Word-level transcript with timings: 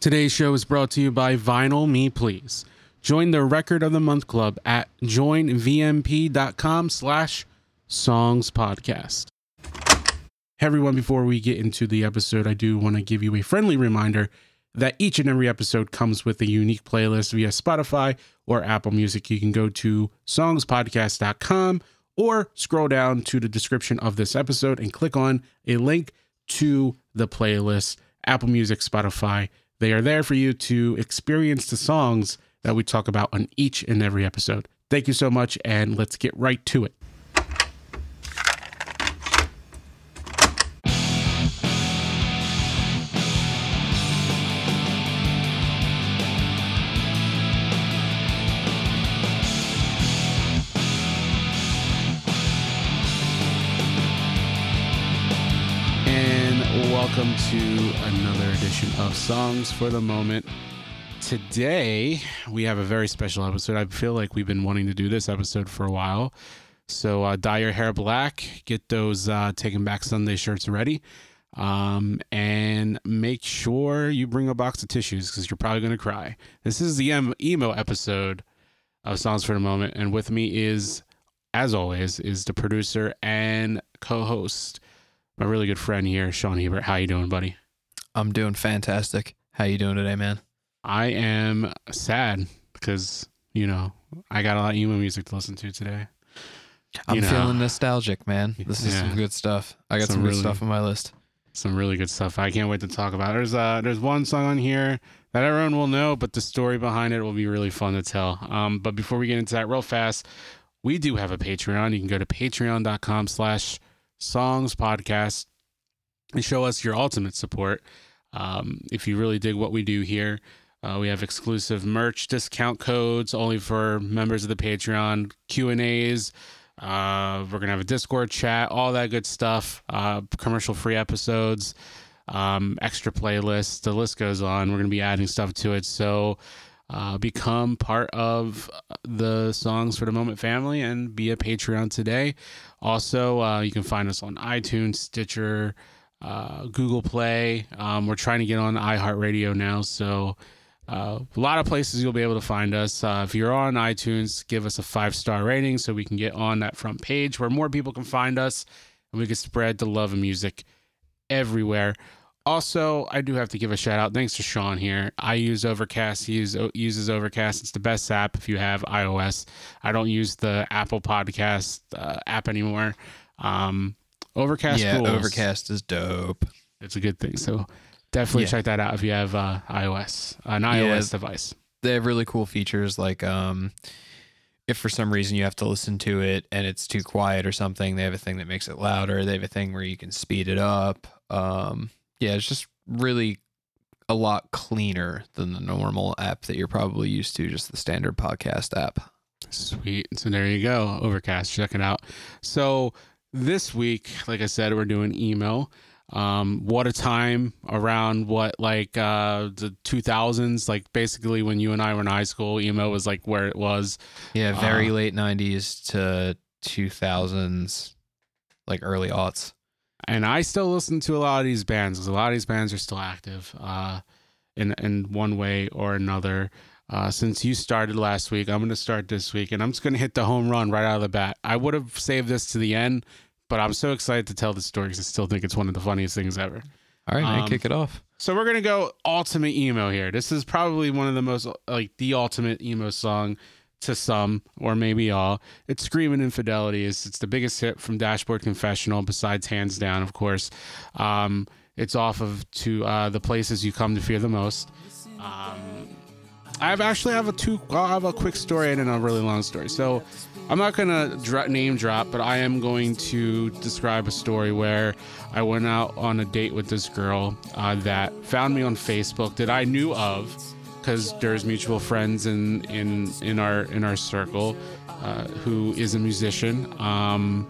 Today's 0.00 0.32
show 0.32 0.54
is 0.54 0.64
brought 0.64 0.90
to 0.92 1.02
you 1.02 1.10
by 1.10 1.36
Vinyl 1.36 1.86
Me 1.86 2.08
Please. 2.08 2.64
Join 3.02 3.32
the 3.32 3.44
Record 3.44 3.82
of 3.82 3.92
the 3.92 4.00
Month 4.00 4.26
Club 4.26 4.58
at 4.64 4.88
joinvmp.com 5.02 6.88
slash 6.88 7.44
songs 7.86 8.50
podcast. 8.50 9.26
Hey 10.56 10.66
everyone, 10.66 10.94
before 10.94 11.26
we 11.26 11.38
get 11.38 11.58
into 11.58 11.86
the 11.86 12.02
episode, 12.02 12.46
I 12.46 12.54
do 12.54 12.78
want 12.78 12.96
to 12.96 13.02
give 13.02 13.22
you 13.22 13.36
a 13.36 13.42
friendly 13.42 13.76
reminder 13.76 14.30
that 14.74 14.94
each 14.98 15.18
and 15.18 15.28
every 15.28 15.46
episode 15.46 15.90
comes 15.90 16.24
with 16.24 16.40
a 16.40 16.48
unique 16.48 16.84
playlist 16.84 17.34
via 17.34 17.48
Spotify 17.48 18.16
or 18.46 18.64
Apple 18.64 18.92
Music. 18.92 19.28
You 19.28 19.38
can 19.38 19.52
go 19.52 19.68
to 19.68 20.10
songspodcast.com 20.26 21.82
or 22.16 22.48
scroll 22.54 22.88
down 22.88 23.20
to 23.24 23.38
the 23.38 23.50
description 23.50 23.98
of 23.98 24.16
this 24.16 24.34
episode 24.34 24.80
and 24.80 24.94
click 24.94 25.14
on 25.14 25.42
a 25.66 25.76
link 25.76 26.12
to 26.48 26.96
the 27.14 27.28
playlist, 27.28 27.98
Apple 28.24 28.48
Music, 28.48 28.78
Spotify. 28.78 29.50
They 29.80 29.92
are 29.92 30.02
there 30.02 30.22
for 30.22 30.34
you 30.34 30.52
to 30.52 30.96
experience 30.98 31.66
the 31.66 31.76
songs 31.76 32.38
that 32.62 32.76
we 32.76 32.84
talk 32.84 33.08
about 33.08 33.30
on 33.32 33.48
each 33.56 33.82
and 33.84 34.02
every 34.02 34.24
episode. 34.24 34.68
Thank 34.90 35.08
you 35.08 35.14
so 35.14 35.30
much, 35.30 35.58
and 35.64 35.96
let's 35.96 36.16
get 36.16 36.36
right 36.36 36.64
to 36.66 36.84
it. 36.84 36.94
Edition 58.70 59.00
of 59.00 59.16
Songs 59.16 59.72
for 59.72 59.90
the 59.90 60.00
Moment. 60.00 60.46
Today, 61.20 62.20
we 62.48 62.62
have 62.62 62.78
a 62.78 62.84
very 62.84 63.08
special 63.08 63.44
episode. 63.44 63.76
I 63.76 63.84
feel 63.86 64.12
like 64.12 64.36
we've 64.36 64.46
been 64.46 64.62
wanting 64.62 64.86
to 64.86 64.94
do 64.94 65.08
this 65.08 65.28
episode 65.28 65.68
for 65.68 65.84
a 65.84 65.90
while. 65.90 66.32
So, 66.86 67.24
uh, 67.24 67.34
dye 67.34 67.58
your 67.58 67.72
hair 67.72 67.92
black, 67.92 68.62
get 68.66 68.88
those 68.88 69.28
uh, 69.28 69.50
Back 69.80 70.04
Sunday 70.04 70.36
shirts 70.36 70.68
ready, 70.68 71.02
um, 71.56 72.20
and 72.30 73.00
make 73.04 73.42
sure 73.42 74.08
you 74.08 74.28
bring 74.28 74.48
a 74.48 74.54
box 74.54 74.84
of 74.84 74.88
tissues 74.88 75.32
because 75.32 75.50
you're 75.50 75.56
probably 75.58 75.80
going 75.80 75.90
to 75.90 75.98
cry. 75.98 76.36
This 76.62 76.80
is 76.80 76.96
the 76.96 77.10
em- 77.10 77.34
emo 77.42 77.72
episode 77.72 78.44
of 79.02 79.18
Songs 79.18 79.42
for 79.42 79.54
the 79.54 79.58
Moment. 79.58 79.94
And 79.96 80.12
with 80.12 80.30
me 80.30 80.62
is, 80.62 81.02
as 81.54 81.74
always, 81.74 82.20
is 82.20 82.44
the 82.44 82.54
producer 82.54 83.14
and 83.20 83.82
co 84.00 84.22
host, 84.22 84.78
my 85.38 85.46
really 85.46 85.66
good 85.66 85.78
friend 85.78 86.06
here, 86.06 86.30
Sean 86.30 86.56
Hebert. 86.56 86.84
How 86.84 86.94
you 86.94 87.08
doing, 87.08 87.28
buddy? 87.28 87.56
I'm 88.14 88.32
doing 88.32 88.54
fantastic. 88.54 89.34
How 89.52 89.64
you 89.64 89.78
doing 89.78 89.96
today, 89.96 90.16
man? 90.16 90.40
I 90.82 91.06
am 91.06 91.72
sad 91.90 92.46
because 92.72 93.28
you 93.52 93.66
know 93.66 93.92
I 94.30 94.42
got 94.42 94.56
a 94.56 94.60
lot 94.60 94.70
of 94.70 94.76
emo 94.76 94.96
music 94.96 95.26
to 95.26 95.34
listen 95.34 95.54
to 95.56 95.70
today. 95.70 96.08
I'm 97.06 97.16
You 97.16 97.20
know. 97.20 97.28
feeling 97.30 97.58
nostalgic, 97.58 98.26
man. 98.26 98.56
This 98.66 98.80
is 98.84 98.94
Yeah. 98.94 99.00
some 99.00 99.14
good 99.16 99.32
stuff. 99.32 99.76
I 99.88 99.98
got 99.98 100.08
Some 100.08 100.14
some, 100.14 100.22
really- 100.24 100.34
good 100.34 100.40
stuff 100.40 100.62
on 100.62 100.68
my 100.68 100.80
list. 100.80 101.12
Some 101.52 101.76
really 101.76 101.96
good 101.96 102.10
stuff. 102.10 102.38
I 102.38 102.50
can't 102.50 102.68
wait 102.68 102.80
to 102.80 102.88
talk 102.88 103.12
about. 103.12 103.32
There's 103.34 103.54
uh 103.54 103.80
there's 103.82 103.98
one 104.00 104.24
song 104.24 104.46
on 104.46 104.58
here 104.58 104.98
that 105.32 105.44
everyone 105.44 105.76
will 105.76 105.86
know, 105.86 106.16
but 106.16 106.32
the 106.32 106.40
story 106.40 106.78
behind 106.78 107.12
it 107.14 107.22
will 107.22 107.32
be 107.32 107.46
really 107.46 107.70
fun 107.70 107.94
to 107.94 108.02
tell. 108.02 108.38
Um, 108.50 108.78
but 108.80 108.96
before 108.96 109.18
we 109.18 109.26
get 109.28 109.38
into 109.38 109.54
that, 109.54 109.68
real 109.68 109.82
fast, 109.82 110.26
we 110.82 110.98
do 110.98 111.16
have 111.16 111.30
a 111.30 111.38
Patreon. 111.38 111.92
You 111.92 111.98
can 111.98 112.08
go 112.08 112.18
to 112.18 112.26
patreon.com/slash 112.26 113.78
songs 114.18 114.74
podcast 114.74 115.46
and 116.32 116.44
show 116.44 116.64
us 116.64 116.84
your 116.84 116.94
ultimate 116.94 117.34
support. 117.34 117.82
Um, 118.32 118.82
if 118.92 119.08
you 119.08 119.16
really 119.16 119.38
dig 119.38 119.54
what 119.54 119.72
we 119.72 119.82
do 119.82 120.02
here, 120.02 120.40
uh, 120.82 120.98
we 121.00 121.08
have 121.08 121.22
exclusive 121.22 121.84
merch 121.84 122.26
discount 122.26 122.78
codes 122.78 123.34
only 123.34 123.58
for 123.58 124.00
members 124.00 124.42
of 124.44 124.48
the 124.48 124.56
Patreon, 124.56 125.32
Q 125.48 125.68
and 125.68 125.80
A's. 125.80 126.32
Uh, 126.78 127.44
we're 127.50 127.58
gonna 127.58 127.72
have 127.72 127.80
a 127.80 127.84
Discord 127.84 128.30
chat, 128.30 128.70
all 128.70 128.92
that 128.92 129.10
good 129.10 129.26
stuff. 129.26 129.82
Uh, 129.90 130.22
commercial 130.38 130.72
free 130.72 130.96
episodes, 130.96 131.74
um, 132.28 132.78
extra 132.80 133.12
playlists. 133.12 133.82
The 133.82 133.92
list 133.92 134.16
goes 134.16 134.40
on. 134.40 134.72
We're 134.72 134.78
gonna 134.78 134.88
be 134.88 135.02
adding 135.02 135.26
stuff 135.26 135.52
to 135.54 135.74
it. 135.74 135.84
So 135.84 136.38
uh, 136.88 137.18
become 137.18 137.76
part 137.76 138.08
of 138.12 138.70
the 139.04 139.52
Songs 139.52 139.98
for 139.98 140.06
the 140.06 140.12
Moment 140.12 140.38
family 140.38 140.80
and 140.80 141.14
be 141.14 141.30
a 141.30 141.36
Patreon 141.36 141.90
today. 141.90 142.34
Also, 142.80 143.40
uh, 143.42 143.60
you 143.60 143.70
can 143.70 143.82
find 143.82 144.08
us 144.08 144.22
on 144.22 144.36
iTunes, 144.36 144.96
Stitcher, 144.96 145.74
uh, 146.22 146.66
Google 146.66 147.02
Play. 147.02 147.66
Um, 147.76 148.06
we're 148.06 148.14
trying 148.14 148.40
to 148.40 148.46
get 148.46 148.58
on 148.58 148.74
iHeartRadio 148.74 149.54
now, 149.54 149.82
so 149.82 150.36
uh, 150.90 151.20
a 151.36 151.40
lot 151.40 151.58
of 151.58 151.66
places 151.66 152.02
you'll 152.02 152.12
be 152.12 152.22
able 152.22 152.34
to 152.34 152.46
find 152.46 152.74
us. 152.74 153.04
Uh, 153.04 153.22
if 153.24 153.34
you're 153.34 153.52
on 153.52 153.74
iTunes, 153.74 154.46
give 154.48 154.66
us 154.66 154.78
a 154.78 154.82
five 154.82 155.14
star 155.14 155.44
rating 155.44 155.78
so 155.78 155.94
we 155.94 156.04
can 156.04 156.16
get 156.16 156.34
on 156.34 156.58
that 156.60 156.76
front 156.76 157.00
page 157.00 157.38
where 157.38 157.48
more 157.48 157.70
people 157.70 157.92
can 157.92 158.02
find 158.02 158.38
us 158.38 158.66
and 159.12 159.20
we 159.20 159.26
can 159.26 159.36
spread 159.36 159.78
the 159.78 159.86
love 159.86 160.12
of 160.12 160.18
music 160.18 160.64
everywhere. 161.28 161.94
Also, 162.46 163.06
I 163.10 163.20
do 163.20 163.34
have 163.34 163.50
to 163.50 163.58
give 163.58 163.70
a 163.70 163.76
shout 163.76 164.00
out. 164.00 164.14
Thanks 164.14 164.34
to 164.36 164.42
Sean 164.42 164.78
here. 164.78 165.12
I 165.18 165.34
use 165.34 165.64
Overcast. 165.64 166.26
He 166.26 166.34
use, 166.34 166.56
uses 166.74 167.08
Overcast. 167.08 167.60
It's 167.60 167.70
the 167.70 167.80
best 167.80 168.10
app 168.10 168.34
if 168.34 168.48
you 168.48 168.58
have 168.58 168.82
iOS. 168.82 169.44
I 169.82 169.92
don't 169.92 170.08
use 170.08 170.36
the 170.36 170.66
Apple 170.70 171.00
Podcast 171.00 171.82
uh, 171.94 172.18
app 172.26 172.48
anymore. 172.48 172.96
Um, 173.38 173.94
Overcast 174.36 174.82
yeah, 174.82 174.96
rules. 174.96 175.08
Overcast 175.08 175.70
is 175.70 175.82
dope. 175.82 176.44
It's 176.80 176.96
a 176.96 177.00
good 177.00 177.18
thing. 177.18 177.36
So 177.36 177.66
definitely 178.12 178.44
Yeah. 178.44 178.48
check 178.48 178.64
that 178.66 178.80
out 178.80 178.94
if 178.94 179.02
you 179.02 179.10
have 179.10 179.34
uh, 179.34 179.60
iOS, 179.68 180.36
an 180.44 180.62
Yeah. 180.62 180.74
iOS 180.76 181.10
device. 181.10 181.54
They 181.82 181.94
have 181.94 182.06
really 182.06 182.24
cool 182.24 182.46
features 182.46 182.98
like 182.98 183.22
um 183.24 183.72
if 184.66 184.76
for 184.76 184.88
some 184.88 185.12
reason 185.12 185.36
you 185.36 185.42
have 185.42 185.56
to 185.56 185.64
listen 185.64 185.98
to 185.98 186.20
it 186.20 186.46
and 186.52 186.64
it's 186.66 186.86
too 186.86 187.02
quiet 187.02 187.44
or 187.44 187.50
something, 187.52 187.96
they 187.96 188.04
have 188.04 188.14
a 188.14 188.18
thing 188.18 188.36
that 188.36 188.46
makes 188.46 188.68
it 188.68 188.78
louder. 188.78 189.24
They 189.24 189.32
have 189.32 189.42
a 189.42 189.48
thing 189.48 189.72
where 189.72 189.82
you 189.82 189.96
can 189.96 190.12
speed 190.12 190.46
it 190.48 190.58
up. 190.58 191.06
Um 191.28 191.90
yeah, 192.20 192.34
it's 192.34 192.46
just 192.46 192.66
really 192.86 193.38
a 194.08 194.14
lot 194.14 194.50
cleaner 194.50 195.24
than 195.34 195.52
the 195.54 195.60
normal 195.60 196.14
app 196.18 196.42
that 196.42 196.56
you're 196.56 196.68
probably 196.68 197.08
used 197.08 197.34
to, 197.36 197.48
just 197.48 197.70
the 197.70 197.76
standard 197.76 198.16
podcast 198.16 198.76
app. 198.76 198.98
Sweet. 199.50 200.06
So 200.16 200.28
there 200.30 200.46
you 200.46 200.62
go. 200.62 200.98
Overcast. 201.00 201.50
Check 201.52 201.74
it 201.74 201.80
out. 201.80 202.02
So 202.42 202.92
this 203.32 203.74
week, 203.74 204.10
like 204.26 204.40
I 204.40 204.46
said, 204.46 204.74
we're 204.74 204.84
doing 204.84 205.14
email. 205.14 205.70
Um, 206.12 206.62
what 206.66 206.88
a 206.88 206.92
time 206.92 207.52
around 207.68 208.26
what 208.26 208.56
like 208.58 208.96
uh 208.98 209.50
the 209.54 209.76
2000s 209.84 210.68
like 210.68 210.92
basically 210.92 211.40
when 211.42 211.60
you 211.60 211.72
and 211.72 211.80
I 211.80 211.94
were 211.94 212.00
in 212.00 212.08
high 212.08 212.24
school 212.24 212.60
emo 212.60 212.90
was 212.90 213.06
like 213.06 213.28
where 213.28 213.46
it 213.46 213.54
was 213.54 213.96
Yeah, 214.34 214.58
very 214.60 214.90
Uh, 214.90 214.94
late 214.94 215.14
'90s 215.14 215.86
to 215.92 216.36
2000s, 216.64 217.94
like 218.66 218.80
early 218.82 219.08
aughts. 219.08 219.52
and 220.08 220.26
I 220.26 220.40
still 220.42 220.72
listen 220.72 220.98
to 221.00 221.16
a 221.16 221.18
lot 221.18 221.38
of 221.40 221.44
these 221.44 221.62
bands 221.64 221.98
because 221.98 222.08
a 222.08 222.12
lot 222.12 222.28
of 222.28 222.34
these 222.34 222.46
bands 222.46 222.72
are 222.72 222.78
still 222.78 222.98
active 222.98 223.54
uh, 223.60 224.00
in 224.56 224.74
in 224.82 225.12
one 225.12 225.36
way 225.36 225.68
or 225.68 225.94
another. 225.94 226.50
Uh, 226.90 227.08
since 227.10 227.44
you 227.44 227.54
started 227.54 227.94
last 227.94 228.32
week, 228.32 228.48
I'm 228.48 228.58
going 228.58 228.68
to 228.68 228.76
start 228.76 229.06
this 229.06 229.32
week, 229.32 229.52
and 229.52 229.62
I'm 229.62 229.70
just 229.70 229.82
going 229.82 229.92
to 229.92 229.98
hit 229.98 230.14
the 230.14 230.24
home 230.24 230.48
run 230.50 230.72
right 230.72 230.84
out 230.84 230.96
of 230.96 231.02
the 231.02 231.08
bat. 231.08 231.38
I 231.44 231.56
would 231.56 231.72
have 231.72 231.96
saved 231.98 232.26
this 232.28 232.46
to 232.52 232.58
the 232.58 232.74
end, 232.74 233.06
but 233.48 233.60
I'm 233.60 233.72
so 233.72 233.92
excited 233.92 234.26
to 234.26 234.34
tell 234.34 234.52
the 234.52 234.60
story 234.60 234.88
because 234.88 234.98
I 234.98 235.02
still 235.02 235.28
think 235.28 235.44
it's 235.44 235.56
one 235.56 235.68
of 235.68 235.74
the 235.74 235.80
funniest 235.80 236.16
things 236.16 236.36
ever. 236.36 236.62
All 237.08 237.14
right, 237.16 237.22
man, 237.22 237.42
Um, 237.42 237.48
kick 237.48 237.64
it 237.64 237.70
off. 237.72 238.02
So 238.18 238.34
we're 238.34 238.44
gonna 238.44 238.60
go 238.60 238.92
ultimate 239.04 239.54
emo 239.54 239.90
here. 239.90 240.10
This 240.10 240.30
is 240.30 240.44
probably 240.44 240.90
one 240.90 241.06
of 241.08 241.14
the 241.14 241.22
most 241.22 241.46
like 241.66 241.92
the 241.96 242.12
ultimate 242.14 242.60
emo 242.60 242.90
song 242.90 243.36
to 243.80 243.94
some 243.94 244.42
or 244.58 244.74
maybe 244.74 245.10
all. 245.10 245.40
It's 245.68 245.82
"Screaming 245.82 246.20
Infidelity." 246.20 246.84
It's, 246.84 247.06
it's 247.06 247.18
the 247.18 247.26
biggest 247.26 247.60
hit 247.60 247.80
from 247.80 247.96
Dashboard 247.98 248.42
Confessional, 248.42 249.00
besides 249.02 249.46
"Hands 249.46 249.76
Down," 249.78 250.02
of 250.02 250.12
course. 250.12 250.50
Um, 250.96 251.48
it's 251.76 251.94
off 251.94 252.20
of 252.20 252.48
"To 252.50 252.84
uh, 252.84 253.08
the 253.08 253.20
Places 253.20 253.64
You 253.64 253.72
Come 253.72 253.94
to 253.94 254.02
Fear 254.02 254.18
the 254.18 254.28
Most." 254.28 254.70
Um, 255.18 255.88
I 256.60 256.68
have 256.68 256.82
actually 256.82 257.14
have 257.14 257.26
a 257.26 257.32
two. 257.32 257.58
I'll 257.70 257.86
have 257.86 258.04
a 258.04 258.12
quick 258.12 258.36
story 258.36 258.70
and 258.70 258.80
then 258.80 258.88
a 258.88 258.98
really 258.98 259.22
long 259.22 259.42
story. 259.42 259.68
So 259.70 260.02
I'm 260.50 260.58
not 260.58 260.74
gonna 260.74 261.16
dra- 261.22 261.48
name 261.48 261.76
drop, 261.76 262.08
but 262.12 262.20
I 262.20 262.36
am 262.36 262.60
going 262.60 262.96
to 262.96 263.48
describe 263.50 264.06
a 264.06 264.10
story 264.10 264.52
where 264.52 264.94
I 265.32 265.40
went 265.40 265.66
out 265.66 265.96
on 265.96 266.20
a 266.20 266.24
date 266.26 266.52
with 266.52 266.68
this 266.68 266.88
girl 266.88 267.36
uh, 267.54 267.76
that 267.76 268.12
found 268.24 268.54
me 268.54 268.62
on 268.62 268.76
Facebook 268.76 269.36
that 269.36 269.48
I 269.48 269.64
knew 269.64 269.94
of 269.94 270.36
because 270.80 271.18
there's 271.18 271.46
mutual 271.46 271.78
friends 271.78 272.26
in 272.26 272.64
in 272.64 273.10
in 273.22 273.38
our 273.38 273.62
in 273.72 273.82
our 273.82 273.96
circle 273.96 274.54
uh, 275.02 275.28
who 275.28 275.72
is 275.74 275.94
a 275.94 275.98
musician. 275.98 276.66
Um, 276.78 277.46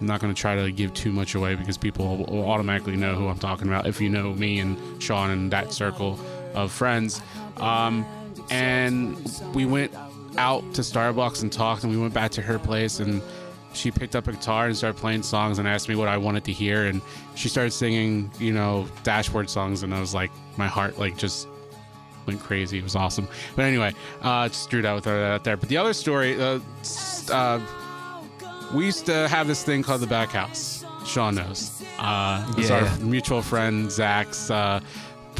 I'm 0.00 0.06
not 0.06 0.20
going 0.20 0.32
to 0.32 0.40
try 0.40 0.54
to 0.54 0.70
give 0.70 0.94
too 0.94 1.12
much 1.12 1.34
away 1.34 1.54
because 1.56 1.76
people 1.76 2.18
will 2.18 2.48
automatically 2.48 2.96
know 2.96 3.14
who 3.14 3.26
I'm 3.26 3.38
talking 3.38 3.66
about 3.66 3.86
if 3.86 4.00
you 4.00 4.08
know 4.08 4.32
me 4.34 4.60
and 4.60 5.02
Sean 5.02 5.30
in 5.30 5.50
that 5.50 5.72
circle 5.72 6.20
of 6.64 6.72
friends. 6.72 7.20
Um, 7.58 8.04
and 8.50 9.16
we 9.54 9.66
went 9.66 9.92
out 10.36 10.62
to 10.74 10.82
Starbucks 10.82 11.42
and 11.42 11.52
talked, 11.52 11.82
and 11.84 11.92
we 11.92 11.98
went 11.98 12.14
back 12.14 12.30
to 12.32 12.42
her 12.42 12.58
place, 12.58 13.00
and 13.00 13.20
she 13.74 13.90
picked 13.90 14.16
up 14.16 14.26
a 14.28 14.32
guitar 14.32 14.66
and 14.66 14.76
started 14.76 14.98
playing 14.98 15.22
songs 15.22 15.58
and 15.58 15.68
asked 15.68 15.88
me 15.88 15.94
what 15.94 16.08
I 16.08 16.16
wanted 16.16 16.44
to 16.44 16.52
hear, 16.52 16.86
and 16.86 17.00
she 17.34 17.48
started 17.48 17.72
singing, 17.72 18.30
you 18.38 18.52
know, 18.52 18.86
dashboard 19.02 19.50
songs, 19.50 19.82
and 19.82 19.94
I 19.94 20.00
was 20.00 20.14
like, 20.14 20.30
my 20.56 20.66
heart 20.66 20.98
like 20.98 21.16
just 21.16 21.48
went 22.26 22.40
crazy. 22.40 22.78
It 22.78 22.84
was 22.84 22.96
awesome. 22.96 23.26
But 23.56 23.64
anyway, 23.64 23.92
uh, 24.22 24.48
just 24.48 24.70
threw 24.70 24.82
that 24.82 24.94
with 24.94 25.04
that 25.04 25.18
out 25.22 25.44
there. 25.44 25.56
But 25.56 25.68
the 25.68 25.76
other 25.76 25.92
story, 25.92 26.40
uh, 26.40 26.60
uh, 27.32 27.60
we 28.74 28.84
used 28.86 29.06
to 29.06 29.28
have 29.28 29.46
this 29.46 29.62
thing 29.64 29.82
called 29.82 30.00
the 30.02 30.06
back 30.06 30.30
house. 30.30 30.84
Sean 31.06 31.36
knows. 31.36 31.82
Uh, 31.98 32.44
it 32.50 32.56
was 32.56 32.68
Yeah. 32.70 32.84
our 32.84 32.98
mutual 32.98 33.40
friend 33.42 33.90
Zach's 33.90 34.50
uh, 34.50 34.80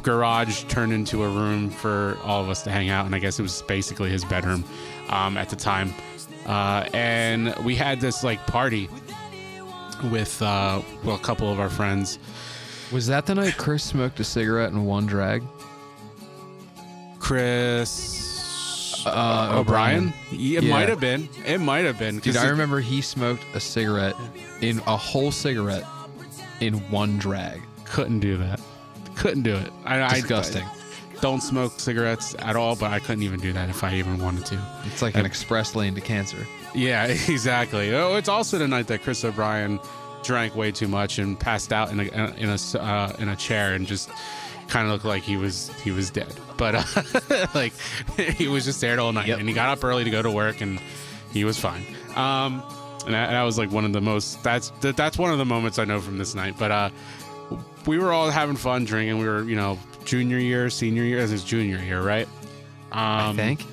garage 0.03 0.65
turned 0.65 0.93
into 0.93 1.23
a 1.25 1.29
room 1.29 1.71
for 1.71 2.17
all 2.25 2.43
of 2.43 2.49
us 2.49 2.63
to 2.63 2.71
hang 2.71 2.89
out, 2.91 3.07
and 3.07 3.15
I 3.15 3.19
guess 3.19 3.39
it 3.39 3.43
was 3.43 3.63
basically 3.63 4.11
his 4.11 4.25
bedroom 4.25 4.65
um, 5.11 5.37
at 5.37 5.49
the 5.51 5.57
time. 5.57 5.93
Uh, 6.47 6.89
and 6.95 7.55
we 7.65 7.75
had 7.75 8.01
this 8.01 8.25
like 8.25 8.47
party 8.47 8.89
with 10.11 10.41
uh, 10.43 10.81
well, 11.05 11.17
a 11.17 11.21
couple 11.21 11.51
of 11.53 11.61
our 11.61 11.69
friends. 11.71 12.19
Was 12.93 13.07
that 13.09 13.27
the 13.27 13.35
night 13.35 13.57
Chris 13.59 13.85
smoked 13.85 14.19
a 14.21 14.25
cigarette 14.25 14.71
in 14.73 14.85
one 14.87 15.05
drag? 15.07 15.43
Chris 17.19 19.05
Uh, 19.07 19.53
O'Brien. 19.61 20.13
Yeah, 20.33 20.59
It 20.59 20.65
Yeah. 20.65 20.71
might 20.71 20.89
have 20.89 21.01
been. 21.01 21.29
It 21.47 21.59
might 21.61 21.85
have 21.85 21.99
been. 21.99 22.19
Dude, 22.19 22.37
I 22.37 22.47
it- 22.47 22.51
remember 22.51 22.81
he 22.81 23.01
smoked 23.01 23.43
a 23.55 23.61
cigarette 23.61 24.15
in 24.61 24.79
a 24.87 24.97
whole 24.97 25.31
cigarette 25.31 25.85
in 26.61 26.75
one 26.91 27.19
drag. 27.19 27.61
couldn't 27.85 28.21
do 28.21 28.37
that. 28.37 28.61
Couldn't 29.19 29.43
do 29.43 29.55
it. 29.57 29.73
I, 29.85 30.15
Disgusting. 30.15 30.63
I 30.65 31.21
don't 31.21 31.41
smoke 31.41 31.79
cigarettes 31.81 32.35
at 32.39 32.55
all, 32.57 32.77
but 32.77 32.91
I 32.93 33.01
couldn't 33.01 33.25
even 33.25 33.41
do 33.41 33.53
that 33.53 33.69
if 33.69 33.83
I 33.83 33.95
even 33.97 34.19
wanted 34.19 34.47
to. 34.47 34.63
It's 34.87 35.03
like 35.03 35.17
an 35.17 35.27
express 35.27 35.75
lane 35.75 35.95
to 35.97 36.01
cancer. 36.01 36.47
Yeah, 36.75 37.05
exactly. 37.29 37.93
Oh, 37.95 38.15
it's 38.15 38.29
also 38.29 38.59
the 38.59 38.69
night 38.69 38.87
that 38.87 39.03
Chris 39.03 39.25
O'Brien 39.25 39.81
drank 40.23 40.55
way 40.55 40.71
too 40.71 40.87
much 40.89 41.19
and 41.19 41.39
passed 41.39 41.73
out 41.73 41.91
in 41.91 41.99
a 42.01 42.05
in 42.37 42.49
a 42.51 42.79
uh, 42.81 43.13
in 43.19 43.29
a 43.29 43.37
chair 43.37 43.75
and 43.75 43.87
just 43.87 44.09
kind 44.69 44.87
of 44.87 44.93
looked 44.93 45.05
like 45.05 45.23
he 45.23 45.37
was 45.37 45.71
he 45.83 45.91
was 45.91 46.11
dead. 46.11 46.33
But 46.57 46.75
uh, 46.77 47.47
like 47.55 47.73
he 48.17 48.47
was 48.47 48.65
just 48.65 48.81
there 48.81 48.99
all 49.01 49.13
night, 49.13 49.27
Yep. 49.27 49.41
and 49.41 49.49
he 49.49 49.55
got 49.55 49.71
up 49.71 49.83
early 49.83 50.05
to 50.05 50.11
go 50.11 50.23
to 50.23 50.31
work, 50.31 50.61
and 50.61 50.79
he 51.33 51.45
was 51.45 51.59
fine. 51.59 51.85
Um, 52.15 52.63
and 53.05 53.15
that, 53.15 53.31
that 53.31 53.43
was 53.43 53.59
like 53.59 53.73
one 53.73 53.85
of 53.85 53.93
the 53.93 54.01
most 54.01 54.41
that's 54.45 54.71
that, 54.83 54.97
that's 54.97 55.19
one 55.19 55.33
of 55.33 55.39
the 55.39 55.45
moments 55.45 55.79
I 55.81 55.85
know 55.85 56.01
from 56.01 56.19
this 56.19 56.35
night. 56.37 56.55
But 56.59 56.71
uh, 56.71 56.91
we 57.87 57.99
were 57.99 58.13
all 58.13 58.31
having 58.31 58.57
fun 58.57 58.85
drinking. 58.85 59.19
We 59.19 59.27
were 59.27 59.43
you 59.45 59.57
know 59.57 59.79
junior 60.05 60.39
year, 60.39 60.71
senior 60.71 61.03
year, 61.05 61.19
this 61.21 61.33
is 61.33 61.45
junior 61.45 61.79
year, 61.79 62.01
right? 62.03 62.27
Um, 62.93 63.01
I 63.01 63.33
think. 63.35 63.65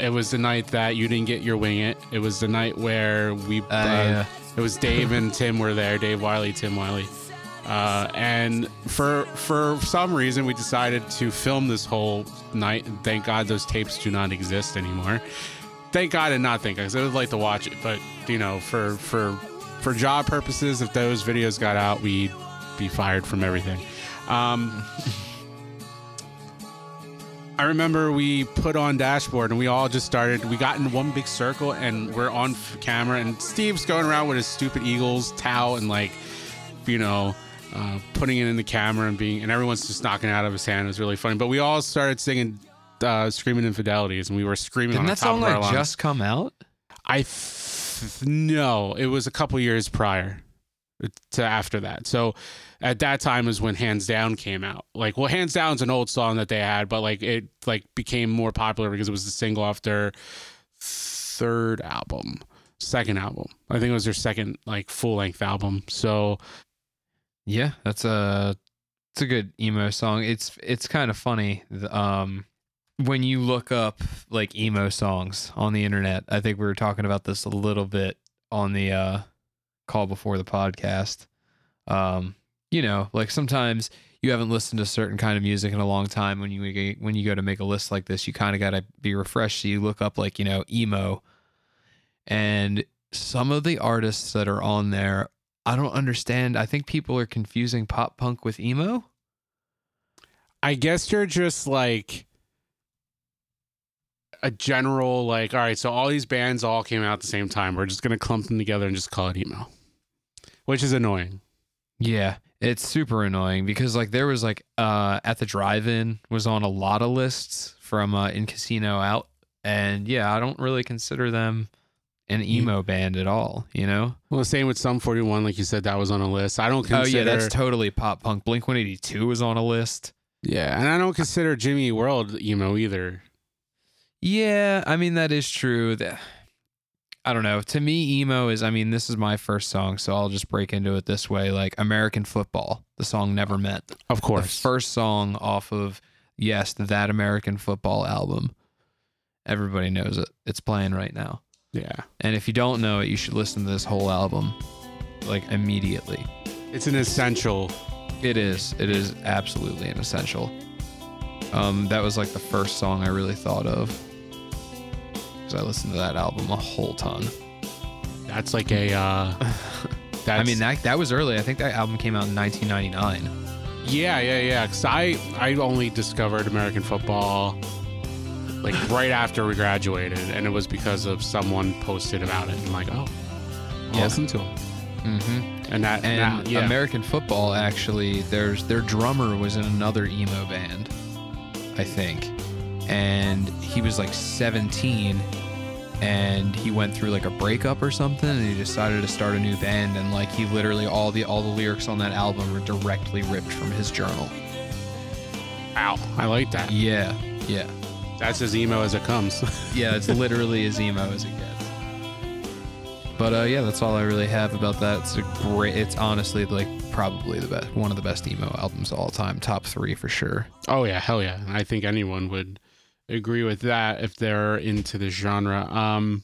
it 0.00 0.10
was 0.10 0.30
the 0.32 0.38
night 0.38 0.66
that 0.68 0.96
you 0.96 1.06
didn't 1.08 1.26
get 1.26 1.42
your 1.42 1.56
wing 1.56 1.78
it. 1.78 1.96
It 2.10 2.18
was 2.18 2.40
the 2.40 2.48
night 2.48 2.76
where 2.76 3.34
we. 3.34 3.60
Uh, 3.60 3.64
yeah. 3.70 4.26
It 4.56 4.60
was 4.60 4.76
Dave 4.76 5.12
and 5.12 5.32
Tim 5.34 5.58
were 5.58 5.74
there. 5.74 5.98
Dave 5.98 6.22
Wiley, 6.22 6.52
Tim 6.52 6.76
Wiley, 6.76 7.06
uh, 7.66 8.08
and 8.14 8.68
for 8.86 9.24
for 9.34 9.78
some 9.82 10.14
reason 10.14 10.44
we 10.46 10.54
decided 10.54 11.08
to 11.10 11.30
film 11.32 11.66
this 11.66 11.84
whole 11.84 12.24
night. 12.52 12.86
And 12.86 13.02
thank 13.02 13.24
God 13.24 13.48
those 13.48 13.66
tapes 13.66 13.98
do 13.98 14.10
not 14.12 14.30
exist 14.32 14.76
anymore. 14.76 15.20
Thank 15.90 16.12
God 16.12 16.32
and 16.32 16.42
not 16.42 16.60
thank 16.60 16.76
God, 16.76 16.84
'cause 16.84 16.94
I 16.96 17.02
would 17.02 17.14
like 17.14 17.30
to 17.30 17.36
watch 17.36 17.66
it. 17.66 17.74
But 17.82 17.98
you 18.28 18.38
know, 18.38 18.60
for 18.60 18.94
for 18.96 19.32
for 19.80 19.92
job 19.92 20.26
purposes, 20.26 20.82
if 20.82 20.92
those 20.92 21.22
videos 21.24 21.58
got 21.58 21.76
out, 21.76 22.00
we'd 22.00 22.32
be 22.78 22.88
fired 22.88 23.26
from 23.26 23.44
everything. 23.44 23.80
Um, 24.28 24.84
I 27.56 27.64
remember 27.64 28.10
we 28.10 28.44
put 28.44 28.74
on 28.74 28.96
dashboard 28.96 29.50
and 29.50 29.58
we 29.58 29.68
all 29.68 29.88
just 29.88 30.06
started. 30.06 30.44
We 30.44 30.56
got 30.56 30.76
in 30.76 30.90
one 30.90 31.12
big 31.12 31.26
circle 31.26 31.72
and 31.72 32.12
we're 32.14 32.30
on 32.30 32.56
camera. 32.80 33.20
And 33.20 33.40
Steve's 33.40 33.86
going 33.86 34.06
around 34.06 34.26
with 34.28 34.36
his 34.36 34.46
stupid 34.46 34.82
Eagles 34.82 35.32
towel 35.32 35.76
and 35.76 35.88
like, 35.88 36.10
you 36.86 36.98
know, 36.98 37.34
uh, 37.72 37.98
putting 38.14 38.38
it 38.38 38.46
in 38.46 38.56
the 38.56 38.64
camera 38.64 39.08
and 39.08 39.16
being, 39.16 39.42
and 39.42 39.52
everyone's 39.52 39.86
just 39.86 40.02
knocking 40.02 40.28
it 40.28 40.32
out 40.32 40.44
of 40.44 40.52
his 40.52 40.64
hand. 40.66 40.86
It 40.86 40.88
was 40.88 41.00
really 41.00 41.16
funny. 41.16 41.36
But 41.36 41.46
we 41.46 41.60
all 41.60 41.80
started 41.82 42.18
singing, 42.20 42.58
uh, 43.02 43.30
screaming 43.30 43.64
infidelities, 43.64 44.30
and 44.30 44.36
we 44.36 44.44
were 44.44 44.56
screaming 44.56 44.92
Didn't 44.92 45.00
on 45.00 45.06
that 45.06 45.18
top 45.18 45.40
song 45.40 45.40
like 45.40 45.72
just 45.72 45.98
come 45.98 46.22
out? 46.22 46.54
I 47.06 47.20
f- 47.20 48.22
no, 48.24 48.94
it 48.94 49.06
was 49.06 49.26
a 49.26 49.30
couple 49.30 49.58
years 49.60 49.88
prior 49.88 50.43
to 51.32 51.44
after 51.44 51.80
that. 51.80 52.06
So 52.06 52.34
at 52.80 52.98
that 53.00 53.20
time 53.20 53.48
is 53.48 53.60
when 53.60 53.74
Hands 53.74 54.04
Down 54.06 54.36
came 54.36 54.64
out. 54.64 54.86
Like, 54.94 55.16
well, 55.16 55.28
Hands 55.28 55.52
Down's 55.52 55.82
an 55.82 55.90
old 55.90 56.10
song 56.10 56.36
that 56.36 56.48
they 56.48 56.60
had, 56.60 56.88
but 56.88 57.00
like 57.00 57.22
it 57.22 57.44
like 57.66 57.84
became 57.94 58.30
more 58.30 58.52
popular 58.52 58.90
because 58.90 59.08
it 59.08 59.12
was 59.12 59.24
the 59.24 59.30
single 59.30 59.62
off 59.62 59.82
their 59.82 60.12
third 60.80 61.80
album, 61.80 62.40
second 62.78 63.18
album. 63.18 63.46
I 63.70 63.74
think 63.74 63.90
it 63.90 63.94
was 63.94 64.04
their 64.04 64.14
second 64.14 64.58
like 64.66 64.90
full 64.90 65.16
length 65.16 65.42
album. 65.42 65.82
So 65.88 66.38
Yeah, 67.46 67.72
that's 67.84 68.04
a 68.04 68.56
it's 69.14 69.22
a 69.22 69.26
good 69.26 69.52
emo 69.60 69.90
song. 69.90 70.24
It's 70.24 70.58
it's 70.62 70.88
kind 70.88 71.10
of 71.10 71.16
funny. 71.16 71.62
Um, 71.90 72.46
when 72.98 73.22
you 73.22 73.40
look 73.40 73.72
up 73.72 74.00
like 74.30 74.54
emo 74.56 74.88
songs 74.88 75.52
on 75.56 75.72
the 75.72 75.84
internet, 75.84 76.24
I 76.28 76.40
think 76.40 76.58
we 76.58 76.64
were 76.64 76.74
talking 76.74 77.04
about 77.04 77.24
this 77.24 77.44
a 77.44 77.48
little 77.48 77.86
bit 77.86 78.16
on 78.50 78.72
the 78.72 78.92
uh, 78.92 79.18
call 79.86 80.06
before 80.06 80.38
the 80.38 80.44
podcast. 80.44 81.26
Um, 81.86 82.34
you 82.70 82.82
know, 82.82 83.08
like 83.12 83.30
sometimes 83.30 83.90
you 84.22 84.30
haven't 84.30 84.50
listened 84.50 84.78
to 84.78 84.86
certain 84.86 85.18
kind 85.18 85.36
of 85.36 85.42
music 85.42 85.72
in 85.72 85.80
a 85.80 85.86
long 85.86 86.06
time. 86.06 86.40
When 86.40 86.50
you 86.50 86.96
when 86.98 87.14
you 87.14 87.24
go 87.24 87.34
to 87.34 87.42
make 87.42 87.60
a 87.60 87.64
list 87.64 87.90
like 87.90 88.06
this, 88.06 88.26
you 88.26 88.32
kind 88.32 88.54
of 88.54 88.60
got 88.60 88.70
to 88.70 88.84
be 89.00 89.14
refreshed. 89.14 89.62
So 89.62 89.68
you 89.68 89.80
look 89.80 90.00
up 90.00 90.18
like 90.18 90.38
you 90.38 90.44
know 90.44 90.64
emo, 90.70 91.22
and 92.26 92.84
some 93.12 93.52
of 93.52 93.64
the 93.64 93.78
artists 93.78 94.32
that 94.32 94.48
are 94.48 94.62
on 94.62 94.90
there 94.90 95.28
I 95.66 95.76
don't 95.76 95.92
understand. 95.92 96.56
I 96.56 96.66
think 96.66 96.86
people 96.86 97.18
are 97.18 97.26
confusing 97.26 97.86
pop 97.86 98.16
punk 98.16 98.44
with 98.44 98.60
emo. 98.60 99.04
I 100.62 100.74
guess 100.74 101.10
you're 101.10 101.26
just 101.26 101.66
like 101.66 102.26
a 104.42 104.50
general 104.50 105.26
like 105.26 105.54
all 105.54 105.60
right 105.60 105.78
so 105.78 105.90
all 105.90 106.06
these 106.08 106.26
bands 106.26 106.62
all 106.62 106.84
came 106.84 107.02
out 107.02 107.14
at 107.14 107.20
the 107.20 107.26
same 107.26 107.48
time 107.48 107.74
we're 107.74 107.86
just 107.86 108.02
gonna 108.02 108.18
clump 108.18 108.46
them 108.46 108.58
together 108.58 108.86
and 108.86 108.94
just 108.94 109.10
call 109.10 109.28
it 109.28 109.38
emo 109.38 109.66
which 110.64 110.82
is 110.82 110.92
annoying 110.92 111.40
Yeah, 111.98 112.36
it's 112.60 112.86
super 112.86 113.24
annoying 113.24 113.66
because 113.66 113.94
like 113.96 114.10
there 114.10 114.26
was 114.26 114.42
like 114.42 114.64
uh 114.78 115.20
at 115.24 115.38
the 115.38 115.46
drive-in 115.46 116.20
was 116.30 116.46
on 116.46 116.62
a 116.62 116.68
lot 116.68 117.02
of 117.02 117.10
lists 117.10 117.74
from 117.80 118.14
uh 118.14 118.30
in 118.30 118.46
casino 118.46 118.98
out 118.98 119.28
and 119.62 120.06
yeah, 120.08 120.34
I 120.34 120.40
don't 120.40 120.58
really 120.58 120.84
consider 120.84 121.30
them 121.30 121.68
an 122.28 122.42
emo 122.42 122.82
band 122.82 123.16
at 123.16 123.26
all, 123.26 123.66
you 123.74 123.86
know? 123.86 124.14
well 124.30 124.38
the 124.38 124.44
same 124.46 124.66
with 124.66 124.78
Sum 124.78 124.98
41 124.98 125.44
like 125.44 125.58
you 125.58 125.64
said 125.64 125.84
that 125.84 125.98
was 125.98 126.10
on 126.10 126.20
a 126.22 126.30
list 126.30 126.58
i 126.58 126.68
don't 126.70 126.86
consider. 126.86 127.18
Oh 127.18 127.20
yeah, 127.20 127.24
that's 127.24 127.52
totally 127.52 127.90
pop 127.90 128.22
punk. 128.22 128.44
Blink 128.44 128.66
182 128.66 129.26
was 129.26 129.42
on 129.42 129.56
a 129.58 129.64
list. 129.64 130.12
yeah 130.42 130.78
and 130.78 130.88
i 130.88 130.96
don't 130.98 131.14
consider 131.14 131.54
jimmy 131.56 131.92
world 131.92 132.40
emo 132.40 132.76
either 132.78 133.22
Yeah, 134.22 134.82
I 134.86 134.96
mean 134.96 135.14
that 135.14 135.32
is 135.32 135.50
true. 135.50 135.96
That 135.96 136.18
I 137.24 137.32
don't 137.32 137.42
know. 137.42 137.60
To 137.62 137.80
me, 137.80 138.20
emo 138.20 138.48
is. 138.48 138.62
I 138.62 138.70
mean, 138.70 138.90
this 138.90 139.08
is 139.08 139.16
my 139.16 139.36
first 139.36 139.70
song, 139.70 139.96
so 139.98 140.14
I'll 140.14 140.28
just 140.28 140.48
break 140.48 140.72
into 140.72 140.94
it 140.96 141.06
this 141.06 141.30
way. 141.30 141.50
Like 141.50 141.74
American 141.78 142.24
Football, 142.24 142.84
the 142.98 143.04
song 143.04 143.34
"Never 143.34 143.56
Meant." 143.56 143.84
of 144.10 144.20
The 144.20 144.26
course 144.26 144.60
first 144.60 144.92
song 144.92 145.36
off 145.36 145.72
of 145.72 146.00
yes, 146.36 146.74
that 146.74 147.08
American 147.10 147.56
Football 147.56 148.06
album. 148.06 148.54
Everybody 149.46 149.90
knows 149.90 150.18
it. 150.18 150.28
It's 150.46 150.60
playing 150.60 150.94
right 150.94 151.12
now. 151.14 151.40
yeah 151.72 151.96
And 152.20 152.34
if 152.34 152.46
you 152.48 152.54
don't 152.54 152.80
know 152.80 153.00
it, 153.00 153.08
you 153.08 153.16
should 153.16 153.34
listen 153.34 153.64
to 153.64 153.70
this 153.70 153.84
whole 153.84 154.10
album, 154.10 154.54
like 155.26 155.46
immediately. 155.50 156.24
it's 156.72 156.86
an 156.86 156.94
essential 156.94 157.70
It 158.22 158.36
is. 158.38 158.74
It 158.78 158.88
is 158.90 159.14
absolutely 159.24 159.88
an 159.88 159.98
essential. 159.98 160.50
Um, 161.52 161.88
that 161.88 162.02
was 162.02 162.16
like 162.16 162.28
the 162.30 162.38
first 162.38 162.78
song 162.78 163.02
I 163.02 163.08
really 163.08 163.34
thought 163.34 163.66
of 163.66 163.90
because 165.54 165.64
I 165.64 165.66
listened 165.66 165.92
to 165.92 165.98
that 165.98 166.16
album 166.16 166.50
a 166.50 166.56
whole 166.56 166.94
ton. 166.94 167.24
that's 168.26 168.54
like 168.54 168.70
a 168.72 168.92
uh 168.92 169.34
that's, 170.24 170.28
I 170.28 170.42
mean 170.42 170.58
that 170.58 170.82
that 170.82 170.98
was 170.98 171.12
early. 171.12 171.36
I 171.36 171.40
think 171.42 171.58
that 171.58 171.74
album 171.74 171.96
came 171.98 172.16
out 172.16 172.26
in 172.26 172.34
1999. 172.34 173.30
Yeah, 173.86 174.18
yeah, 174.20 174.38
yeah. 174.40 174.66
Because 174.66 174.84
I, 174.86 175.16
I 175.38 175.54
only 175.56 175.90
discovered 175.90 176.46
American 176.46 176.82
football 176.82 177.58
like 178.62 178.74
right 178.90 179.10
after 179.10 179.46
we 179.46 179.54
graduated, 179.54 180.18
and 180.30 180.46
it 180.46 180.50
was 180.50 180.66
because 180.66 181.04
of 181.04 181.22
someone 181.22 181.74
posted 181.82 182.22
about 182.22 182.48
it. 182.48 182.54
and 182.54 182.72
like, 182.72 182.88
oh, 182.90 183.04
I'll 183.04 183.94
Yeah. 183.96 184.04
listen 184.04 184.26
to 184.28 184.38
it. 184.38 184.58
Mm-hmm. 185.04 185.72
And 185.74 185.84
that, 185.84 186.02
And 186.02 186.46
that- 186.46 186.50
yeah, 186.50 186.64
American 186.64 187.02
Football 187.02 187.52
actually, 187.52 188.22
there's 188.22 188.64
their 188.64 188.80
drummer 188.80 189.36
was 189.36 189.56
in 189.56 189.64
another 189.66 190.06
emo 190.06 190.46
band, 190.46 190.88
I 191.76 191.84
think, 191.84 192.30
and 192.88 193.46
he 193.62 193.82
was 193.82 193.98
like 193.98 194.14
17, 194.14 195.20
and 196.00 196.54
he 196.54 196.70
went 196.70 196.94
through 196.94 197.10
like 197.10 197.24
a 197.24 197.30
breakup 197.30 197.82
or 197.82 197.90
something, 197.90 198.28
and 198.28 198.46
he 198.46 198.54
decided 198.54 199.02
to 199.02 199.08
start 199.08 199.34
a 199.34 199.38
new 199.40 199.56
band, 199.56 199.96
and 199.96 200.12
like 200.12 200.30
he 200.30 200.46
literally 200.46 200.86
all 200.86 201.10
the 201.10 201.24
all 201.24 201.42
the 201.42 201.48
lyrics 201.48 201.88
on 201.88 201.98
that 201.98 202.12
album 202.12 202.52
were 202.52 202.60
directly 202.60 203.22
ripped 203.22 203.52
from 203.52 203.70
his 203.72 203.90
journal. 203.90 204.28
Wow, 205.74 205.96
I 206.16 206.26
like 206.26 206.50
that. 206.52 206.70
Yeah, 206.70 207.16
yeah, 207.48 207.66
That's 208.18 208.40
as 208.42 208.54
emo 208.54 208.82
as 208.82 208.94
it 208.94 209.02
comes. 209.04 209.42
yeah. 209.74 209.96
It's 209.96 210.08
literally 210.08 210.66
as 210.66 210.80
emo 210.80 211.02
as 211.10 211.24
it 211.24 211.30
gets. 211.36 211.44
But 213.18 213.32
uh, 213.32 213.42
yeah, 213.42 213.60
that's 213.62 213.82
all 213.82 213.94
I 213.94 214.02
really 214.02 214.26
have 214.26 214.54
about 214.54 214.80
that. 214.80 215.00
It's 215.00 215.16
a 215.16 215.22
great. 215.42 215.76
It's 215.76 215.96
honestly 215.96 216.46
like 216.46 216.68
probably 216.90 217.38
the 217.40 217.48
best, 217.48 217.74
one 217.74 217.90
of 217.90 217.96
the 217.96 218.02
best 218.02 218.26
emo 218.26 218.54
albums 218.58 218.92
of 218.92 218.98
all 218.98 219.10
time, 219.10 219.40
top 219.40 219.64
three 219.64 219.94
for 219.94 220.08
sure. 220.08 220.46
oh 220.68 220.84
yeah, 220.84 221.00
hell 221.00 221.22
yeah. 221.22 221.40
I 221.48 221.64
think 221.64 221.84
anyone 221.84 222.28
would 222.28 222.60
agree 223.08 223.42
with 223.42 223.60
that 223.60 224.02
if 224.02 224.16
they're 224.16 224.56
into 224.56 224.98
the 224.98 225.10
genre. 225.10 225.66
Um, 225.70 226.22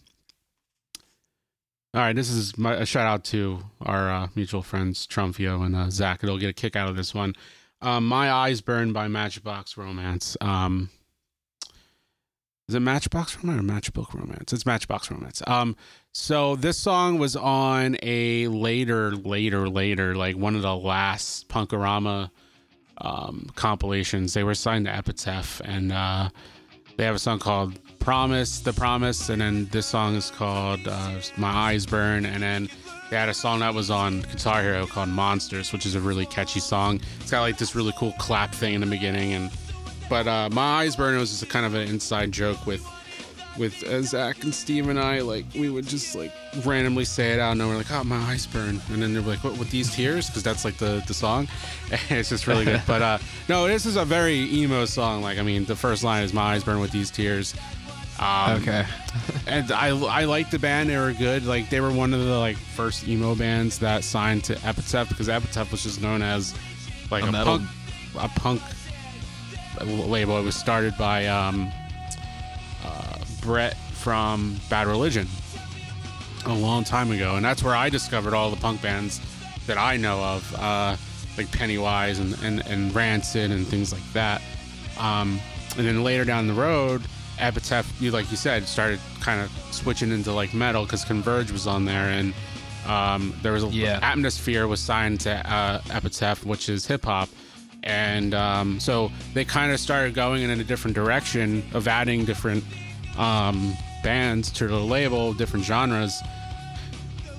all 1.93 2.01
right, 2.01 2.15
this 2.15 2.31
is 2.31 2.57
my, 2.57 2.75
a 2.75 2.87
shout 2.87 3.07
out 3.07 3.25
to 3.25 3.61
our 3.81 4.11
uh, 4.11 4.29
mutual 4.35 4.63
friends 4.63 5.07
Trumfio 5.07 5.65
and 5.65 5.75
uh, 5.75 5.91
Zach. 5.91 6.21
They'll 6.21 6.39
get 6.39 6.51
a 6.51 6.53
kick 6.53 6.77
out 6.77 6.89
of 6.89 6.97
this 6.97 7.15
one. 7.15 7.35
Um, 7.83 8.07
my 8.07 8.31
Eyes 8.31 8.61
Burn 8.61 8.93
by 8.93 9.09
Matchbox 9.09 9.77
Romance. 9.77 10.37
Um, 10.41 10.91
is 12.69 12.77
it 12.77 12.81
Matchbox 12.81 13.37
Romance 13.43 13.61
or 13.61 13.65
Matchbook 13.65 14.15
Romance? 14.15 14.53
It's 14.53 14.65
Matchbox 14.65 15.11
Romance. 15.11 15.43
Um, 15.49 15.75
so 16.13 16.55
this 16.55 16.79
song 16.79 17.19
was 17.19 17.35
on 17.35 17.97
a 18.01 18.47
later, 18.47 19.17
later, 19.17 19.69
later, 19.69 20.15
like 20.15 20.37
one 20.37 20.55
of 20.55 20.63
the 20.63 20.77
last 20.77 21.49
Punk-O-Rama 21.49 22.31
um, 22.99 23.51
compilations. 23.57 24.35
They 24.35 24.45
were 24.45 24.55
signed 24.55 24.85
to 24.87 24.95
Epitaph, 24.95 25.61
and 25.65 25.91
uh, 25.91 26.29
they 27.01 27.07
have 27.07 27.15
a 27.15 27.19
song 27.19 27.39
called 27.39 27.79
Promise, 27.99 28.61
The 28.61 28.75
Promise, 28.75 29.31
and 29.31 29.41
then 29.41 29.65
this 29.73 29.87
song 29.87 30.17
is 30.17 30.31
called 30.31 30.87
uh, 30.87 31.15
My 31.39 31.49
Eyes 31.49 31.87
Burn, 31.87 32.27
and 32.27 32.43
then 32.43 32.69
they 33.09 33.17
had 33.17 33.31
a 33.31 33.35
song 33.35 33.61
that 33.61 33.73
was 33.73 33.91
on 33.91 34.21
Guitar 34.21 34.61
Hero 34.61 34.87
called 34.87 35.09
Monsters, 35.09 35.73
which 35.73 35.87
is 35.87 35.95
a 35.95 36.01
really 36.01 36.27
catchy 36.27 36.61
song. 36.61 37.01
It's 37.21 37.31
got 37.31 37.41
like 37.41 37.57
this 37.57 37.75
really 37.75 37.95
cool 37.97 38.13
clap 38.19 38.55
thing 38.55 38.75
in 38.75 38.83
the 38.83 38.87
beginning, 38.87 39.33
and 39.33 39.51
but 40.11 40.29
uh, 40.29 40.51
My 40.53 40.83
Eyes 40.83 40.95
Burn 40.95 41.19
was 41.19 41.31
just 41.31 41.43
a 41.43 41.47
kind 41.47 41.65
of 41.65 41.73
an 41.73 41.89
inside 41.89 42.33
joke 42.33 42.67
with 42.67 42.87
with 43.59 43.83
uh, 43.85 44.03
Zach 44.03 44.43
and 44.45 44.55
Steve 44.55 44.89
and 44.89 44.99
I, 44.99 45.21
like 45.21 45.45
we 45.55 45.69
would 45.71 45.87
just 45.87 46.15
like 46.15 46.33
randomly 46.65 47.05
say 47.05 47.33
it 47.33 47.41
out, 47.41 47.53
and 47.53 47.61
we're 47.61 47.77
like, 47.77 47.91
"Oh, 47.91 48.05
my 48.05 48.17
eyes 48.17 48.47
burn," 48.47 48.81
and 48.91 49.03
then 49.03 49.13
they're 49.13 49.23
like, 49.23 49.43
"What 49.45 49.59
with 49.59 49.71
these 49.71 49.95
tears?" 49.95 50.29
Because 50.29 50.43
that's 50.43 50.65
like 50.65 50.77
the 50.79 51.03
the 51.07 51.15
song. 51.15 51.49
It's 52.11 52.29
just 52.29 52.47
really 52.47 52.65
good. 52.65 52.83
but 52.87 53.03
uh, 53.03 53.19
no, 53.49 53.67
this 53.67 53.87
is 53.87 53.97
a 53.97 54.05
very 54.05 54.53
emo 54.53 54.85
song. 54.85 55.23
Like, 55.23 55.39
I 55.39 55.43
mean, 55.43 55.65
the 55.65 55.77
first 55.77 56.05
line 56.05 56.23
is 56.25 56.33
"My 56.33 56.55
eyes 56.55 56.65
burn 56.65 56.81
with 56.81 56.93
these 56.93 57.11
tears." 57.11 57.55
Um, 58.21 58.61
okay. 58.61 58.85
and 59.47 59.73
I 59.73 59.89
I 59.89 60.25
like 60.25 60.51
the 60.51 60.59
band. 60.59 60.91
They 60.91 60.97
were 60.99 61.13
good. 61.13 61.47
Like 61.47 61.71
they 61.71 61.81
were 61.81 61.91
one 61.93 62.13
of 62.15 62.25
the 62.25 62.39
like 62.39 62.57
first 62.57 63.09
emo 63.09 63.35
bands 63.35 63.79
that 63.79 64.05
signed 64.05 64.45
to 64.45 64.55
Epitaph 64.67 65.09
because 65.09 65.29
Epitaph 65.29 65.73
was 65.73 65.83
just 65.83 66.01
known 66.03 66.23
as 66.23 66.55
like 67.11 67.25
A 67.25 67.29
a, 67.29 67.45
punk 67.45 67.63
a 68.19 68.29
punk 68.29 68.63
label. 69.85 70.39
It 70.39 70.43
was 70.43 70.55
started 70.55 70.97
by 70.99 71.27
um, 71.27 71.73
Brett 73.41 73.77
from 73.95 74.57
Bad 74.69 74.87
Religion 74.87 75.27
a 76.47 76.55
long 76.55 76.85
time 76.85 77.11
ago, 77.11 77.37
and 77.37 77.45
that's 77.45 77.63
where 77.63 77.75
I 77.75 77.91
discovered 77.91 78.35
all 78.35 78.51
the 78.51 78.57
punk 78.57 78.81
bands 78.83 79.21
that 79.67 79.77
I 79.79 79.97
know 79.97 80.23
of, 80.23 80.55
uh, 80.55 80.97
like 81.37 81.51
Pennywise 81.53 82.19
and, 82.19 82.35
and, 82.43 82.67
and 82.67 82.95
Rancid 82.95 83.51
and 83.51 83.67
things 83.67 83.93
like 83.93 84.03
that. 84.15 84.41
Um, 84.99 85.39
and 85.77 85.87
then 85.87 86.03
later 86.03 86.25
down 86.25 86.47
the 86.47 86.55
road, 86.55 87.03
Epitaph, 87.39 88.01
you 88.01 88.11
like 88.11 88.31
you 88.31 88.37
said, 88.37 88.65
started 88.67 89.01
kind 89.21 89.41
of 89.41 89.51
switching 89.71 90.11
into 90.13 90.33
like 90.33 90.53
metal 90.55 90.85
because 90.85 91.05
Converge 91.05 91.51
was 91.53 91.67
on 91.67 91.85
there, 91.85 92.09
and 92.09 92.35
um, 92.87 93.35
there 93.43 93.53
was 93.53 93.65
a 93.65 93.69
Yeah. 93.69 93.99
Atmosphere 94.03 94.67
was 94.67 94.81
signed 94.81 95.21
to 95.21 95.53
uh, 95.53 95.81
Epitaph, 95.91 96.45
which 96.45 96.69
is 96.69 96.87
hip 96.87 97.05
hop. 97.05 97.29
And 97.83 98.35
um, 98.35 98.79
so 98.79 99.11
they 99.33 99.45
kind 99.45 99.73
of 99.73 99.81
started 99.81 100.13
going 100.15 100.43
in 100.43 100.51
a 100.51 100.65
different 100.65 100.95
direction 100.95 101.63
of 101.73 101.89
adding 101.89 102.27
different 102.27 102.63
um, 103.21 103.77
bands 104.03 104.51
to 104.51 104.67
the 104.67 104.81
label, 104.81 105.35
different 105.35 105.65
genres. 105.65 106.21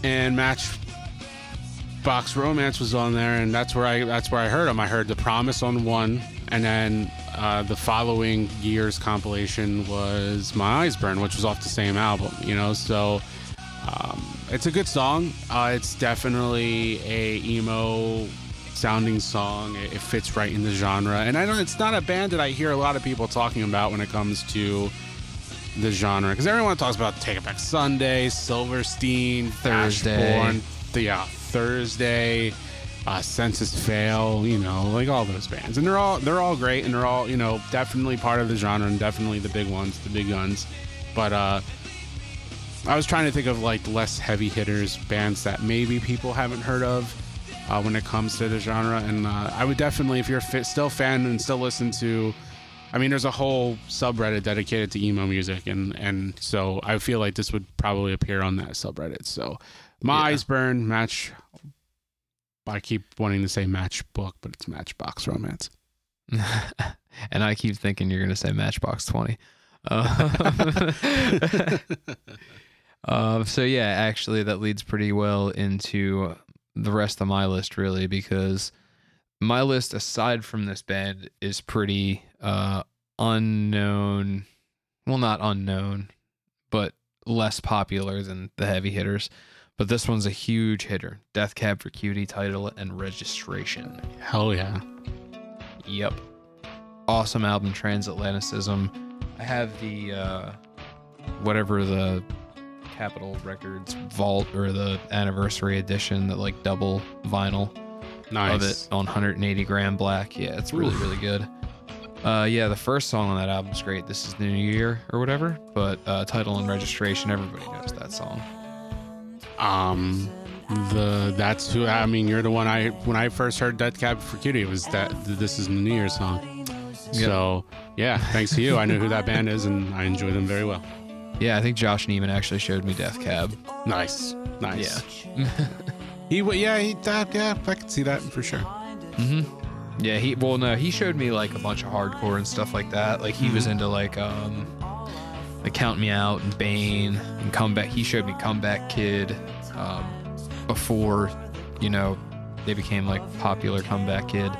And 0.03 0.35
Matchbox 0.35 2.35
Romance 2.35 2.79
was 2.79 2.93
on 2.93 3.13
there, 3.13 3.41
and 3.41 3.53
that's 3.53 3.75
where 3.75 3.85
I 3.85 4.05
that's 4.05 4.31
where 4.31 4.39
I 4.39 4.47
heard 4.47 4.67
them. 4.67 4.79
I 4.79 4.87
heard 4.87 5.07
The 5.07 5.15
Promise 5.15 5.63
on 5.63 5.83
one, 5.83 6.21
and 6.49 6.63
then 6.63 7.11
uh, 7.35 7.63
the 7.63 7.75
following 7.75 8.49
year's 8.61 8.97
compilation 8.97 9.85
was 9.87 10.55
My 10.55 10.83
Eyes 10.83 10.95
Burn, 10.95 11.19
which 11.19 11.35
was 11.35 11.45
off 11.45 11.61
the 11.61 11.69
same 11.69 11.97
album. 11.97 12.33
You 12.43 12.55
know, 12.55 12.73
so 12.73 13.21
um, 13.87 14.23
it's 14.49 14.67
a 14.67 14.71
good 14.71 14.87
song. 14.87 15.33
Uh, 15.49 15.73
it's 15.75 15.95
definitely 15.95 17.01
a 17.05 17.41
emo 17.43 18.27
sounding 18.73 19.19
song. 19.19 19.75
It, 19.75 19.93
it 19.93 20.01
fits 20.01 20.35
right 20.35 20.51
in 20.51 20.63
the 20.63 20.71
genre, 20.71 21.21
and 21.21 21.37
I 21.37 21.45
don't. 21.47 21.59
It's 21.59 21.79
not 21.79 21.95
a 21.95 22.01
band 22.01 22.31
that 22.33 22.39
I 22.39 22.49
hear 22.49 22.71
a 22.71 22.77
lot 22.77 22.95
of 22.95 23.03
people 23.03 23.27
talking 23.27 23.63
about 23.63 23.91
when 23.91 24.01
it 24.01 24.09
comes 24.09 24.43
to 24.53 24.89
the 25.79 25.91
genre 25.91 26.31
because 26.31 26.47
everyone 26.47 26.75
talks 26.77 26.95
about 26.95 27.15
Taking 27.21 27.43
Back 27.43 27.59
Sunday, 27.59 28.29
Silverstein, 28.29 29.51
Thursday. 29.51 30.37
Ashbourne, 30.37 30.61
the 30.93 31.01
yeah, 31.01 31.23
Thursday, 31.25 32.53
uh, 33.07 33.21
Senses 33.21 33.73
Fail, 33.85 34.45
you 34.45 34.57
know, 34.57 34.89
like 34.91 35.07
all 35.07 35.25
those 35.25 35.47
bands, 35.47 35.77
and 35.77 35.87
they're 35.87 35.97
all 35.97 36.19
they're 36.19 36.41
all 36.41 36.55
great, 36.55 36.83
and 36.85 36.93
they're 36.93 37.05
all 37.05 37.29
you 37.29 37.37
know 37.37 37.61
definitely 37.71 38.17
part 38.17 38.41
of 38.41 38.49
the 38.49 38.55
genre 38.55 38.87
and 38.87 38.99
definitely 38.99 39.39
the 39.39 39.49
big 39.49 39.67
ones, 39.67 39.97
the 39.99 40.09
big 40.09 40.29
guns, 40.29 40.67
but 41.15 41.33
uh. 41.33 41.61
I 42.87 42.95
was 42.95 43.05
trying 43.05 43.25
to 43.25 43.31
think 43.31 43.45
of 43.45 43.61
like 43.61 43.87
less 43.87 44.17
heavy 44.17 44.49
hitters 44.49 44.97
bands 44.97 45.43
that 45.43 45.61
maybe 45.61 45.99
people 45.99 46.33
haven't 46.33 46.61
heard 46.61 46.81
of 46.81 47.15
uh, 47.69 47.79
when 47.81 47.95
it 47.95 48.03
comes 48.03 48.39
to 48.39 48.49
the 48.49 48.59
genre, 48.59 48.97
and 48.97 49.27
uh, 49.27 49.51
I 49.53 49.65
would 49.65 49.77
definitely, 49.77 50.19
if 50.19 50.27
you're 50.27 50.41
fi- 50.41 50.63
still 50.63 50.87
a 50.87 50.89
fan 50.89 51.27
and 51.27 51.39
still 51.39 51.57
listen 51.59 51.91
to, 51.91 52.33
I 52.93 52.97
mean, 52.97 53.09
there's 53.09 53.25
a 53.25 53.31
whole 53.31 53.77
subreddit 53.87 54.43
dedicated 54.43 54.91
to 54.91 55.03
emo 55.03 55.25
music, 55.27 55.65
and 55.67 55.95
and 55.97 56.37
so 56.39 56.79
I 56.83 56.97
feel 56.99 57.19
like 57.19 57.35
this 57.35 57.53
would 57.53 57.65
probably 57.77 58.11
appear 58.13 58.41
on 58.41 58.57
that 58.57 58.71
subreddit. 58.71 59.25
So, 59.25 59.57
my 60.03 60.17
Yeah. 60.17 60.23
eyes 60.33 60.43
burn 60.43 60.87
match. 60.87 61.31
I 62.67 62.79
keep 62.79 63.03
wanting 63.19 63.41
to 63.41 63.49
say 63.49 63.65
matchbook, 63.65 64.33
but 64.41 64.53
it's 64.53 64.67
Matchbox 64.67 65.27
Romance. 65.27 65.69
and 67.31 67.43
I 67.43 67.55
keep 67.55 67.75
thinking 67.77 68.09
you're 68.09 68.21
gonna 68.21 68.35
say 68.35 68.51
Matchbox 68.51 69.05
Twenty. 69.05 69.37
Uh, 69.89 71.77
uh, 73.07 73.43
so 73.45 73.63
yeah, 73.63 73.87
actually, 73.87 74.43
that 74.43 74.59
leads 74.61 74.83
pretty 74.83 75.11
well 75.11 75.49
into 75.49 76.35
the 76.75 76.91
rest 76.91 77.19
of 77.21 77.27
my 77.27 77.45
list, 77.45 77.77
really, 77.77 78.07
because 78.07 78.71
my 79.41 79.63
list, 79.63 79.93
aside 79.93 80.45
from 80.45 80.65
this 80.65 80.83
band, 80.83 81.29
is 81.41 81.61
pretty 81.61 82.23
uh, 82.39 82.83
unknown. 83.17 84.45
Well, 85.07 85.17
not 85.17 85.39
unknown, 85.41 86.11
but 86.69 86.93
less 87.25 87.59
popular 87.59 88.21
than 88.21 88.51
the 88.57 88.67
heavy 88.67 88.91
hitters. 88.91 89.29
But 89.77 89.87
this 89.87 90.07
one's 90.07 90.27
a 90.27 90.31
huge 90.31 90.83
hitter. 90.83 91.21
Death 91.33 91.55
Cab 91.55 91.81
for 91.81 91.89
Cutie 91.89 92.27
title 92.27 92.67
and 92.77 92.99
registration. 92.99 93.99
Hell 94.19 94.53
yeah! 94.53 94.79
Yep. 95.87 96.13
Awesome 97.07 97.43
album, 97.43 97.73
Transatlanticism. 97.73 98.91
I 99.39 99.43
have 99.43 99.81
the 99.81 100.13
uh, 100.13 100.51
whatever 101.41 101.83
the 101.83 102.23
Capitol 102.93 103.35
Records 103.43 103.95
Vault 104.11 104.53
or 104.53 104.71
the 104.71 104.99
anniversary 105.09 105.79
edition, 105.79 106.27
that 106.27 106.37
like 106.37 106.61
double 106.61 107.01
vinyl 107.23 107.75
Nice. 108.31 108.55
of 108.55 108.63
it 108.63 108.87
on 108.91 109.05
180 109.05 109.63
gram 109.65 109.97
black. 109.97 110.37
Yeah, 110.37 110.57
it's 110.57 110.73
really 110.73 110.95
really 110.95 111.17
good. 111.17 111.47
Uh, 112.23 112.45
yeah, 112.49 112.67
the 112.67 112.75
first 112.75 113.09
song 113.09 113.29
on 113.29 113.37
that 113.37 113.49
album 113.49 113.71
is 113.71 113.81
great. 113.81 114.05
This 114.05 114.27
is 114.27 114.35
the 114.35 114.45
New 114.45 114.53
Year 114.53 114.99
or 115.11 115.19
whatever. 115.19 115.57
But 115.73 115.99
uh, 116.05 116.23
title 116.25 116.57
and 116.59 116.67
registration, 116.67 117.31
everybody 117.31 117.65
knows 117.71 117.93
that 117.93 118.11
song. 118.11 118.39
Um, 119.57 120.29
the 120.93 121.33
that's 121.35 121.73
who 121.73 121.87
I 121.87 122.05
mean. 122.05 122.27
You're 122.27 122.41
the 122.41 122.51
one 122.51 122.67
I 122.67 122.89
when 122.89 123.17
I 123.17 123.29
first 123.29 123.59
heard 123.59 123.77
Death 123.77 123.99
Cab 123.99 124.19
for 124.21 124.37
Cutie 124.37 124.61
it 124.61 124.67
was 124.69 124.85
that 124.87 125.11
this 125.25 125.59
is 125.59 125.67
the 125.67 125.73
New 125.73 125.93
Year's 125.93 126.15
song. 126.15 126.47
So 127.11 127.65
yeah, 127.97 128.17
thanks 128.31 128.55
to 128.55 128.61
you, 128.61 128.77
I 128.77 128.85
know 128.85 128.97
who 128.97 129.09
that 129.09 129.25
band 129.25 129.49
is, 129.49 129.65
and 129.65 129.93
I 129.93 130.03
enjoy 130.03 130.31
them 130.31 130.45
very 130.45 130.63
well. 130.63 130.83
Yeah, 131.39 131.57
I 131.57 131.61
think 131.61 131.75
Josh 131.75 132.07
Neiman 132.07 132.29
actually 132.29 132.59
showed 132.59 132.85
me 132.85 132.93
Death 132.93 133.19
Cab. 133.19 133.51
Nice, 133.85 134.33
nice. 134.61 135.25
Yeah. 135.35 135.67
He 136.31 136.39
w- 136.39 136.57
yeah 136.61 136.79
he 136.79 136.93
that 137.03 137.35
yeah 137.35 137.57
I 137.67 137.75
can 137.75 137.89
see 137.89 138.03
that 138.03 138.21
for 138.21 138.41
sure. 138.41 138.59
hmm 139.19 139.41
Yeah, 139.99 140.17
he 140.17 140.35
well 140.35 140.57
no, 140.57 140.77
he 140.77 140.89
showed 140.89 141.17
me 141.17 141.29
like 141.31 141.53
a 141.55 141.59
bunch 141.59 141.83
of 141.83 141.89
hardcore 141.91 142.37
and 142.37 142.47
stuff 142.47 142.73
like 142.73 142.89
that. 142.91 143.19
Like 143.21 143.35
he 143.35 143.49
was 143.49 143.67
into 143.67 143.85
like 143.87 144.17
um 144.17 144.65
like 145.61 145.73
Count 145.73 145.99
Me 145.99 146.09
Out 146.09 146.41
and 146.41 146.57
Bane 146.57 147.17
and 147.17 147.51
Comeback. 147.51 147.87
He 147.89 148.03
showed 148.03 148.25
me 148.25 148.33
Comeback 148.39 148.87
Kid 148.89 149.35
um 149.75 150.05
before, 150.67 151.29
you 151.81 151.89
know, 151.89 152.17
they 152.65 152.73
became 152.73 153.05
like 153.07 153.21
popular 153.39 153.81
Comeback 153.81 154.29
Kid. 154.29 154.53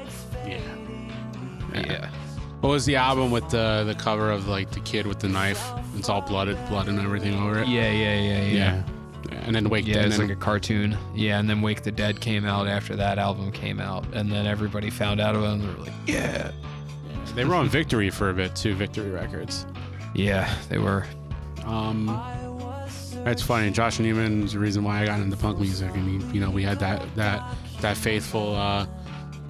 Yeah. 0.46 0.60
Yeah. 1.74 2.10
What 2.60 2.72
was 2.72 2.86
the 2.86 2.98
album 2.98 3.32
with 3.32 3.50
the 3.50 3.86
the 3.88 3.96
cover 3.96 4.30
of 4.30 4.50
like 4.50 4.72
the 4.72 4.82
kid 4.82 5.08
with 5.08 5.20
the 5.22 5.30
knife? 5.30 5.64
It's 5.96 6.10
all 6.10 6.22
blooded, 6.22 6.58
blood 6.68 6.90
and 6.90 7.00
everything 7.00 7.34
over 7.42 7.60
it. 7.62 7.70
Yeah, 7.70 7.90
yeah, 7.92 8.20
yeah, 8.20 8.42
yeah. 8.42 8.54
Yeah. 8.58 8.84
And 9.32 9.56
then 9.56 9.70
Wake 9.70 9.88
Yeah, 9.88 9.98
and 9.98 10.08
it's 10.08 10.18
then, 10.18 10.28
like 10.28 10.38
a 10.38 10.40
cartoon. 10.40 10.98
Yeah, 11.16 11.40
and 11.40 11.50
then 11.50 11.62
Wake 11.62 11.84
the 11.84 11.92
Dead 11.92 12.20
came 12.22 12.46
out 12.46 12.68
after 12.68 12.96
that 12.96 13.18
album 13.18 13.52
came 13.52 13.80
out, 13.80 14.06
and 14.14 14.32
then 14.32 14.46
everybody 14.46 14.90
found 14.90 15.20
out 15.20 15.36
about 15.36 15.50
it 15.50 15.54
and 15.54 15.64
they 15.64 15.68
were 15.74 15.86
like, 15.86 15.94
Yeah. 16.06 16.52
they 17.36 17.46
were 17.46 17.56
on 17.56 17.68
Victory 17.70 18.10
for 18.10 18.30
a 18.30 18.34
bit 18.34 18.56
too, 18.56 18.76
Victory 18.76 19.10
Records. 19.10 19.66
Yeah, 20.14 20.54
they 20.70 20.78
were. 20.78 21.06
Um, 21.66 22.10
it's 23.26 23.42
funny. 23.42 23.72
Josh 23.72 23.98
Neiman 24.00 24.44
is 24.44 24.54
the 24.54 24.60
reason 24.60 24.84
why 24.84 25.02
I 25.02 25.06
got 25.06 25.20
into 25.20 25.38
punk 25.38 25.60
music, 25.60 25.92
I 25.92 25.98
mean, 26.00 26.34
you 26.34 26.42
know, 26.42 26.50
we 26.50 26.64
had 26.64 26.80
that 26.80 27.04
that 27.16 27.44
that 27.82 27.96
faithful 27.98 28.56
uh, 28.56 28.86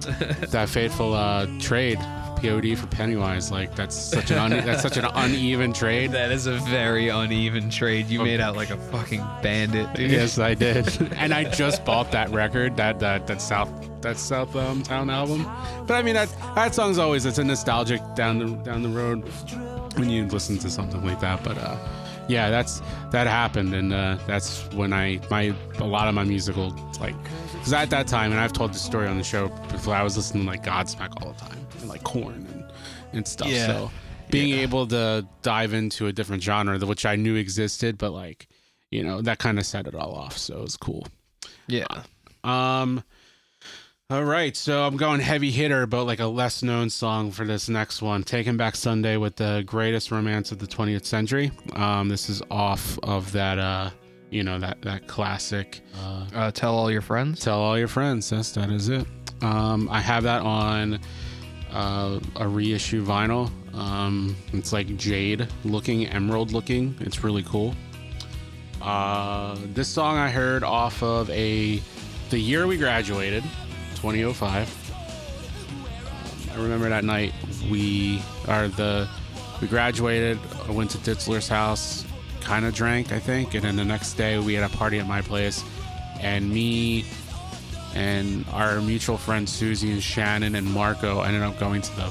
that 0.00 0.68
faithful 0.68 1.14
uh, 1.14 1.46
trade 1.58 1.98
POD 2.42 2.76
for 2.76 2.88
Pennywise. 2.88 3.52
Like 3.52 3.74
that's 3.76 3.96
such 3.96 4.30
an 4.30 4.38
un- 4.38 4.50
that's 4.50 4.82
such 4.82 4.96
an 4.96 5.04
uneven 5.04 5.72
trade. 5.72 6.10
That 6.10 6.32
is 6.32 6.46
a 6.46 6.56
very 6.58 7.08
uneven 7.08 7.70
trade. 7.70 8.08
You 8.08 8.22
made 8.22 8.40
out 8.40 8.56
like 8.56 8.70
a 8.70 8.76
fucking 8.76 9.24
bandit, 9.42 9.92
dude. 9.94 10.10
Yes, 10.10 10.38
I 10.38 10.54
did. 10.54 11.12
and 11.16 11.32
I 11.32 11.44
just 11.44 11.84
bought 11.84 12.10
that 12.12 12.30
record, 12.30 12.76
that 12.76 12.98
that 12.98 13.26
that 13.28 13.40
South 13.40 13.70
that 14.02 14.18
South 14.18 14.54
um, 14.56 14.82
Town 14.82 15.08
album. 15.08 15.44
But 15.86 15.94
I 15.94 16.02
mean 16.02 16.14
that 16.14 16.34
that 16.56 16.74
song's 16.74 16.98
always 16.98 17.24
it's 17.24 17.38
a 17.38 17.44
nostalgic 17.44 18.00
down 18.16 18.38
the 18.38 18.46
down 18.64 18.82
the 18.82 18.88
road 18.88 19.24
when 19.96 20.10
you 20.10 20.26
listen 20.26 20.58
to 20.58 20.70
something 20.70 21.04
like 21.04 21.20
that. 21.20 21.44
But 21.44 21.58
uh, 21.58 21.78
yeah, 22.28 22.50
that's 22.50 22.82
that 23.12 23.28
happened, 23.28 23.72
and 23.72 23.92
uh, 23.92 24.18
that's 24.26 24.64
when 24.72 24.92
I 24.92 25.20
my 25.30 25.54
a 25.78 25.84
lot 25.84 26.08
of 26.08 26.14
my 26.14 26.24
musical 26.24 26.74
like 27.00 27.14
because 27.52 27.72
at 27.72 27.90
that 27.90 28.08
time, 28.08 28.32
and 28.32 28.40
I've 28.40 28.52
told 28.52 28.74
the 28.74 28.78
story 28.78 29.06
on 29.06 29.16
the 29.16 29.24
show 29.24 29.48
before, 29.70 29.94
I 29.94 30.02
was 30.02 30.16
listening 30.16 30.44
to 30.44 30.50
like 30.50 30.64
Godsmack 30.64 31.22
all 31.22 31.32
the 31.32 31.40
time 31.40 31.61
and 31.82 31.90
like 31.90 32.02
Korn 32.04 32.46
and 32.52 32.64
and 33.12 33.28
stuff. 33.28 33.48
Yeah. 33.48 33.66
So 33.66 33.90
being 34.30 34.48
Yeah. 34.50 34.62
able 34.62 34.86
to 34.86 35.26
dive 35.42 35.74
into 35.74 36.06
a 36.06 36.12
different 36.12 36.42
genre, 36.42 36.78
which 36.78 37.04
I 37.04 37.16
knew 37.16 37.34
existed, 37.36 37.98
but 37.98 38.12
like 38.12 38.48
you 38.90 39.02
know 39.04 39.20
that 39.22 39.38
kind 39.38 39.58
of 39.58 39.66
set 39.66 39.86
it 39.86 39.94
all 39.94 40.14
off. 40.14 40.38
So 40.38 40.58
it 40.58 40.62
was 40.62 40.76
cool. 40.76 41.06
Yeah. 41.66 41.86
Um. 42.44 43.02
All 44.10 44.24
right, 44.24 44.54
so 44.54 44.82
I'm 44.84 44.98
going 44.98 45.20
heavy 45.20 45.50
hitter, 45.50 45.86
but 45.86 46.04
like 46.04 46.20
a 46.20 46.26
less 46.26 46.62
known 46.62 46.90
song 46.90 47.30
for 47.30 47.46
this 47.46 47.70
next 47.70 48.02
one. 48.02 48.22
Taking 48.22 48.58
Back 48.58 48.76
Sunday 48.76 49.16
with 49.16 49.36
the 49.36 49.62
greatest 49.64 50.10
romance 50.10 50.52
of 50.52 50.58
the 50.58 50.66
20th 50.66 51.06
century. 51.06 51.50
Um, 51.74 52.10
this 52.10 52.28
is 52.28 52.42
off 52.50 52.98
of 53.04 53.32
that, 53.32 53.58
uh, 53.58 53.88
you 54.30 54.42
know, 54.42 54.58
that 54.58 54.82
that 54.82 55.06
classic. 55.06 55.80
Uh, 55.98 56.26
Uh, 56.34 56.50
tell 56.50 56.74
all 56.76 56.90
your 56.90 57.00
friends. 57.00 57.40
Tell 57.40 57.58
all 57.58 57.78
your 57.78 57.88
friends. 57.88 58.30
Yes, 58.30 58.52
that 58.52 58.68
is 58.70 58.90
it. 58.90 59.06
Um, 59.40 59.88
I 59.90 60.00
have 60.02 60.24
that 60.24 60.42
on 60.42 61.00
uh, 61.72 62.20
a 62.36 62.46
reissue 62.46 63.04
vinyl. 63.04 63.50
Um, 63.74 64.36
it's 64.52 64.72
like 64.72 64.96
jade 64.96 65.48
looking, 65.64 66.06
emerald 66.06 66.52
looking. 66.52 66.96
It's 67.00 67.24
really 67.24 67.42
cool. 67.42 67.74
Uh, 68.80 69.56
this 69.66 69.88
song 69.88 70.16
I 70.16 70.30
heard 70.30 70.64
off 70.64 71.02
of 71.02 71.30
a 71.30 71.80
the 72.30 72.38
year 72.38 72.66
we 72.66 72.76
graduated, 72.76 73.44
2005. 73.96 74.90
Um, 74.90 76.50
I 76.52 76.62
remember 76.62 76.88
that 76.88 77.04
night 77.04 77.32
we 77.70 78.20
are 78.48 78.68
the 78.68 79.08
we 79.60 79.68
graduated. 79.68 80.38
I 80.68 80.72
went 80.72 80.90
to 80.90 80.98
Ditzler's 80.98 81.48
house, 81.48 82.04
kind 82.40 82.64
of 82.64 82.74
drank, 82.74 83.12
I 83.12 83.20
think, 83.20 83.54
and 83.54 83.62
then 83.62 83.76
the 83.76 83.84
next 83.84 84.14
day 84.14 84.38
we 84.38 84.54
had 84.54 84.68
a 84.68 84.74
party 84.76 84.98
at 84.98 85.06
my 85.06 85.22
place, 85.22 85.62
and 86.20 86.50
me 86.50 87.04
and 87.94 88.44
our 88.52 88.80
mutual 88.80 89.16
friends 89.16 89.52
Susie 89.52 89.92
and 89.92 90.02
Shannon 90.02 90.54
and 90.54 90.66
Marco 90.72 91.22
ended 91.22 91.42
up 91.42 91.58
going 91.58 91.82
to 91.82 91.96
the 91.96 92.10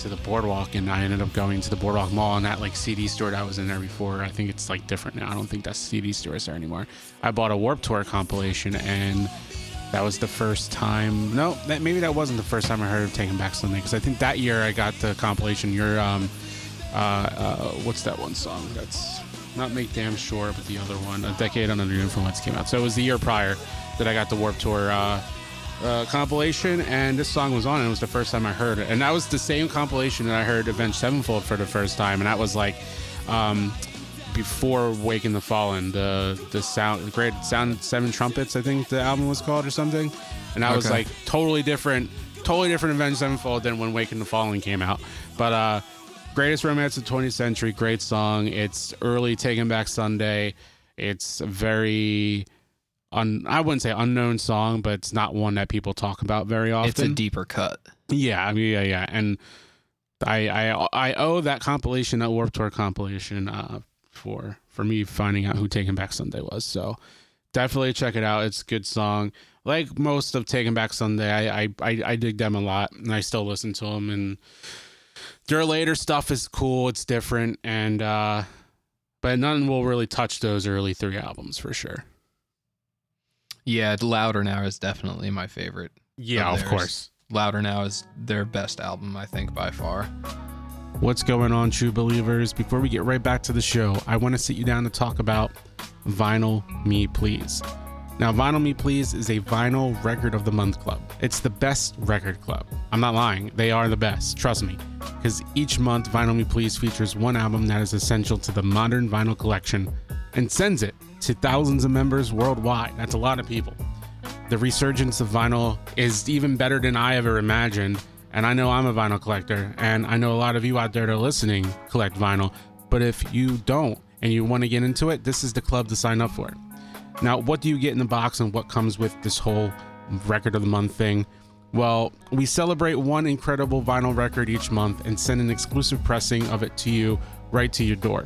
to 0.00 0.08
the 0.08 0.16
boardwalk 0.16 0.74
and 0.74 0.90
I 0.90 1.02
ended 1.02 1.20
up 1.20 1.32
going 1.32 1.60
to 1.60 1.70
the 1.70 1.76
boardwalk 1.76 2.12
mall 2.12 2.36
and 2.36 2.46
that 2.46 2.60
like 2.60 2.76
CD 2.76 3.08
store 3.08 3.30
that 3.30 3.40
I 3.40 3.42
was 3.42 3.58
in 3.58 3.66
there 3.66 3.80
before 3.80 4.22
I 4.22 4.28
think 4.28 4.48
it's 4.48 4.70
like 4.70 4.86
different 4.86 5.16
now. 5.16 5.30
I 5.30 5.34
don't 5.34 5.46
think 5.46 5.64
that 5.64 5.76
CD 5.76 6.12
store 6.12 6.36
is 6.36 6.46
there 6.46 6.54
anymore. 6.54 6.86
I 7.22 7.30
bought 7.30 7.50
a 7.50 7.56
Warped 7.56 7.82
Tour 7.82 8.04
compilation 8.04 8.76
and 8.76 9.28
that 9.92 10.02
was 10.02 10.18
the 10.18 10.28
first 10.28 10.70
time 10.70 11.34
no 11.34 11.54
that 11.66 11.82
maybe 11.82 12.00
that 12.00 12.14
wasn't 12.14 12.36
the 12.36 12.44
first 12.44 12.68
time 12.68 12.82
I 12.82 12.88
heard 12.88 13.04
of 13.04 13.14
Taking 13.14 13.36
Back 13.36 13.54
Sunday 13.54 13.76
because 13.76 13.94
I 13.94 13.98
think 13.98 14.18
that 14.18 14.38
year 14.38 14.62
I 14.62 14.72
got 14.72 14.94
the 14.94 15.14
compilation 15.14 15.72
your 15.72 15.98
um 15.98 16.28
uh, 16.92 16.96
uh 16.96 17.56
what's 17.84 18.02
that 18.02 18.18
one 18.18 18.34
song 18.34 18.66
that's 18.74 19.20
not 19.56 19.72
Make 19.72 19.92
Damn 19.92 20.16
Sure 20.16 20.52
but 20.52 20.66
the 20.66 20.78
other 20.78 20.94
one 20.96 21.24
A 21.24 21.32
Decade 21.38 21.70
Under 21.70 21.84
the 21.84 22.00
Influence 22.00 22.40
came 22.40 22.54
out 22.54 22.68
so 22.68 22.78
it 22.78 22.82
was 22.82 22.94
the 22.94 23.02
year 23.02 23.18
prior 23.18 23.56
that 23.98 24.06
I 24.06 24.14
got 24.14 24.30
the 24.30 24.36
Warped 24.36 24.60
Tour 24.60 24.90
uh 24.90 25.20
uh, 25.82 26.04
compilation, 26.06 26.80
and 26.82 27.18
this 27.18 27.28
song 27.28 27.54
was 27.54 27.66
on. 27.66 27.78
And 27.78 27.86
it 27.86 27.90
was 27.90 28.00
the 28.00 28.06
first 28.06 28.32
time 28.32 28.46
I 28.46 28.52
heard 28.52 28.78
it, 28.78 28.90
and 28.90 29.00
that 29.00 29.10
was 29.10 29.26
the 29.26 29.38
same 29.38 29.68
compilation 29.68 30.26
that 30.26 30.34
I 30.34 30.44
heard 30.44 30.68
Avenged 30.68 30.96
Sevenfold 30.96 31.44
for 31.44 31.56
the 31.56 31.66
first 31.66 31.96
time, 31.96 32.20
and 32.20 32.26
that 32.26 32.38
was 32.38 32.56
like 32.56 32.76
um, 33.28 33.72
before 34.34 34.92
Waking 34.92 35.32
the 35.32 35.40
Fallen. 35.40 35.92
The 35.92 36.40
the 36.50 36.62
sound, 36.62 37.06
the 37.06 37.10
great 37.10 37.34
sound 37.44 37.82
seven 37.82 38.10
trumpets, 38.10 38.56
I 38.56 38.62
think 38.62 38.88
the 38.88 39.00
album 39.00 39.28
was 39.28 39.40
called 39.40 39.66
or 39.66 39.70
something, 39.70 40.10
and 40.54 40.64
that 40.64 40.74
was 40.74 40.90
like 40.90 41.06
totally 41.24 41.62
different, 41.62 42.10
totally 42.38 42.68
different 42.68 42.94
Avenged 42.94 43.18
Sevenfold 43.18 43.62
than 43.62 43.78
when 43.78 43.92
Waking 43.92 44.18
the 44.18 44.24
Fallen 44.24 44.60
came 44.60 44.82
out. 44.82 45.00
But 45.36 45.52
uh, 45.52 45.80
greatest 46.38 46.62
romance 46.62 46.96
of 46.96 47.04
the 47.04 47.10
20th 47.10 47.32
century, 47.32 47.72
great 47.72 48.00
song. 48.00 48.46
It's 48.46 48.94
early 49.02 49.34
Taking 49.34 49.66
Back 49.66 49.88
Sunday. 49.88 50.54
It's 50.96 51.40
very 51.40 52.46
un, 53.10 53.44
I 53.48 53.60
wouldn't 53.60 53.82
say 53.82 53.90
unknown 53.90 54.38
song, 54.38 54.80
but 54.80 54.92
it's 54.92 55.12
not 55.12 55.34
one 55.34 55.56
that 55.56 55.68
people 55.68 55.94
talk 55.94 56.22
about 56.22 56.46
very 56.46 56.70
often. 56.70 56.90
It's 56.90 57.00
a 57.00 57.08
deeper 57.08 57.44
cut. 57.44 57.80
yeah, 58.08 58.46
I 58.46 58.52
mean, 58.52 58.72
yeah, 58.72 58.82
yeah, 58.82 59.06
and 59.08 59.36
I 60.24 60.48
I 60.48 60.86
I 60.92 61.14
owe 61.14 61.40
that 61.40 61.60
compilation, 61.60 62.20
that 62.20 62.30
Warped 62.30 62.54
Tour 62.54 62.70
compilation, 62.70 63.48
uh, 63.48 63.80
for 64.12 64.58
for 64.68 64.84
me 64.84 65.02
finding 65.02 65.44
out 65.44 65.56
who 65.56 65.66
Taking 65.66 65.96
Back 65.96 66.12
Sunday 66.12 66.40
was. 66.40 66.64
So 66.64 66.94
definitely 67.52 67.94
check 67.94 68.14
it 68.14 68.22
out. 68.22 68.44
It's 68.44 68.62
a 68.62 68.64
good 68.64 68.86
song. 68.86 69.32
Like 69.64 69.98
most 69.98 70.36
of 70.36 70.46
Taking 70.46 70.72
Back 70.72 70.92
Sunday, 70.92 71.32
I 71.32 71.62
I 71.62 71.68
I, 71.82 72.02
I 72.06 72.14
dig 72.14 72.38
them 72.38 72.54
a 72.54 72.60
lot, 72.60 72.92
and 72.92 73.12
I 73.12 73.22
still 73.22 73.44
listen 73.44 73.72
to 73.72 73.86
them. 73.86 74.08
And 74.08 74.38
their 75.48 75.64
later 75.64 75.94
stuff 75.94 76.30
is 76.30 76.46
cool. 76.48 76.88
It's 76.88 77.04
different, 77.04 77.58
and 77.64 78.00
uh, 78.00 78.44
but 79.20 79.38
none 79.38 79.66
will 79.66 79.84
really 79.84 80.06
touch 80.06 80.40
those 80.40 80.66
early 80.66 80.94
three 80.94 81.16
albums 81.16 81.58
for 81.58 81.72
sure. 81.74 82.04
Yeah, 83.64 83.96
Louder 84.00 84.44
Now 84.44 84.62
is 84.62 84.78
definitely 84.78 85.30
my 85.30 85.46
favorite. 85.46 85.92
Yeah, 86.16 86.50
Of 86.52 86.62
of 86.62 86.66
course. 86.68 87.10
Louder 87.30 87.60
Now 87.60 87.82
is 87.82 88.06
their 88.16 88.44
best 88.46 88.80
album, 88.80 89.16
I 89.16 89.26
think, 89.26 89.52
by 89.52 89.70
far. 89.70 90.04
What's 91.00 91.22
going 91.22 91.52
on, 91.52 91.70
true 91.70 91.92
believers? 91.92 92.52
Before 92.52 92.80
we 92.80 92.88
get 92.88 93.04
right 93.04 93.22
back 93.22 93.42
to 93.44 93.52
the 93.52 93.60
show, 93.60 93.96
I 94.06 94.16
want 94.16 94.34
to 94.34 94.38
sit 94.38 94.56
you 94.56 94.64
down 94.64 94.84
to 94.84 94.90
talk 94.90 95.18
about 95.18 95.52
Vinyl 96.06 96.64
Me 96.86 97.06
Please. 97.06 97.62
Now, 98.18 98.32
Vinyl 98.32 98.60
Me 98.60 98.74
Please 98.74 99.14
is 99.14 99.30
a 99.30 99.38
vinyl 99.38 100.02
record 100.02 100.34
of 100.34 100.44
the 100.44 100.50
month 100.50 100.80
club. 100.80 101.00
It's 101.20 101.38
the 101.38 101.50
best 101.50 101.94
record 101.98 102.40
club. 102.40 102.66
I'm 102.90 102.98
not 102.98 103.14
lying, 103.14 103.52
they 103.54 103.70
are 103.70 103.88
the 103.88 103.96
best, 103.96 104.36
trust 104.36 104.64
me. 104.64 104.76
Because 104.98 105.40
each 105.54 105.78
month, 105.78 106.10
Vinyl 106.10 106.34
Me 106.34 106.42
Please 106.42 106.76
features 106.76 107.14
one 107.14 107.36
album 107.36 107.68
that 107.68 107.80
is 107.80 107.92
essential 107.92 108.36
to 108.38 108.50
the 108.50 108.62
modern 108.62 109.08
vinyl 109.08 109.38
collection 109.38 109.92
and 110.34 110.50
sends 110.50 110.82
it 110.82 110.96
to 111.20 111.34
thousands 111.34 111.84
of 111.84 111.92
members 111.92 112.32
worldwide. 112.32 112.92
That's 112.96 113.14
a 113.14 113.18
lot 113.18 113.38
of 113.38 113.46
people. 113.46 113.74
The 114.48 114.58
resurgence 114.58 115.20
of 115.20 115.28
vinyl 115.28 115.78
is 115.96 116.28
even 116.28 116.56
better 116.56 116.80
than 116.80 116.96
I 116.96 117.14
ever 117.14 117.38
imagined. 117.38 118.02
And 118.32 118.44
I 118.44 118.52
know 118.52 118.68
I'm 118.68 118.86
a 118.86 118.92
vinyl 118.92 119.20
collector, 119.22 119.74
and 119.78 120.04
I 120.04 120.16
know 120.16 120.32
a 120.32 120.36
lot 120.36 120.56
of 120.56 120.64
you 120.64 120.78
out 120.78 120.92
there 120.92 121.06
that 121.06 121.12
are 121.12 121.16
listening 121.16 121.66
collect 121.88 122.16
vinyl. 122.16 122.52
But 122.90 123.00
if 123.00 123.32
you 123.32 123.58
don't 123.58 123.98
and 124.22 124.32
you 124.32 124.44
want 124.44 124.64
to 124.64 124.68
get 124.68 124.82
into 124.82 125.10
it, 125.10 125.22
this 125.22 125.44
is 125.44 125.52
the 125.52 125.60
club 125.60 125.88
to 125.88 125.96
sign 125.96 126.20
up 126.20 126.32
for. 126.32 126.52
Now, 127.20 127.38
what 127.38 127.60
do 127.60 127.68
you 127.68 127.78
get 127.78 127.92
in 127.92 127.98
the 127.98 128.04
box 128.04 128.40
and 128.40 128.52
what 128.52 128.68
comes 128.68 128.98
with 128.98 129.20
this 129.22 129.38
whole 129.38 129.72
record 130.26 130.54
of 130.54 130.62
the 130.62 130.68
month 130.68 130.94
thing? 130.94 131.26
Well, 131.72 132.12
we 132.30 132.46
celebrate 132.46 132.94
one 132.94 133.26
incredible 133.26 133.82
vinyl 133.82 134.16
record 134.16 134.48
each 134.48 134.70
month 134.70 135.04
and 135.04 135.18
send 135.18 135.40
an 135.40 135.50
exclusive 135.50 136.02
pressing 136.04 136.46
of 136.48 136.62
it 136.62 136.76
to 136.78 136.90
you 136.90 137.18
right 137.50 137.72
to 137.72 137.84
your 137.84 137.96
door. 137.96 138.24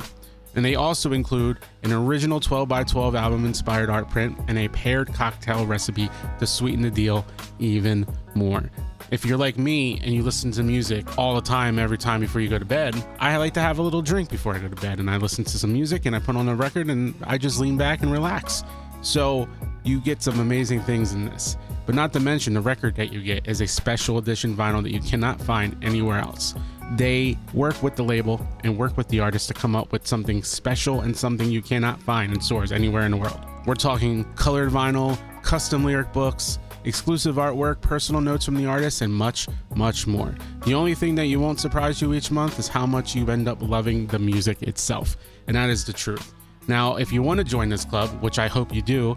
And 0.55 0.63
they 0.63 0.75
also 0.75 1.13
include 1.13 1.59
an 1.81 1.91
original 1.91 2.39
12 2.39 2.69
by 2.69 2.83
12 2.83 3.15
album 3.15 3.45
inspired 3.45 3.89
art 3.89 4.09
print 4.09 4.37
and 4.47 4.57
a 4.59 4.67
paired 4.67 5.11
cocktail 5.13 5.65
recipe 5.65 6.09
to 6.39 6.45
sweeten 6.45 6.83
the 6.83 6.91
deal 6.91 7.25
even 7.59 8.05
more. 8.35 8.69
If 9.11 9.25
you're 9.25 9.37
like 9.37 9.57
me 9.57 9.99
and 10.03 10.13
you 10.13 10.23
listen 10.23 10.51
to 10.51 10.63
music 10.63 11.17
all 11.17 11.35
the 11.35 11.41
time, 11.41 11.77
every 11.77 11.97
time 11.97 12.21
before 12.21 12.41
you 12.41 12.49
go 12.49 12.57
to 12.57 12.65
bed, 12.65 12.95
I 13.19 13.35
like 13.37 13.53
to 13.55 13.59
have 13.59 13.79
a 13.79 13.81
little 13.81 14.01
drink 14.01 14.29
before 14.29 14.55
I 14.55 14.59
go 14.59 14.67
to 14.67 14.81
bed 14.81 14.99
and 14.99 15.09
I 15.09 15.17
listen 15.17 15.43
to 15.45 15.57
some 15.57 15.73
music 15.73 16.05
and 16.05 16.15
I 16.15 16.19
put 16.19 16.35
on 16.35 16.47
a 16.47 16.55
record 16.55 16.89
and 16.89 17.13
I 17.23 17.37
just 17.37 17.59
lean 17.59 17.77
back 17.77 18.01
and 18.01 18.11
relax. 18.11 18.63
So 19.03 19.47
you 19.83 19.99
get 19.99 20.23
some 20.23 20.39
amazing 20.39 20.81
things 20.81 21.13
in 21.13 21.25
this. 21.25 21.57
But 21.85 21.95
not 21.95 22.13
to 22.13 22.19
mention, 22.19 22.53
the 22.53 22.61
record 22.61 22.95
that 22.95 23.11
you 23.11 23.21
get 23.21 23.47
is 23.47 23.59
a 23.61 23.67
special 23.67 24.17
edition 24.17 24.55
vinyl 24.55 24.81
that 24.81 24.91
you 24.91 25.01
cannot 25.01 25.41
find 25.41 25.75
anywhere 25.83 26.19
else. 26.19 26.55
They 26.95 27.37
work 27.53 27.83
with 27.83 27.95
the 27.95 28.03
label 28.03 28.45
and 28.63 28.77
work 28.77 28.95
with 28.95 29.09
the 29.09 29.19
artist 29.19 29.49
to 29.49 29.53
come 29.53 29.75
up 29.75 29.91
with 29.91 30.07
something 30.07 30.41
special 30.43 31.01
and 31.01 31.15
something 31.15 31.49
you 31.49 31.61
cannot 31.61 32.01
find 32.01 32.33
in 32.33 32.39
stores 32.39 32.71
anywhere 32.71 33.03
in 33.03 33.11
the 33.11 33.17
world. 33.17 33.39
We're 33.65 33.75
talking 33.75 34.23
colored 34.35 34.69
vinyl, 34.69 35.17
custom 35.41 35.83
lyric 35.83 36.13
books, 36.13 36.59
exclusive 36.85 37.35
artwork, 37.35 37.81
personal 37.81 38.21
notes 38.21 38.45
from 38.45 38.55
the 38.55 38.65
artist, 38.65 39.01
and 39.01 39.13
much, 39.13 39.47
much 39.75 40.07
more. 40.07 40.35
The 40.65 40.73
only 40.73 40.95
thing 40.95 41.15
that 41.15 41.27
you 41.27 41.39
won't 41.39 41.59
surprise 41.59 42.01
you 42.01 42.13
each 42.13 42.31
month 42.31 42.59
is 42.59 42.67
how 42.69 42.85
much 42.85 43.15
you 43.15 43.29
end 43.29 43.47
up 43.49 43.61
loving 43.61 44.07
the 44.07 44.19
music 44.19 44.63
itself. 44.63 45.17
And 45.47 45.55
that 45.57 45.69
is 45.69 45.83
the 45.83 45.93
truth. 45.93 46.33
Now, 46.67 46.95
if 46.95 47.11
you 47.11 47.21
want 47.21 47.39
to 47.39 47.43
join 47.43 47.69
this 47.69 47.85
club, 47.85 48.09
which 48.21 48.39
I 48.39 48.47
hope 48.47 48.73
you 48.73 48.81
do, 48.81 49.15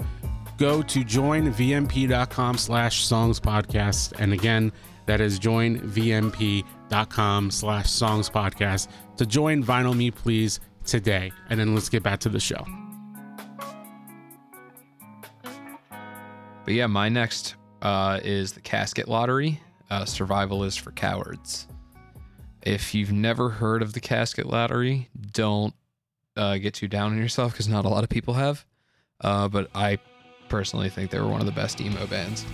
go 0.59 0.83
to 0.83 1.01
joinvmp.com 1.01 2.59
slash 2.59 3.05
songs 3.05 3.41
podcast. 3.41 4.13
And 4.19 4.33
again, 4.33 4.73
that 5.07 5.21
is 5.21 5.39
joinvmp.com 5.39 7.51
slash 7.51 7.91
songs 7.91 8.29
podcast 8.29 8.89
to 9.17 9.27
join 9.27 9.63
Vinyl 9.63 9.97
Me 9.97 10.11
Please 10.11 10.61
today. 10.85 11.31
And 11.49 11.59
then 11.61 11.75
let's 11.75 11.89
get 11.89 12.03
back 12.03 12.19
to 12.21 12.29
the 12.29 12.41
show. 12.41 12.65
But 16.65 16.75
yeah, 16.75 16.89
my 16.89 17.09
next 17.09 17.55
uh, 17.83 18.21
is 18.25 18.53
the 18.53 18.61
Casket 18.61 19.09
Lottery. 19.09 19.61
uh, 19.91 20.05
Survival 20.05 20.65
is 20.65 20.75
for 20.77 20.91
Cowards. 20.91 21.69
If 22.63 22.93
you've 22.93 23.13
never 23.13 23.51
heard 23.51 23.83
of 23.83 23.93
the 23.93 24.01
Casket 24.01 24.47
Lottery, 24.47 25.09
don't 25.33 25.75
uh, 26.37 26.59
get 26.59 26.75
too 26.75 26.89
down 26.89 27.13
on 27.13 27.19
yourself 27.19 27.53
because 27.53 27.69
not 27.69 27.85
a 27.85 27.89
lot 27.89 28.05
of 28.05 28.11
people 28.11 28.35
have. 28.35 28.65
Uh, 29.21 29.49
but 29.49 29.71
I 29.75 29.99
personally 30.49 30.89
think 30.89 31.11
they 31.11 31.19
were 31.19 31.29
one 31.29 31.41
of 31.41 31.47
the 31.47 31.53
best 31.53 31.81
emo 31.81 32.07
bands. 32.07 32.45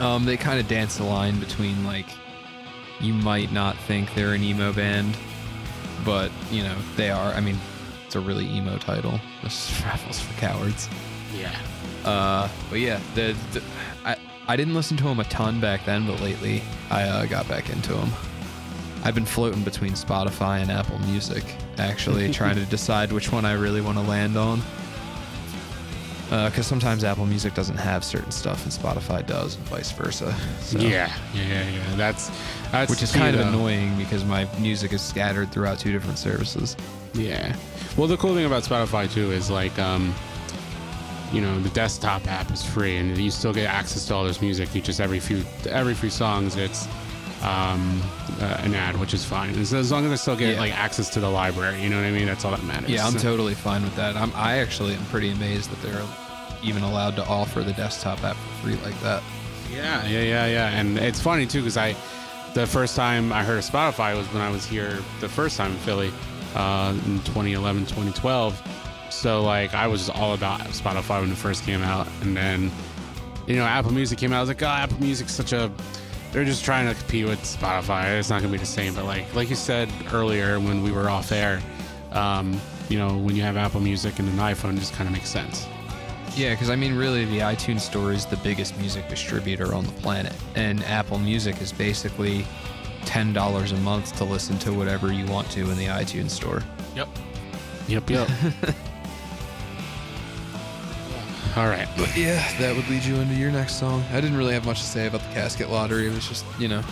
Um, 0.00 0.24
they 0.24 0.36
kind 0.36 0.58
of 0.58 0.68
dance 0.68 0.96
the 0.96 1.04
line 1.04 1.38
between 1.38 1.84
like 1.84 2.06
you 3.00 3.12
might 3.12 3.52
not 3.52 3.76
think 3.76 4.14
they're 4.14 4.34
an 4.34 4.42
emo 4.42 4.72
band, 4.72 5.16
but 6.04 6.30
you 6.50 6.62
know 6.62 6.76
they 6.96 7.10
are. 7.10 7.32
I 7.32 7.40
mean, 7.40 7.58
it's 8.06 8.16
a 8.16 8.20
really 8.20 8.46
emo 8.46 8.78
title. 8.78 9.20
This 9.42 9.72
raffles 9.84 10.20
for 10.20 10.32
Cowards. 10.38 10.88
Yeah. 11.36 11.52
Uh, 12.04 12.48
but 12.70 12.78
yeah, 12.78 13.00
the, 13.16 13.36
the 13.52 13.62
I 14.04 14.16
I 14.46 14.56
didn't 14.56 14.74
listen 14.74 14.96
to 14.98 15.04
them 15.04 15.18
a 15.18 15.24
ton 15.24 15.60
back 15.60 15.84
then, 15.84 16.06
but 16.06 16.20
lately 16.20 16.62
I 16.90 17.02
uh, 17.02 17.26
got 17.26 17.48
back 17.48 17.70
into 17.70 17.92
them. 17.92 18.10
I've 19.04 19.16
been 19.16 19.24
floating 19.24 19.62
between 19.62 19.92
Spotify 19.92 20.60
and 20.62 20.70
Apple 20.70 21.00
Music, 21.00 21.42
actually 21.78 22.30
trying 22.32 22.56
to 22.56 22.64
decide 22.66 23.12
which 23.12 23.32
one 23.32 23.44
I 23.44 23.52
really 23.52 23.80
want 23.80 23.98
to 23.98 24.04
land 24.04 24.36
on. 24.36 24.62
Because 26.30 26.66
sometimes 26.66 27.04
Apple 27.04 27.26
Music 27.26 27.52
doesn't 27.52 27.76
have 27.76 28.02
certain 28.02 28.30
stuff 28.30 28.64
and 28.64 28.72
Spotify 28.72 29.26
does, 29.26 29.56
and 29.56 29.64
vice 29.66 29.92
versa. 29.92 30.34
So, 30.60 30.78
Yeah, 30.78 31.14
yeah, 31.34 31.68
yeah. 31.68 31.96
That's 31.96 32.30
that's 32.70 32.90
Which 32.90 33.02
is 33.02 33.12
kind 33.12 33.36
of 33.36 33.42
uh, 33.42 33.50
annoying 33.50 33.98
because 33.98 34.24
my 34.24 34.48
music 34.58 34.94
is 34.94 35.02
scattered 35.02 35.52
throughout 35.52 35.78
two 35.78 35.92
different 35.92 36.18
services. 36.18 36.74
Yeah. 37.12 37.54
Well, 37.98 38.06
the 38.08 38.16
cool 38.16 38.34
thing 38.34 38.46
about 38.46 38.62
Spotify 38.62 39.12
too 39.12 39.30
is 39.30 39.50
like, 39.50 39.78
um, 39.78 40.14
you 41.32 41.42
know, 41.42 41.60
the 41.60 41.68
desktop 41.70 42.26
app 42.26 42.50
is 42.50 42.64
free, 42.64 42.96
and 42.96 43.16
you 43.18 43.30
still 43.30 43.52
get 43.52 43.66
access 43.66 44.06
to 44.06 44.14
all 44.14 44.24
this 44.24 44.40
music. 44.40 44.74
You 44.74 44.80
just 44.80 45.00
every 45.00 45.20
few 45.20 45.44
every 45.68 45.92
few 45.92 46.08
songs, 46.08 46.56
it's 46.56 46.88
um, 47.42 48.00
uh, 48.40 48.60
an 48.62 48.74
ad, 48.74 48.98
which 48.98 49.14
is 49.14 49.24
fine. 49.24 49.54
As, 49.58 49.72
as 49.74 49.90
long 49.90 50.04
as 50.06 50.12
I 50.12 50.14
still 50.16 50.36
get 50.36 50.54
Yeah. 50.54 50.60
like 50.60 50.72
access 50.78 51.10
to 51.10 51.20
the 51.20 51.28
library, 51.28 51.82
you 51.82 51.88
know 51.90 51.96
what 51.96 52.04
I 52.06 52.10
mean? 52.10 52.26
That's 52.26 52.44
all 52.44 52.50
that 52.52 52.62
matters. 52.64 52.90
Yeah, 52.90 53.06
I'm 53.06 53.12
So- 53.14 53.18
totally 53.20 53.54
fine 53.54 53.82
with 53.82 53.94
that. 53.96 54.16
I'm, 54.16 54.32
I 54.34 54.58
actually 54.58 54.94
am 54.94 55.04
pretty 55.06 55.30
amazed 55.30 55.70
that 55.70 55.82
they're 55.82 56.02
even 56.62 56.82
allowed 56.82 57.16
to 57.16 57.24
offer 57.26 57.62
the 57.62 57.72
desktop 57.72 58.22
app 58.24 58.36
for 58.36 58.66
free 58.66 58.76
like 58.84 58.98
that. 59.00 59.22
Yeah, 59.72 60.06
yeah, 60.06 60.22
yeah, 60.22 60.46
yeah. 60.46 60.68
And 60.70 60.98
it's 60.98 61.20
funny 61.20 61.46
too 61.46 61.60
because 61.60 61.76
I, 61.76 61.96
the 62.54 62.66
first 62.66 62.94
time 62.94 63.32
I 63.32 63.42
heard 63.42 63.58
of 63.58 63.64
Spotify 63.64 64.16
was 64.16 64.26
when 64.32 64.42
I 64.42 64.50
was 64.50 64.64
here 64.66 64.98
the 65.20 65.28
first 65.28 65.56
time 65.56 65.72
in 65.72 65.78
Philly, 65.78 66.12
uh, 66.54 66.92
in 67.06 67.18
2011, 67.20 67.86
2012. 67.86 68.60
So 69.10 69.42
like 69.42 69.74
I 69.74 69.86
was 69.86 70.08
all 70.10 70.34
about 70.34 70.60
Spotify 70.68 71.20
when 71.20 71.32
it 71.32 71.36
first 71.38 71.64
came 71.64 71.82
out, 71.82 72.06
and 72.20 72.36
then, 72.36 72.70
you 73.46 73.56
know, 73.56 73.64
Apple 73.64 73.92
Music 73.92 74.18
came 74.18 74.32
out. 74.32 74.36
I 74.38 74.40
was 74.40 74.48
like, 74.50 74.62
oh, 74.62 74.66
Apple 74.66 75.00
Music's 75.00 75.32
such 75.32 75.52
a, 75.52 75.70
they're 76.32 76.44
just 76.44 76.64
trying 76.64 76.88
to 76.88 76.94
compete 76.94 77.26
with 77.26 77.40
Spotify. 77.42 78.18
It's 78.18 78.30
not 78.30 78.40
gonna 78.40 78.52
be 78.52 78.58
the 78.58 78.66
same. 78.66 78.94
But 78.94 79.04
like, 79.04 79.32
like 79.34 79.50
you 79.50 79.56
said 79.56 79.90
earlier 80.12 80.58
when 80.58 80.82
we 80.82 80.90
were 80.90 81.08
off 81.08 81.30
air, 81.30 81.60
um, 82.12 82.60
you 82.88 82.98
know, 82.98 83.16
when 83.16 83.36
you 83.36 83.42
have 83.42 83.56
Apple 83.56 83.80
Music 83.80 84.18
and 84.18 84.28
an 84.28 84.36
iPhone, 84.36 84.76
it 84.76 84.80
just 84.80 84.94
kind 84.94 85.06
of 85.06 85.12
makes 85.12 85.28
sense. 85.28 85.66
Yeah, 86.34 86.54
because 86.54 86.70
I 86.70 86.76
mean, 86.76 86.94
really, 86.96 87.26
the 87.26 87.40
iTunes 87.40 87.80
Store 87.80 88.12
is 88.12 88.24
the 88.24 88.38
biggest 88.38 88.76
music 88.78 89.08
distributor 89.08 89.74
on 89.74 89.84
the 89.84 89.92
planet, 89.92 90.32
and 90.54 90.82
Apple 90.84 91.18
Music 91.18 91.60
is 91.60 91.72
basically 91.72 92.46
ten 93.04 93.34
dollars 93.34 93.72
a 93.72 93.76
month 93.78 94.16
to 94.16 94.24
listen 94.24 94.58
to 94.60 94.72
whatever 94.72 95.12
you 95.12 95.26
want 95.26 95.50
to 95.50 95.70
in 95.70 95.76
the 95.76 95.86
iTunes 95.86 96.30
Store. 96.30 96.62
Yep. 96.96 97.08
Yep. 97.88 98.10
Yep. 98.10 98.28
All 101.54 101.68
right. 101.68 101.86
But 101.98 102.16
yeah, 102.16 102.42
that 102.60 102.74
would 102.74 102.88
lead 102.88 103.04
you 103.04 103.16
into 103.16 103.34
your 103.34 103.50
next 103.50 103.78
song. 103.78 104.02
I 104.10 104.22
didn't 104.22 104.38
really 104.38 104.54
have 104.54 104.64
much 104.64 104.80
to 104.80 104.86
say 104.86 105.06
about 105.06 105.20
the 105.20 105.34
Casket 105.34 105.68
Lottery. 105.68 106.06
It 106.06 106.14
was 106.14 106.26
just, 106.26 106.46
you 106.58 106.66
know, 106.66 106.82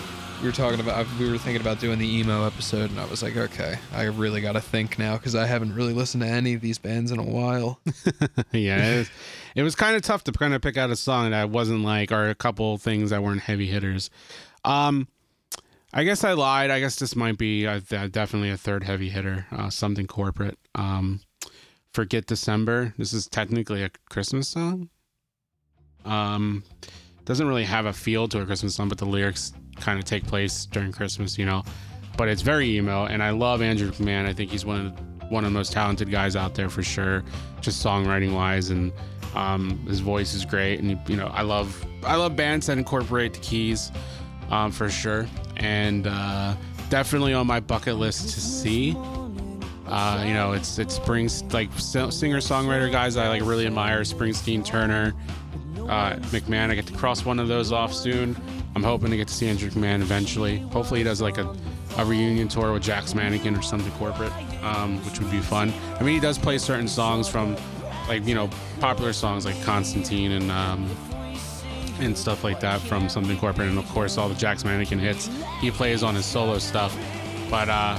we 0.42 0.46
were 0.46 0.52
talking 0.52 0.80
about, 0.80 1.06
we 1.18 1.30
were 1.30 1.38
thinking 1.38 1.62
about 1.62 1.80
doing 1.80 1.98
the 1.98 2.06
emo 2.06 2.46
episode, 2.46 2.90
and 2.90 3.00
I 3.00 3.06
was 3.06 3.22
like, 3.22 3.38
okay, 3.38 3.78
I 3.94 4.04
really 4.04 4.42
got 4.42 4.52
to 4.52 4.60
think 4.60 4.98
now 4.98 5.16
because 5.16 5.34
I 5.34 5.46
haven't 5.46 5.74
really 5.74 5.94
listened 5.94 6.22
to 6.24 6.28
any 6.28 6.52
of 6.52 6.60
these 6.60 6.76
bands 6.76 7.10
in 7.10 7.18
a 7.18 7.22
while. 7.22 7.80
yeah, 8.52 8.84
it 8.84 8.98
was, 8.98 9.10
it 9.54 9.62
was 9.62 9.74
kind 9.74 9.96
of 9.96 10.02
tough 10.02 10.24
to 10.24 10.32
kind 10.32 10.52
of 10.52 10.60
pick 10.60 10.76
out 10.76 10.90
a 10.90 10.96
song 10.96 11.30
that 11.30 11.48
wasn't 11.48 11.80
like, 11.80 12.12
or 12.12 12.28
a 12.28 12.34
couple 12.34 12.76
things 12.76 13.10
that 13.10 13.22
weren't 13.22 13.40
heavy 13.40 13.66
hitters. 13.66 14.10
Um, 14.62 15.08
I 15.94 16.04
guess 16.04 16.22
I 16.22 16.34
lied. 16.34 16.70
I 16.70 16.80
guess 16.80 16.96
this 16.96 17.16
might 17.16 17.38
be 17.38 17.66
uh, 17.66 17.80
th- 17.80 18.12
definitely 18.12 18.50
a 18.50 18.58
third 18.58 18.84
heavy 18.84 19.08
hitter, 19.08 19.46
uh, 19.50 19.70
something 19.70 20.06
corporate. 20.06 20.58
Um, 20.74 21.20
Forget 21.92 22.26
December. 22.26 22.94
This 22.98 23.12
is 23.12 23.26
technically 23.26 23.82
a 23.82 23.90
Christmas 24.08 24.48
song. 24.48 24.90
Um, 26.04 26.62
doesn't 27.24 27.46
really 27.46 27.64
have 27.64 27.86
a 27.86 27.92
feel 27.92 28.28
to 28.28 28.40
a 28.40 28.46
Christmas 28.46 28.74
song, 28.74 28.88
but 28.88 28.98
the 28.98 29.06
lyrics 29.06 29.52
kind 29.76 29.98
of 29.98 30.04
take 30.04 30.24
place 30.26 30.66
during 30.66 30.92
Christmas, 30.92 31.36
you 31.36 31.46
know. 31.46 31.62
But 32.16 32.28
it's 32.28 32.42
very 32.42 32.76
emo, 32.76 33.06
and 33.06 33.22
I 33.22 33.30
love 33.30 33.62
Andrew 33.62 33.90
McMahon. 33.90 34.26
I 34.26 34.32
think 34.32 34.50
he's 34.50 34.64
one 34.64 34.86
of 34.86 34.96
the, 34.96 35.02
one 35.26 35.44
of 35.44 35.52
the 35.52 35.58
most 35.58 35.72
talented 35.72 36.10
guys 36.10 36.36
out 36.36 36.54
there 36.54 36.68
for 36.68 36.82
sure, 36.82 37.24
just 37.60 37.84
songwriting 37.84 38.34
wise, 38.34 38.70
and 38.70 38.92
um, 39.34 39.78
his 39.86 40.00
voice 40.00 40.34
is 40.34 40.44
great. 40.44 40.80
And 40.80 40.98
you 41.08 41.16
know, 41.16 41.28
I 41.28 41.42
love 41.42 41.84
I 42.04 42.16
love 42.16 42.36
bands 42.36 42.66
that 42.66 42.78
incorporate 42.78 43.34
the 43.34 43.40
keys, 43.40 43.90
um, 44.50 44.70
for 44.70 44.88
sure, 44.90 45.26
and 45.56 46.06
uh, 46.06 46.54
definitely 46.88 47.34
on 47.34 47.46
my 47.46 47.60
bucket 47.60 47.96
list 47.96 48.30
to 48.34 48.40
see. 48.40 48.96
Uh, 49.90 50.22
you 50.24 50.34
know, 50.34 50.52
it's 50.52 50.78
it's 50.78 50.98
brings 51.00 51.42
like 51.52 51.68
singer 51.76 52.38
songwriter 52.38 52.90
guys 52.90 53.16
I 53.16 53.28
like 53.28 53.42
really 53.42 53.66
admire 53.66 54.00
Springsteen, 54.02 54.64
Turner, 54.64 55.12
uh, 55.78 56.14
McMahon. 56.30 56.70
I 56.70 56.76
get 56.76 56.86
to 56.86 56.94
cross 56.94 57.24
one 57.24 57.40
of 57.40 57.48
those 57.48 57.72
off 57.72 57.92
soon. 57.92 58.36
I'm 58.76 58.84
hoping 58.84 59.10
to 59.10 59.16
get 59.16 59.26
to 59.28 59.34
see 59.34 59.48
Andrew 59.48 59.68
McMahon 59.68 60.00
eventually. 60.00 60.58
Hopefully, 60.58 61.00
he 61.00 61.04
does 61.04 61.20
like 61.20 61.38
a, 61.38 61.56
a 61.98 62.04
reunion 62.04 62.46
tour 62.46 62.72
with 62.72 62.84
Jack's 62.84 63.16
Mannequin 63.16 63.56
or 63.56 63.62
something 63.62 63.90
corporate, 63.92 64.32
um, 64.62 65.04
which 65.04 65.18
would 65.18 65.30
be 65.30 65.40
fun. 65.40 65.72
I 65.98 66.04
mean, 66.04 66.14
he 66.14 66.20
does 66.20 66.38
play 66.38 66.58
certain 66.58 66.86
songs 66.86 67.28
from 67.28 67.56
like 68.06 68.24
you 68.26 68.34
know 68.34 68.48
popular 68.78 69.12
songs 69.12 69.44
like 69.44 69.60
Constantine 69.64 70.32
and 70.32 70.52
um, 70.52 70.88
and 71.98 72.16
stuff 72.16 72.44
like 72.44 72.60
that 72.60 72.80
from 72.80 73.08
something 73.08 73.36
corporate, 73.38 73.68
and 73.68 73.78
of 73.78 73.88
course 73.88 74.18
all 74.18 74.28
the 74.28 74.36
Jack's 74.36 74.64
Mannequin 74.64 75.00
hits 75.00 75.28
he 75.60 75.72
plays 75.72 76.04
on 76.04 76.14
his 76.14 76.26
solo 76.26 76.58
stuff. 76.58 76.96
But 77.50 77.68
uh, 77.68 77.98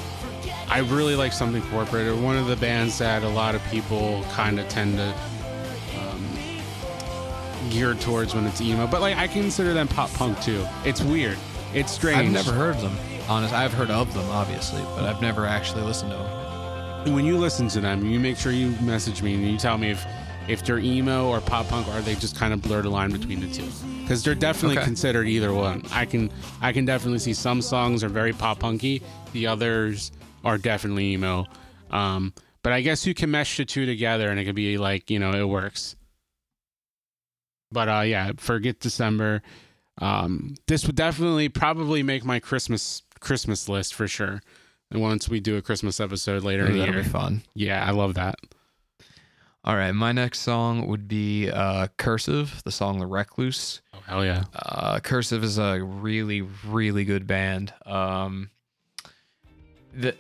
I 0.72 0.80
really 0.80 1.16
like 1.18 1.34
something 1.34 1.62
corporate. 1.64 2.06
They're 2.06 2.16
one 2.16 2.38
of 2.38 2.48
the 2.48 2.56
bands 2.56 2.98
that 3.00 3.24
a 3.24 3.28
lot 3.30 3.56
of 3.56 3.64
people 3.66 4.26
kind 4.32 4.58
of 4.58 4.68
tend 4.70 4.96
to 4.98 5.14
um, 6.00 6.26
gear 7.70 7.94
towards 7.94 8.34
when 8.34 8.46
it's 8.48 8.62
emo. 8.62 8.88
But 8.88 9.02
like 9.02 9.18
I 9.18 9.28
consider 9.28 9.74
them 9.74 9.88
pop 9.90 10.12
punk 10.14 10.40
too. 10.42 10.66
It's 10.86 11.02
weird. 11.02 11.38
It's 11.74 11.92
strange. 11.92 12.20
I've 12.20 12.32
never 12.46 12.54
heard 12.54 12.76
of 12.78 12.82
them. 12.82 12.96
Honest, 13.28 13.54
I've 13.54 13.74
heard 13.74 13.92
of 13.92 14.14
them 14.14 14.28
obviously, 14.30 14.82
but 14.96 15.04
I've 15.04 15.22
never 15.22 15.46
actually 15.46 15.84
listened 15.84 16.12
to 16.12 16.18
them. 16.18 17.14
when 17.16 17.26
you 17.26 17.38
listen 17.38 17.68
to 17.70 17.82
them, 17.82 18.06
you 18.06 18.20
make 18.20 18.38
sure 18.38 18.52
you 18.54 18.70
message 18.82 19.22
me 19.22 19.34
and 19.36 19.46
you 19.46 19.58
tell 19.58 19.78
me 19.78 19.92
if 19.92 20.06
if 20.48 20.64
they're 20.66 20.80
emo 20.80 21.28
or 21.30 21.40
pop 21.42 21.68
punk 21.68 21.88
or 21.90 22.02
they 22.02 22.16
just 22.16 22.36
kind 22.36 22.52
of 22.54 22.62
blur 22.62 22.82
the 22.82 22.90
line 22.90 23.12
between 23.12 23.40
the 23.42 23.48
two 23.52 23.68
because 24.02 24.24
they're 24.24 24.34
definitely 24.36 24.78
Okay. 24.78 24.86
considered 24.86 25.28
either 25.28 25.54
one. 25.54 25.84
I 25.92 26.06
can 26.06 26.32
I 26.62 26.72
can 26.72 26.86
definitely 26.86 27.20
see 27.20 27.34
some 27.34 27.62
songs 27.62 28.04
are 28.06 28.10
very 28.10 28.32
pop 28.34 28.60
punky, 28.60 29.02
the 29.34 29.48
others 29.48 30.12
are 30.44 30.58
definitely 30.58 31.14
emo. 31.14 31.46
Um, 31.90 32.34
but 32.64 32.74
I 32.74 32.82
guess 32.82 33.06
you 33.08 33.14
can 33.14 33.32
mesh 33.32 33.58
the 33.58 33.66
two 33.66 33.86
together 33.86 34.30
and 34.30 34.40
it 34.40 34.46
could 34.46 34.56
be 34.56 34.78
like 34.78 35.10
you 35.10 35.20
know 35.20 35.32
it 35.32 35.48
works. 35.48 35.96
But 37.72 37.88
uh, 37.90 38.02
yeah, 38.02 38.32
forget 38.38 38.80
December. 38.80 39.42
Um, 40.00 40.56
this 40.68 40.86
would 40.88 40.96
definitely 40.96 41.50
probably 41.50 42.04
make 42.04 42.24
my 42.26 42.40
Christmas 42.40 43.04
Christmas 43.20 43.70
list 43.70 43.94
for 43.94 44.08
sure. 44.08 44.42
And 44.90 45.02
once 45.02 45.30
we 45.30 45.40
do 45.40 45.56
a 45.58 45.62
Christmas 45.62 46.00
episode 46.00 46.44
later 46.44 46.66
in 46.66 46.74
the 46.74 46.80
That'll 46.80 46.96
year, 46.96 47.04
be 47.04 47.10
fun. 47.10 47.44
yeah, 47.56 47.86
I 47.86 47.92
love 47.92 48.16
that. 48.16 48.36
All 49.64 49.76
right, 49.76 49.92
my 49.92 50.12
next 50.12 50.40
song 50.40 50.88
would 50.88 51.08
be 51.08 51.50
uh, 51.50 51.88
"Cursive," 51.98 52.62
the 52.66 52.72
song 52.72 53.00
"The 53.00 53.06
Recluse." 53.06 53.82
Oh 53.94 54.00
hell 54.08 54.26
yeah! 54.26 54.46
Uh, 54.56 55.00
Cursive 55.00 55.44
is 55.44 55.60
a 55.60 55.82
really, 55.84 56.42
really 56.68 57.06
good 57.06 57.28
band. 57.28 57.72
Um, 57.86 58.50
the 59.94 60.16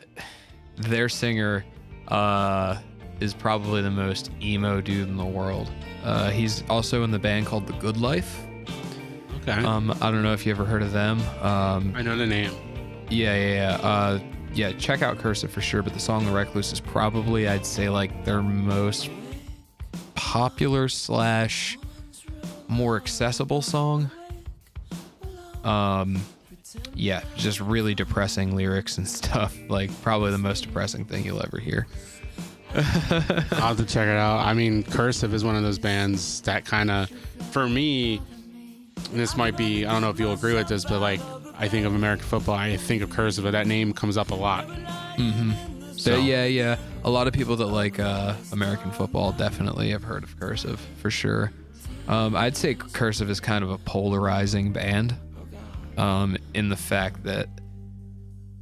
their 0.77 1.09
singer 1.09 1.63
uh, 2.07 2.77
is 3.19 3.33
probably 3.33 3.81
the 3.81 3.91
most 3.91 4.31
emo 4.41 4.81
dude 4.81 5.07
in 5.07 5.17
the 5.17 5.25
world. 5.25 5.71
Uh, 6.03 6.29
he's 6.31 6.63
also 6.69 7.03
in 7.03 7.11
the 7.11 7.19
band 7.19 7.45
called 7.45 7.67
The 7.67 7.73
Good 7.73 7.97
Life. 7.97 8.39
Okay, 9.41 9.53
Um, 9.63 9.91
I 10.01 10.11
don't 10.11 10.23
know 10.23 10.33
if 10.33 10.45
you 10.45 10.51
ever 10.51 10.65
heard 10.65 10.81
of 10.81 10.91
them. 10.91 11.19
Um, 11.41 11.93
I 11.95 12.01
know 12.01 12.15
the 12.17 12.25
name. 12.27 12.51
yeah, 13.09 13.35
yeah, 13.35 13.53
yeah. 13.53 13.87
Uh, 13.87 14.19
yeah, 14.53 14.71
check 14.73 15.01
out 15.01 15.17
Cursive 15.17 15.51
for 15.51 15.61
sure. 15.61 15.81
But 15.81 15.93
the 15.93 15.99
song 15.99 16.25
"The 16.25 16.31
Recluse" 16.31 16.73
is 16.73 16.79
probably, 16.79 17.47
I'd 17.47 17.65
say, 17.65 17.89
like 17.89 18.25
their 18.25 18.41
most 18.41 19.09
popular 20.15 20.87
slash 20.89 21.77
more 22.67 22.97
accessible 22.97 23.61
song. 23.61 24.09
Um, 25.63 26.19
yeah, 26.93 27.23
just 27.35 27.59
really 27.59 27.95
depressing 27.95 28.55
lyrics 28.55 28.97
and 28.97 29.07
stuff. 29.19 29.57
Like 29.69 29.89
probably 30.01 30.31
the 30.31 30.37
most 30.37 30.61
depressing 30.61 31.05
thing 31.05 31.25
you'll 31.25 31.43
ever 31.43 31.59
hear. 31.59 31.87
I'll 32.73 32.81
have 32.81 33.77
to 33.77 33.85
check 33.85 34.07
it 34.07 34.17
out. 34.17 34.45
I 34.45 34.53
mean, 34.53 34.83
Cursive 34.83 35.33
is 35.33 35.43
one 35.43 35.55
of 35.55 35.63
those 35.63 35.77
bands 35.79 36.41
that 36.41 36.63
kind 36.63 36.89
of, 36.89 37.09
for 37.51 37.67
me, 37.67 38.21
and 39.11 39.19
this 39.19 39.35
might 39.35 39.57
be 39.57 39.85
I 39.85 39.91
don't 39.91 40.01
know 40.01 40.09
if 40.09 40.19
you'll 40.19 40.33
agree 40.33 40.53
with 40.53 40.67
this, 40.67 40.85
but 40.85 40.99
like 40.99 41.19
I 41.57 41.67
think 41.67 41.85
of 41.85 41.93
American 41.93 42.25
football, 42.25 42.55
I 42.55 42.77
think 42.77 43.03
of 43.03 43.09
cursive, 43.09 43.43
but 43.43 43.51
that 43.51 43.67
name 43.67 43.93
comes 43.93 44.17
up 44.17 44.31
a 44.31 44.35
lot. 44.35 44.67
Mm-hmm. 45.17 45.51
So, 45.93 46.17
yeah, 46.17 46.45
yeah. 46.45 46.77
A 47.03 47.09
lot 47.09 47.27
of 47.27 47.33
people 47.33 47.55
that 47.57 47.67
like 47.67 47.99
uh, 47.99 48.33
American 48.51 48.91
football 48.91 49.31
definitely 49.33 49.91
have 49.91 50.03
heard 50.03 50.23
of 50.23 50.39
Cursive 50.39 50.79
for 50.97 51.11
sure. 51.11 51.51
Um, 52.07 52.35
I'd 52.35 52.57
say 52.57 52.73
Cursive 52.73 53.29
is 53.29 53.39
kind 53.39 53.63
of 53.63 53.69
a 53.69 53.77
polarizing 53.77 54.73
band 54.73 55.15
um, 55.97 56.37
in 56.53 56.69
the 56.69 56.75
fact 56.75 57.23
that 57.23 57.47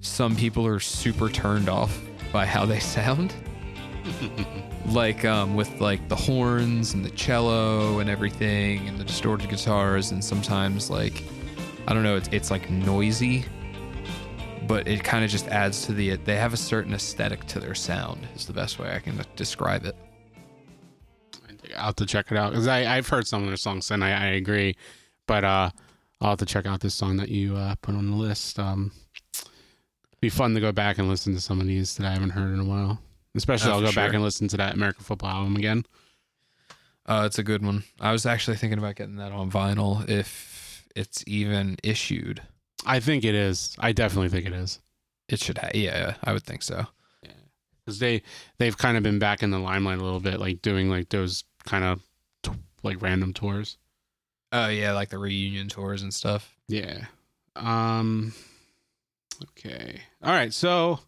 some 0.02 0.36
people 0.36 0.65
are 0.65 0.80
super 0.80 1.30
turned 1.30 1.70
off 1.70 2.02
by 2.32 2.46
how 2.46 2.65
they 2.65 2.80
sound. 2.80 3.34
like 4.88 5.26
um, 5.26 5.56
with 5.56 5.82
like 5.82 6.08
the 6.10 6.15
horns 6.15 6.94
and 6.94 7.04
the 7.04 7.10
cello 7.12 8.00
and 8.00 8.10
everything 8.10 8.88
and 8.88 8.98
the 8.98 9.04
distorted 9.04 9.50
guitars 9.50 10.12
and 10.12 10.24
sometimes 10.24 10.89
like 10.89 11.24
I 11.88 11.94
don't 11.94 12.02
know 12.02 12.15
it's 12.15 12.30
it's 12.32 12.50
like 12.50 12.70
noisy 12.72 13.46
but 14.70 14.88
it 14.88 15.04
kind 15.04 15.26
of 15.26 15.32
just 15.32 15.48
adds 15.48 15.86
to 15.88 15.94
the 15.94 16.15
they 16.15 16.36
have 16.36 16.54
a 16.54 16.58
certain 16.58 16.94
aesthetic 16.94 17.44
to 17.46 17.60
their 17.60 17.74
sound 17.74 18.28
is 18.36 18.46
the 18.46 18.54
best 18.54 18.78
way 18.78 18.94
I 18.94 19.00
can 19.00 19.20
describe 19.36 19.84
it. 19.84 19.96
I'll 21.76 21.88
have 21.88 21.96
to 21.96 22.06
check 22.06 22.32
it 22.32 22.38
out 22.38 22.52
because 22.52 22.68
I've 22.68 23.08
heard 23.08 23.26
some 23.26 23.42
of 23.42 23.48
their 23.48 23.58
songs 23.58 23.89
and 23.89 24.04
I, 24.04 24.10
I 24.12 24.26
agree, 24.28 24.76
but 25.26 25.44
uh, 25.44 25.72
I'll 26.22 26.32
have 26.32 26.40
to 26.40 26.46
check 26.46 26.66
out 26.66 26.82
this 26.82 26.94
song 26.94 27.18
that 27.18 27.30
you 27.30 27.56
uh, 27.56 27.76
put 27.82 27.96
on 27.96 28.10
the 28.10 28.18
list. 28.18 28.60
Um, 28.60 28.92
be 30.22 30.30
fun 30.30 30.54
to 30.54 30.60
go 30.60 30.72
back 30.72 30.98
and 30.98 31.08
listen 31.08 31.34
to 31.34 31.42
some 31.42 31.62
of 31.62 31.68
these 31.68 31.96
that 31.98 32.06
I 32.06 32.12
haven't 32.12 32.32
heard 32.32 32.54
in 32.54 32.60
a 32.60 32.66
while. 32.66 33.00
Especially, 33.36 33.72
oh, 33.72 33.76
I'll 33.76 33.82
go 33.82 33.92
sure. 33.92 34.04
back 34.04 34.14
and 34.14 34.24
listen 34.24 34.48
to 34.50 34.58
that 34.58 34.74
American 34.74 35.04
Football 35.04 35.30
album 35.30 35.56
again. 35.56 35.86
Uh, 37.06 37.24
it's 37.26 37.40
a 37.40 37.44
good 37.44 37.64
one. 37.64 37.84
I 38.00 38.12
was 38.12 38.26
actually 38.26 38.58
thinking 38.58 38.80
about 38.80 38.96
getting 38.96 39.16
that 39.16 39.32
on 39.32 39.50
vinyl 39.50 40.08
if 40.10 40.86
it's 40.96 41.24
even 41.26 41.78
issued. 41.84 42.42
I 42.86 43.00
think 43.00 43.24
it 43.24 43.36
is. 43.36 43.76
I 43.80 43.92
definitely 43.94 44.30
think 44.30 44.46
it 44.46 44.54
is. 44.54 44.80
It 45.28 45.40
should. 45.40 45.58
have. 45.60 45.76
yeah, 45.76 46.16
I 46.24 46.34
would 46.34 46.44
think 46.44 46.64
so. 46.64 46.86
Yeah, 47.24 47.32
because 47.86 48.00
they 48.00 48.24
they've 48.58 48.78
kind 48.78 48.98
of 48.98 49.04
been 49.04 49.20
back 49.20 49.44
in 49.44 49.52
the 49.52 49.60
limelight 49.60 50.00
a 50.00 50.04
little 50.04 50.20
bit, 50.20 50.40
like 50.40 50.62
doing 50.62 50.90
like 50.90 51.10
those 51.10 51.44
kind 51.66 51.84
of 51.84 52.02
t- 52.44 52.52
like 52.84 53.02
random 53.02 53.34
tours. 53.34 53.78
Oh 54.52 54.68
yeah, 54.68 54.94
like 54.94 55.10
the 55.10 55.18
reunion 55.18 55.68
tours 55.68 56.02
and 56.02 56.14
stuff. 56.14 56.56
Yeah. 56.68 57.06
Um. 57.56 58.34
Okay. 59.52 60.02
All 60.24 60.32
right. 60.32 60.54
So, 60.54 61.00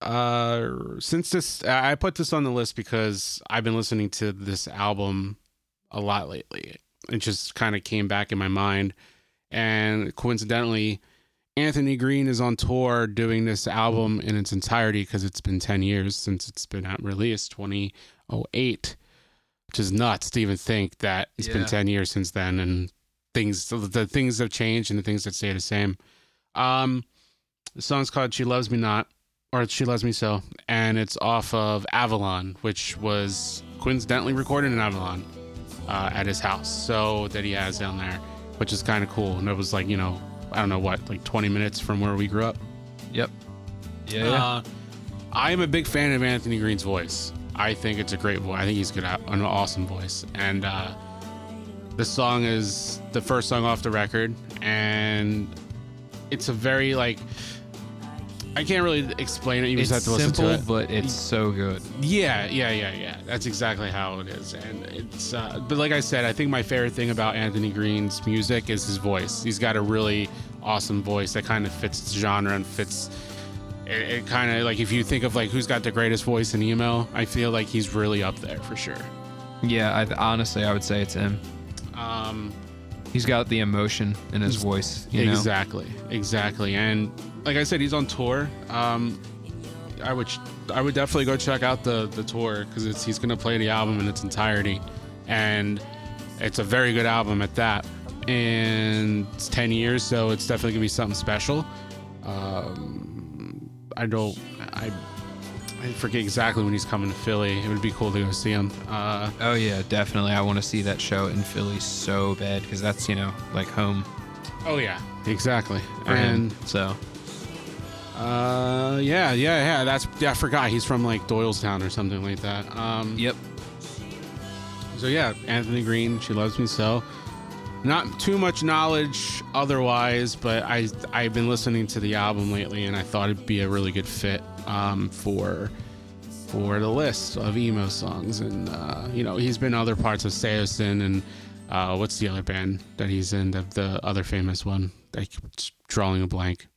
uh, 0.00 0.70
since 0.98 1.30
this, 1.30 1.62
I 1.64 1.94
put 1.96 2.14
this 2.14 2.32
on 2.32 2.44
the 2.44 2.50
list 2.50 2.76
because 2.76 3.42
I've 3.50 3.64
been 3.64 3.76
listening 3.76 4.10
to 4.10 4.32
this 4.32 4.68
album 4.68 5.36
a 5.90 6.00
lot 6.00 6.28
lately. 6.28 6.76
It 7.10 7.18
just 7.18 7.54
kind 7.54 7.76
of 7.76 7.84
came 7.84 8.08
back 8.08 8.32
in 8.32 8.38
my 8.38 8.48
mind 8.48 8.94
and 9.50 10.14
coincidentally, 10.16 11.00
Anthony 11.56 11.96
Green 11.96 12.26
is 12.26 12.40
on 12.40 12.56
tour 12.56 13.06
doing 13.06 13.44
this 13.44 13.66
album 13.66 14.20
in 14.20 14.36
its 14.36 14.52
entirety 14.52 15.02
because 15.02 15.24
it's 15.24 15.40
been 15.40 15.58
10 15.58 15.82
years 15.82 16.16
since 16.16 16.48
it's 16.48 16.66
been 16.66 16.86
released, 17.00 17.52
2008, 17.52 18.96
which 19.76 19.84
is 19.84 19.92
nuts 19.92 20.30
to 20.30 20.40
even 20.40 20.56
think 20.56 20.96
that 20.98 21.28
it's 21.36 21.48
yeah. 21.48 21.54
been 21.54 21.66
10 21.66 21.86
years 21.86 22.10
since 22.10 22.30
then 22.30 22.60
and 22.60 22.90
things, 23.34 23.68
the 23.68 24.06
things 24.06 24.38
have 24.38 24.48
changed 24.48 24.90
and 24.90 24.98
the 24.98 25.02
things 25.02 25.24
that 25.24 25.34
stay 25.34 25.52
the 25.52 25.60
same. 25.60 25.98
Um, 26.54 27.04
the 27.74 27.82
song's 27.82 28.08
called 28.08 28.32
She 28.32 28.44
Loves 28.44 28.70
Me 28.70 28.78
Not, 28.78 29.06
or 29.52 29.68
She 29.68 29.84
Loves 29.84 30.02
Me 30.02 30.12
So, 30.12 30.42
and 30.66 30.96
it's 30.96 31.18
off 31.20 31.52
of 31.52 31.84
Avalon, 31.92 32.56
which 32.62 32.96
was 32.96 33.62
coincidentally 33.78 34.32
recorded 34.32 34.72
in 34.72 34.78
Avalon 34.78 35.22
uh, 35.88 36.08
at 36.10 36.24
his 36.24 36.40
house. 36.40 36.70
So 36.70 37.28
that 37.28 37.44
he 37.44 37.52
has 37.52 37.78
down 37.78 37.98
there 37.98 38.18
which 38.56 38.72
is 38.72 38.82
kind 38.82 39.04
of 39.04 39.10
cool. 39.10 39.38
And 39.38 39.48
it 39.48 39.54
was 39.54 39.74
like, 39.74 39.86
you 39.86 39.98
know, 39.98 40.18
I 40.52 40.60
don't 40.60 40.70
know 40.70 40.78
what, 40.78 41.06
like 41.08 41.22
20 41.24 41.48
minutes 41.48 41.78
from 41.78 42.00
where 42.00 42.14
we 42.14 42.26
grew 42.26 42.44
up. 42.44 42.56
Yep. 43.12 43.30
Yeah. 44.08 44.32
Uh, 44.32 44.62
I 45.32 45.52
am 45.52 45.60
a 45.60 45.66
big 45.66 45.86
fan 45.86 46.12
of 46.12 46.22
Anthony 46.22 46.58
Green's 46.58 46.82
voice. 46.82 47.32
I 47.56 47.74
think 47.74 47.98
it's 47.98 48.12
a 48.12 48.16
great 48.16 48.38
voice. 48.40 48.60
I 48.60 48.64
think 48.64 48.76
he's 48.76 48.90
got 48.90 49.20
an 49.28 49.42
awesome 49.42 49.86
voice. 49.86 50.24
And 50.34 50.64
uh, 50.64 50.94
the 51.96 52.04
song 52.04 52.44
is 52.44 53.00
the 53.12 53.20
first 53.20 53.48
song 53.48 53.64
off 53.64 53.82
the 53.82 53.90
record, 53.90 54.34
and 54.62 55.48
it's 56.30 56.48
a 56.48 56.52
very 56.52 56.94
like 56.94 57.18
I 58.56 58.64
can't 58.64 58.82
really 58.82 59.12
explain 59.18 59.64
it. 59.64 59.68
You 59.68 59.78
it's 59.78 59.90
just 59.90 60.06
have 60.06 60.14
to 60.14 60.16
listen 60.16 60.34
simple, 60.34 60.56
to 60.56 60.62
it. 60.62 60.88
but 60.88 60.90
it's 60.90 61.12
so 61.12 61.50
good. 61.50 61.82
Yeah, 62.00 62.46
yeah, 62.46 62.70
yeah, 62.70 62.94
yeah. 62.94 63.18
That's 63.26 63.44
exactly 63.44 63.90
how 63.90 64.18
it 64.20 64.28
is. 64.28 64.54
And 64.54 64.82
it's, 64.86 65.34
uh, 65.34 65.60
but 65.68 65.76
like 65.76 65.92
I 65.92 66.00
said, 66.00 66.24
I 66.24 66.32
think 66.32 66.48
my 66.48 66.62
favorite 66.62 66.94
thing 66.94 67.10
about 67.10 67.36
Anthony 67.36 67.70
Green's 67.70 68.24
music 68.26 68.70
is 68.70 68.86
his 68.86 68.96
voice. 68.96 69.42
He's 69.42 69.58
got 69.58 69.76
a 69.76 69.82
really 69.82 70.30
awesome 70.62 71.02
voice 71.02 71.34
that 71.34 71.44
kind 71.44 71.66
of 71.66 71.72
fits 71.72 72.00
the 72.00 72.18
genre 72.18 72.54
and 72.54 72.66
fits. 72.66 73.10
It, 73.86 74.10
it 74.10 74.26
kind 74.26 74.50
of 74.50 74.64
like 74.64 74.80
if 74.80 74.90
you 74.90 75.04
think 75.04 75.24
of 75.24 75.36
like 75.36 75.50
who's 75.50 75.66
got 75.66 75.82
the 75.82 75.92
greatest 75.92 76.24
voice 76.24 76.54
in 76.54 76.62
emo, 76.62 77.08
I 77.14 77.24
feel 77.24 77.50
like 77.50 77.68
he's 77.68 77.94
really 77.94 78.22
up 78.22 78.36
there 78.40 78.58
for 78.60 78.76
sure. 78.76 78.96
Yeah, 79.62 79.94
I, 79.94 80.14
honestly, 80.14 80.64
I 80.64 80.72
would 80.72 80.84
say 80.84 81.02
it's 81.02 81.14
him. 81.14 81.40
Um, 81.94 82.52
he's 83.12 83.24
got 83.24 83.48
the 83.48 83.60
emotion 83.60 84.14
in 84.32 84.42
his 84.42 84.56
voice. 84.56 85.06
exactly, 85.12 85.84
know? 85.84 86.10
exactly, 86.10 86.74
and 86.74 87.10
like 87.44 87.56
I 87.56 87.62
said, 87.62 87.80
he's 87.80 87.94
on 87.94 88.06
tour. 88.06 88.50
Um, 88.68 89.20
I 90.02 90.12
would 90.12 90.28
I 90.72 90.82
would 90.82 90.94
definitely 90.94 91.24
go 91.24 91.36
check 91.36 91.62
out 91.62 91.84
the 91.84 92.06
the 92.06 92.22
tour 92.22 92.64
because 92.64 93.04
he's 93.04 93.18
gonna 93.18 93.36
play 93.36 93.56
the 93.56 93.68
album 93.68 94.00
in 94.00 94.08
its 94.08 94.22
entirety, 94.22 94.80
and 95.28 95.80
it's 96.40 96.58
a 96.58 96.64
very 96.64 96.92
good 96.92 97.06
album 97.06 97.40
at 97.40 97.54
that. 97.54 97.86
And 98.28 99.26
it's 99.34 99.48
ten 99.48 99.70
years, 99.70 100.02
so 100.02 100.30
it's 100.30 100.46
definitely 100.46 100.72
gonna 100.72 100.80
be 100.80 100.88
something 100.88 101.14
special. 101.14 101.64
Um, 102.24 103.05
I 103.96 104.06
don't 104.06 104.38
I. 104.72 104.92
I 105.82 105.92
forget 105.92 106.22
exactly 106.22 106.64
when 106.64 106.72
he's 106.72 106.86
coming 106.86 107.10
to 107.10 107.16
Philly. 107.16 107.58
It 107.58 107.68
would 107.68 107.82
be 107.82 107.90
cool 107.92 108.10
to 108.10 108.24
go 108.24 108.30
see 108.30 108.50
him. 108.50 108.72
Uh, 108.88 109.30
oh 109.40 109.52
yeah, 109.52 109.82
definitely. 109.90 110.32
I 110.32 110.40
want 110.40 110.56
to 110.56 110.62
see 110.62 110.80
that 110.82 111.00
show 111.00 111.26
in 111.26 111.42
Philly 111.42 111.78
so 111.80 112.34
bad 112.36 112.62
because 112.62 112.80
that's 112.80 113.08
you 113.08 113.14
know 113.14 113.32
like 113.52 113.68
home. 113.68 114.02
Oh 114.64 114.78
yeah, 114.78 114.98
exactly. 115.26 115.80
and 116.06 116.50
him, 116.50 116.58
so 116.66 116.96
uh, 118.16 118.98
yeah, 119.02 119.32
yeah, 119.32 119.58
yeah. 119.58 119.84
That's 119.84 120.08
yeah. 120.18 120.30
I 120.30 120.34
forgot 120.34 120.70
he's 120.70 120.84
from 120.84 121.04
like 121.04 121.28
Doylestown 121.28 121.84
or 121.84 121.90
something 121.90 122.22
like 122.22 122.40
that. 122.40 122.74
Um, 122.74 123.18
yep. 123.18 123.36
So 124.96 125.06
yeah, 125.08 125.34
Anthony 125.46 125.82
Green. 125.82 126.18
She 126.20 126.32
loves 126.32 126.58
me 126.58 126.66
so. 126.66 127.02
Not 127.84 128.18
too 128.18 128.38
much 128.38 128.62
knowledge 128.62 129.42
otherwise, 129.54 130.34
but 130.34 130.64
I 130.64 130.88
I've 131.12 131.32
been 131.32 131.48
listening 131.48 131.86
to 131.88 132.00
the 132.00 132.14
album 132.14 132.52
lately, 132.52 132.86
and 132.86 132.96
I 132.96 133.02
thought 133.02 133.30
it'd 133.30 133.46
be 133.46 133.60
a 133.60 133.68
really 133.68 133.92
good 133.92 134.06
fit 134.06 134.42
um, 134.66 135.08
for 135.08 135.70
for 136.48 136.78
the 136.80 136.88
list 136.88 137.36
of 137.36 137.56
emo 137.56 137.88
songs. 137.88 138.40
And 138.40 138.68
uh, 138.68 139.08
you 139.12 139.22
know, 139.22 139.36
he's 139.36 139.58
been 139.58 139.74
other 139.74 139.96
parts 139.96 140.24
of 140.24 140.32
Saosin 140.32 141.04
and 141.04 141.22
uh, 141.70 141.96
what's 141.96 142.18
the 142.18 142.28
other 142.28 142.42
band 142.42 142.82
that 142.96 143.08
he's 143.08 143.32
in? 143.32 143.50
The, 143.50 143.64
the 143.74 144.00
other 144.04 144.24
famous 144.24 144.64
one. 144.64 144.92
I 145.16 145.26
drawing 145.88 146.22
a 146.22 146.26
blank. 146.26 146.68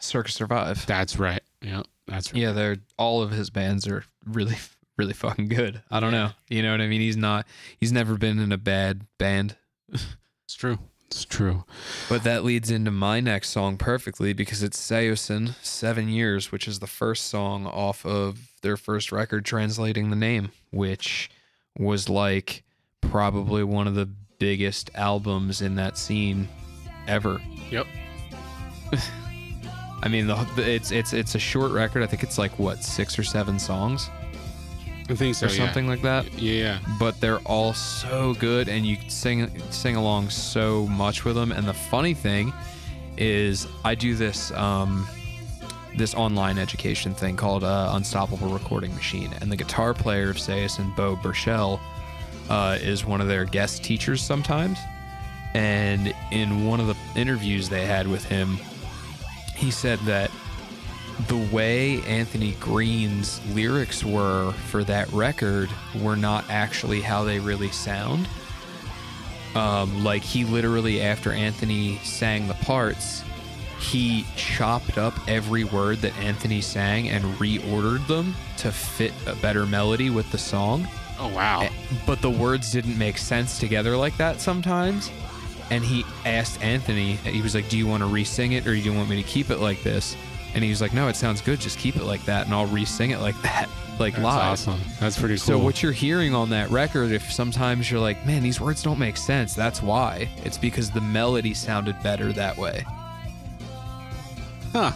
Circa 0.00 0.30
Survive. 0.30 0.84
That's 0.86 1.18
right. 1.18 1.42
Yeah, 1.60 1.82
that's 2.06 2.32
right. 2.32 2.40
Yeah, 2.40 2.52
they're 2.52 2.76
all 2.98 3.22
of 3.22 3.30
his 3.30 3.50
bands 3.50 3.86
are 3.86 4.04
really 4.26 4.56
really 4.98 5.12
fucking 5.14 5.48
good. 5.48 5.82
I 5.90 6.00
don't 6.00 6.12
know. 6.12 6.30
You 6.48 6.62
know 6.62 6.72
what 6.72 6.80
I 6.80 6.86
mean? 6.86 7.00
He's 7.00 7.16
not 7.16 7.46
he's 7.78 7.92
never 7.92 8.16
been 8.16 8.38
in 8.38 8.52
a 8.52 8.58
bad 8.58 9.06
band. 9.18 9.56
it's 10.52 10.60
true. 10.60 10.78
It's 11.06 11.24
true. 11.24 11.64
But 12.10 12.24
that 12.24 12.44
leads 12.44 12.70
into 12.70 12.90
my 12.90 13.20
next 13.20 13.48
song 13.48 13.78
perfectly 13.78 14.34
because 14.34 14.62
it's 14.62 14.78
Saosin, 14.78 15.54
Seven 15.62 16.10
Years, 16.10 16.52
which 16.52 16.68
is 16.68 16.78
the 16.78 16.86
first 16.86 17.28
song 17.28 17.64
off 17.64 18.04
of 18.04 18.50
their 18.60 18.76
first 18.76 19.12
record 19.12 19.46
translating 19.46 20.10
the 20.10 20.16
name, 20.16 20.50
which 20.70 21.30
was 21.78 22.10
like 22.10 22.64
probably 23.00 23.64
one 23.64 23.86
of 23.86 23.94
the 23.94 24.10
biggest 24.38 24.90
albums 24.94 25.62
in 25.62 25.76
that 25.76 25.96
scene 25.96 26.46
ever. 27.08 27.40
Yep. 27.70 27.86
I 30.02 30.08
mean, 30.08 30.26
the, 30.26 30.46
it's 30.58 30.90
it's 30.90 31.14
it's 31.14 31.34
a 31.34 31.38
short 31.38 31.72
record. 31.72 32.02
I 32.02 32.06
think 32.06 32.22
it's 32.22 32.36
like 32.36 32.58
what 32.58 32.84
six 32.84 33.18
or 33.18 33.22
seven 33.22 33.58
songs. 33.58 34.10
I 35.08 35.14
think 35.14 35.34
so, 35.34 35.46
or 35.46 35.48
something 35.48 35.84
yeah. 35.84 35.90
like 35.90 36.02
that. 36.02 36.32
Yeah, 36.34 36.78
but 36.98 37.20
they're 37.20 37.40
all 37.40 37.74
so 37.74 38.34
good, 38.34 38.68
and 38.68 38.86
you 38.86 38.96
sing 39.08 39.50
sing 39.70 39.96
along 39.96 40.30
so 40.30 40.86
much 40.86 41.24
with 41.24 41.36
them. 41.36 41.52
And 41.52 41.66
the 41.66 41.74
funny 41.74 42.14
thing 42.14 42.52
is, 43.16 43.66
I 43.84 43.94
do 43.94 44.14
this 44.14 44.50
um, 44.52 45.06
this 45.96 46.14
online 46.14 46.58
education 46.58 47.14
thing 47.14 47.36
called 47.36 47.64
uh, 47.64 47.92
Unstoppable 47.94 48.48
Recording 48.48 48.94
Machine, 48.94 49.32
and 49.40 49.50
the 49.50 49.56
guitar 49.56 49.94
player 49.94 50.30
of 50.30 50.36
Saosin 50.36 50.94
Beau 50.96 51.16
Burchell 51.16 51.80
uh, 52.48 52.78
is 52.80 53.04
one 53.04 53.20
of 53.20 53.28
their 53.28 53.44
guest 53.44 53.84
teachers 53.84 54.22
sometimes. 54.22 54.78
And 55.54 56.14
in 56.30 56.64
one 56.66 56.80
of 56.80 56.86
the 56.86 56.96
interviews 57.14 57.68
they 57.68 57.84
had 57.84 58.06
with 58.06 58.24
him, 58.24 58.58
he 59.54 59.70
said 59.70 59.98
that 60.00 60.30
the 61.28 61.48
way 61.54 62.02
Anthony 62.02 62.52
Green's 62.60 63.40
lyrics 63.54 64.04
were 64.04 64.52
for 64.68 64.84
that 64.84 65.10
record 65.12 65.70
were 66.00 66.16
not 66.16 66.44
actually 66.48 67.00
how 67.00 67.24
they 67.24 67.38
really 67.38 67.70
sound. 67.70 68.28
Um, 69.54 70.02
like 70.02 70.22
he 70.22 70.44
literally 70.44 71.02
after 71.02 71.32
Anthony 71.32 71.98
sang 71.98 72.48
the 72.48 72.54
parts, 72.54 73.22
he 73.78 74.24
chopped 74.36 74.96
up 74.96 75.14
every 75.28 75.64
word 75.64 75.98
that 75.98 76.16
Anthony 76.18 76.60
sang 76.60 77.08
and 77.08 77.24
reordered 77.34 78.06
them 78.06 78.34
to 78.58 78.72
fit 78.72 79.12
a 79.26 79.34
better 79.36 79.66
melody 79.66 80.08
with 80.08 80.30
the 80.32 80.38
song. 80.38 80.88
Oh 81.18 81.28
wow. 81.28 81.68
But 82.06 82.22
the 82.22 82.30
words 82.30 82.72
didn't 82.72 82.96
make 82.96 83.18
sense 83.18 83.58
together 83.58 83.96
like 83.96 84.16
that 84.16 84.40
sometimes. 84.40 85.10
And 85.70 85.84
he 85.84 86.04
asked 86.24 86.62
Anthony, 86.62 87.14
he 87.16 87.42
was 87.42 87.54
like, 87.54 87.68
Do 87.68 87.76
you 87.76 87.86
want 87.86 88.02
to 88.02 88.06
re 88.06 88.24
sing 88.24 88.52
it 88.52 88.66
or 88.66 88.74
do 88.74 88.78
you 88.78 88.92
want 88.92 89.08
me 89.08 89.22
to 89.22 89.28
keep 89.28 89.50
it 89.50 89.58
like 89.58 89.82
this? 89.82 90.16
And 90.54 90.62
he 90.62 90.70
was 90.70 90.80
like, 90.80 90.92
No, 90.92 91.08
it 91.08 91.16
sounds 91.16 91.40
good. 91.40 91.60
Just 91.60 91.78
keep 91.78 91.96
it 91.96 92.04
like 92.04 92.24
that 92.26 92.46
and 92.46 92.54
I'll 92.54 92.66
re 92.66 92.84
sing 92.84 93.10
it 93.10 93.20
like 93.20 93.40
that, 93.42 93.68
like 93.98 94.14
That's 94.14 94.24
live. 94.24 94.52
awesome. 94.52 94.80
That's 95.00 95.18
pretty 95.18 95.34
cool. 95.36 95.44
So 95.44 95.58
what 95.58 95.82
you're 95.82 95.92
hearing 95.92 96.34
on 96.34 96.50
that 96.50 96.70
record, 96.70 97.10
if 97.12 97.32
sometimes 97.32 97.90
you're 97.90 98.00
like, 98.00 98.24
man, 98.26 98.42
these 98.42 98.60
words 98.60 98.82
don't 98.82 98.98
make 98.98 99.16
sense, 99.16 99.54
that's 99.54 99.82
why. 99.82 100.28
It's 100.44 100.58
because 100.58 100.90
the 100.90 101.00
melody 101.00 101.54
sounded 101.54 101.96
better 102.02 102.32
that 102.34 102.56
way. 102.56 102.84
Huh. 104.72 104.92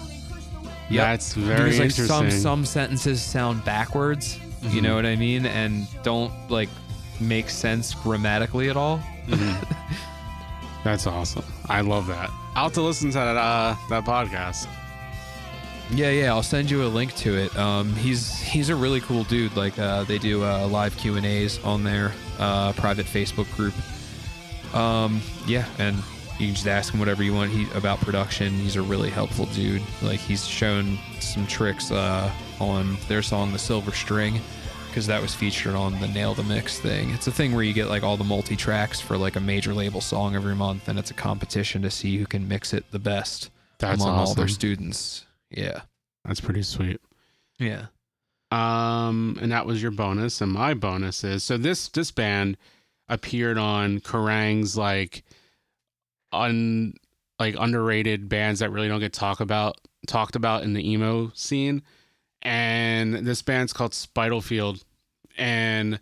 Yep. 0.88 1.04
That's 1.04 1.34
very 1.34 1.56
because 1.70 1.78
like 1.78 1.84
interesting. 1.90 2.06
some 2.06 2.30
some 2.30 2.64
sentences 2.64 3.20
sound 3.22 3.64
backwards, 3.64 4.38
you 4.62 4.80
know 4.80 4.94
what 4.94 5.04
I 5.04 5.16
mean, 5.16 5.44
and 5.46 5.86
don't 6.02 6.32
like 6.48 6.68
make 7.20 7.50
sense 7.50 7.92
grammatically 7.94 8.68
at 8.70 8.76
all. 8.76 9.00
Mhm. 9.26 9.66
That's 10.84 11.06
awesome. 11.08 11.44
I 11.68 11.80
love 11.80 12.06
that. 12.06 12.30
I'll 12.54 12.64
have 12.64 12.72
to 12.74 12.82
listen 12.82 13.10
to 13.10 13.14
that 13.14 13.36
uh, 13.36 13.74
that 13.90 14.04
podcast. 14.04 14.68
Yeah, 15.90 16.10
yeah, 16.10 16.32
I'll 16.32 16.42
send 16.42 16.70
you 16.70 16.84
a 16.84 16.88
link 16.88 17.14
to 17.16 17.36
it. 17.36 17.56
Um, 17.56 17.94
he's 17.94 18.38
he's 18.40 18.70
a 18.70 18.76
really 18.76 19.00
cool 19.00 19.24
dude. 19.24 19.56
Like 19.56 19.78
uh, 19.78 20.04
they 20.04 20.18
do 20.18 20.44
uh, 20.44 20.66
live 20.66 20.96
Q 20.96 21.16
and 21.16 21.24
A's 21.24 21.62
on 21.62 21.84
their 21.84 22.12
uh, 22.38 22.72
private 22.72 23.06
Facebook 23.06 23.50
group. 23.54 23.74
Um, 24.74 25.20
yeah, 25.46 25.66
and 25.78 25.96
you 26.38 26.46
can 26.46 26.54
just 26.54 26.66
ask 26.66 26.92
him 26.92 26.98
whatever 26.98 27.22
you 27.22 27.32
want 27.32 27.52
he, 27.52 27.68
about 27.74 28.00
production. 28.00 28.52
He's 28.52 28.76
a 28.76 28.82
really 28.82 29.10
helpful 29.10 29.46
dude. 29.46 29.82
Like 30.02 30.18
he's 30.18 30.46
shown 30.46 30.98
some 31.20 31.46
tricks 31.46 31.92
uh, 31.92 32.30
on 32.60 32.96
their 33.06 33.22
song 33.22 33.52
"The 33.52 33.58
Silver 33.58 33.92
String" 33.92 34.40
because 34.88 35.06
that 35.06 35.22
was 35.22 35.34
featured 35.34 35.74
on 35.74 36.00
the 36.00 36.08
Nail 36.08 36.34
the 36.34 36.42
Mix 36.42 36.80
thing. 36.80 37.10
It's 37.10 37.28
a 37.28 37.32
thing 37.32 37.54
where 37.54 37.62
you 37.62 37.72
get 37.72 37.88
like 37.88 38.02
all 38.02 38.16
the 38.16 38.24
multi 38.24 38.56
tracks 38.56 39.00
for 39.00 39.16
like 39.16 39.36
a 39.36 39.40
major 39.40 39.72
label 39.72 40.00
song 40.00 40.34
every 40.34 40.56
month, 40.56 40.88
and 40.88 40.98
it's 40.98 41.12
a 41.12 41.14
competition 41.14 41.82
to 41.82 41.90
see 41.90 42.16
who 42.18 42.26
can 42.26 42.48
mix 42.48 42.74
it 42.74 42.90
the 42.90 42.98
best 42.98 43.50
That's 43.78 44.02
among 44.02 44.16
all 44.16 44.34
their 44.34 44.48
students. 44.48 45.25
Yeah. 45.56 45.82
That's 46.24 46.40
pretty 46.40 46.62
sweet. 46.62 47.00
Yeah. 47.58 47.86
Um, 48.50 49.38
and 49.40 49.50
that 49.50 49.66
was 49.66 49.82
your 49.82 49.90
bonus, 49.90 50.40
and 50.40 50.52
my 50.52 50.74
bonus 50.74 51.24
is 51.24 51.42
so 51.42 51.56
this 51.56 51.88
this 51.88 52.12
band 52.12 52.56
appeared 53.08 53.58
on 53.58 54.00
Kerrang's 54.00 54.76
like 54.76 55.24
un 56.32 56.94
like 57.40 57.56
underrated 57.58 58.28
bands 58.28 58.60
that 58.60 58.70
really 58.70 58.88
don't 58.88 59.00
get 59.00 59.12
talked 59.12 59.40
about 59.40 59.80
talked 60.06 60.36
about 60.36 60.62
in 60.62 60.74
the 60.74 60.88
emo 60.88 61.32
scene, 61.34 61.82
and 62.42 63.14
this 63.14 63.42
band's 63.42 63.72
called 63.72 63.94
Spitalfield, 63.94 64.84
and 65.36 65.98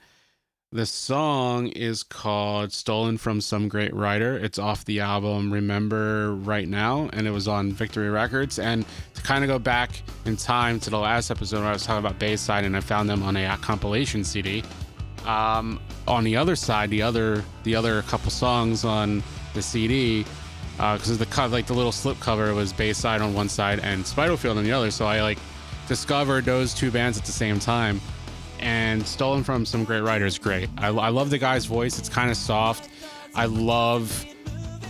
the 0.75 0.85
song 0.85 1.69
is 1.69 2.03
called 2.03 2.73
"Stolen 2.73 3.17
from 3.17 3.41
Some 3.41 3.69
Great 3.69 3.95
Writer." 3.95 4.37
It's 4.37 4.59
off 4.59 4.85
the 4.85 4.99
album 4.99 5.53
"Remember 5.53 6.35
Right 6.35 6.69
Now," 6.69 7.09
and 7.13 7.29
it 7.29 7.31
was 7.31 7.47
on 7.47 7.71
Victory 7.71 8.11
Records. 8.11 8.59
And 8.59 8.85
to 9.15 9.23
kind 9.23 9.45
of 9.45 9.49
go 9.49 9.61
back 9.61 10.03
in 10.25 10.37
time 10.37 10.81
to 10.81 10.91
the 10.91 10.99
last 10.99 11.31
episode 11.31 11.61
where 11.61 11.69
I 11.69 11.73
was 11.73 11.87
talking 11.87 12.05
about 12.05 12.19
Bayside, 12.19 12.65
and 12.65 12.77
I 12.77 12.81
found 12.81 13.09
them 13.09 13.23
on 13.23 13.37
a, 13.37 13.47
uh, 13.47 13.57
compilation 13.59 14.25
CD. 14.25 14.65
Um, 15.25 15.81
on 16.09 16.25
the 16.25 16.37
other 16.37 16.57
side, 16.57 16.91
the 16.91 17.03
other 17.03 17.45
the 17.63 17.77
other 17.77 18.03
couple 18.03 18.33
songs 18.33 18.85
on 18.85 19.23
the 19.55 19.63
CD, 19.63 20.27
because 20.77 21.17
the 21.17 21.27
cut 21.27 21.53
like 21.53 21.69
the 21.69 21.75
little 21.75 21.93
slip 21.93 22.19
cover 22.19 22.53
was 22.53 22.73
Bayside 22.73 23.21
on 23.21 23.33
one 23.33 23.49
side 23.49 23.79
and 23.79 24.05
Spitalfield 24.05 24.59
on 24.59 24.65
the 24.65 24.73
other. 24.73 24.91
So 24.91 25.07
I 25.07 25.23
like 25.23 25.39
discovered 25.87 26.45
those 26.45 26.75
two 26.75 26.91
bands 26.91 27.17
at 27.17 27.25
the 27.25 27.33
same 27.33 27.61
time 27.61 28.01
and 28.61 29.07
stolen 29.07 29.45
from 29.45 29.67
some 29.67 29.85
great 29.85 30.01
writers 30.01 30.39
great. 30.39 30.69
I, 30.79 30.89
I 30.89 31.09
love 31.09 31.31
the 31.31 31.39
guy's 31.39 31.67
voice. 31.67 31.99
It's 31.99 32.09
kind 32.09 32.31
of 32.31 32.37
soft. 32.37 32.91
I 33.35 33.47
love 33.47 34.27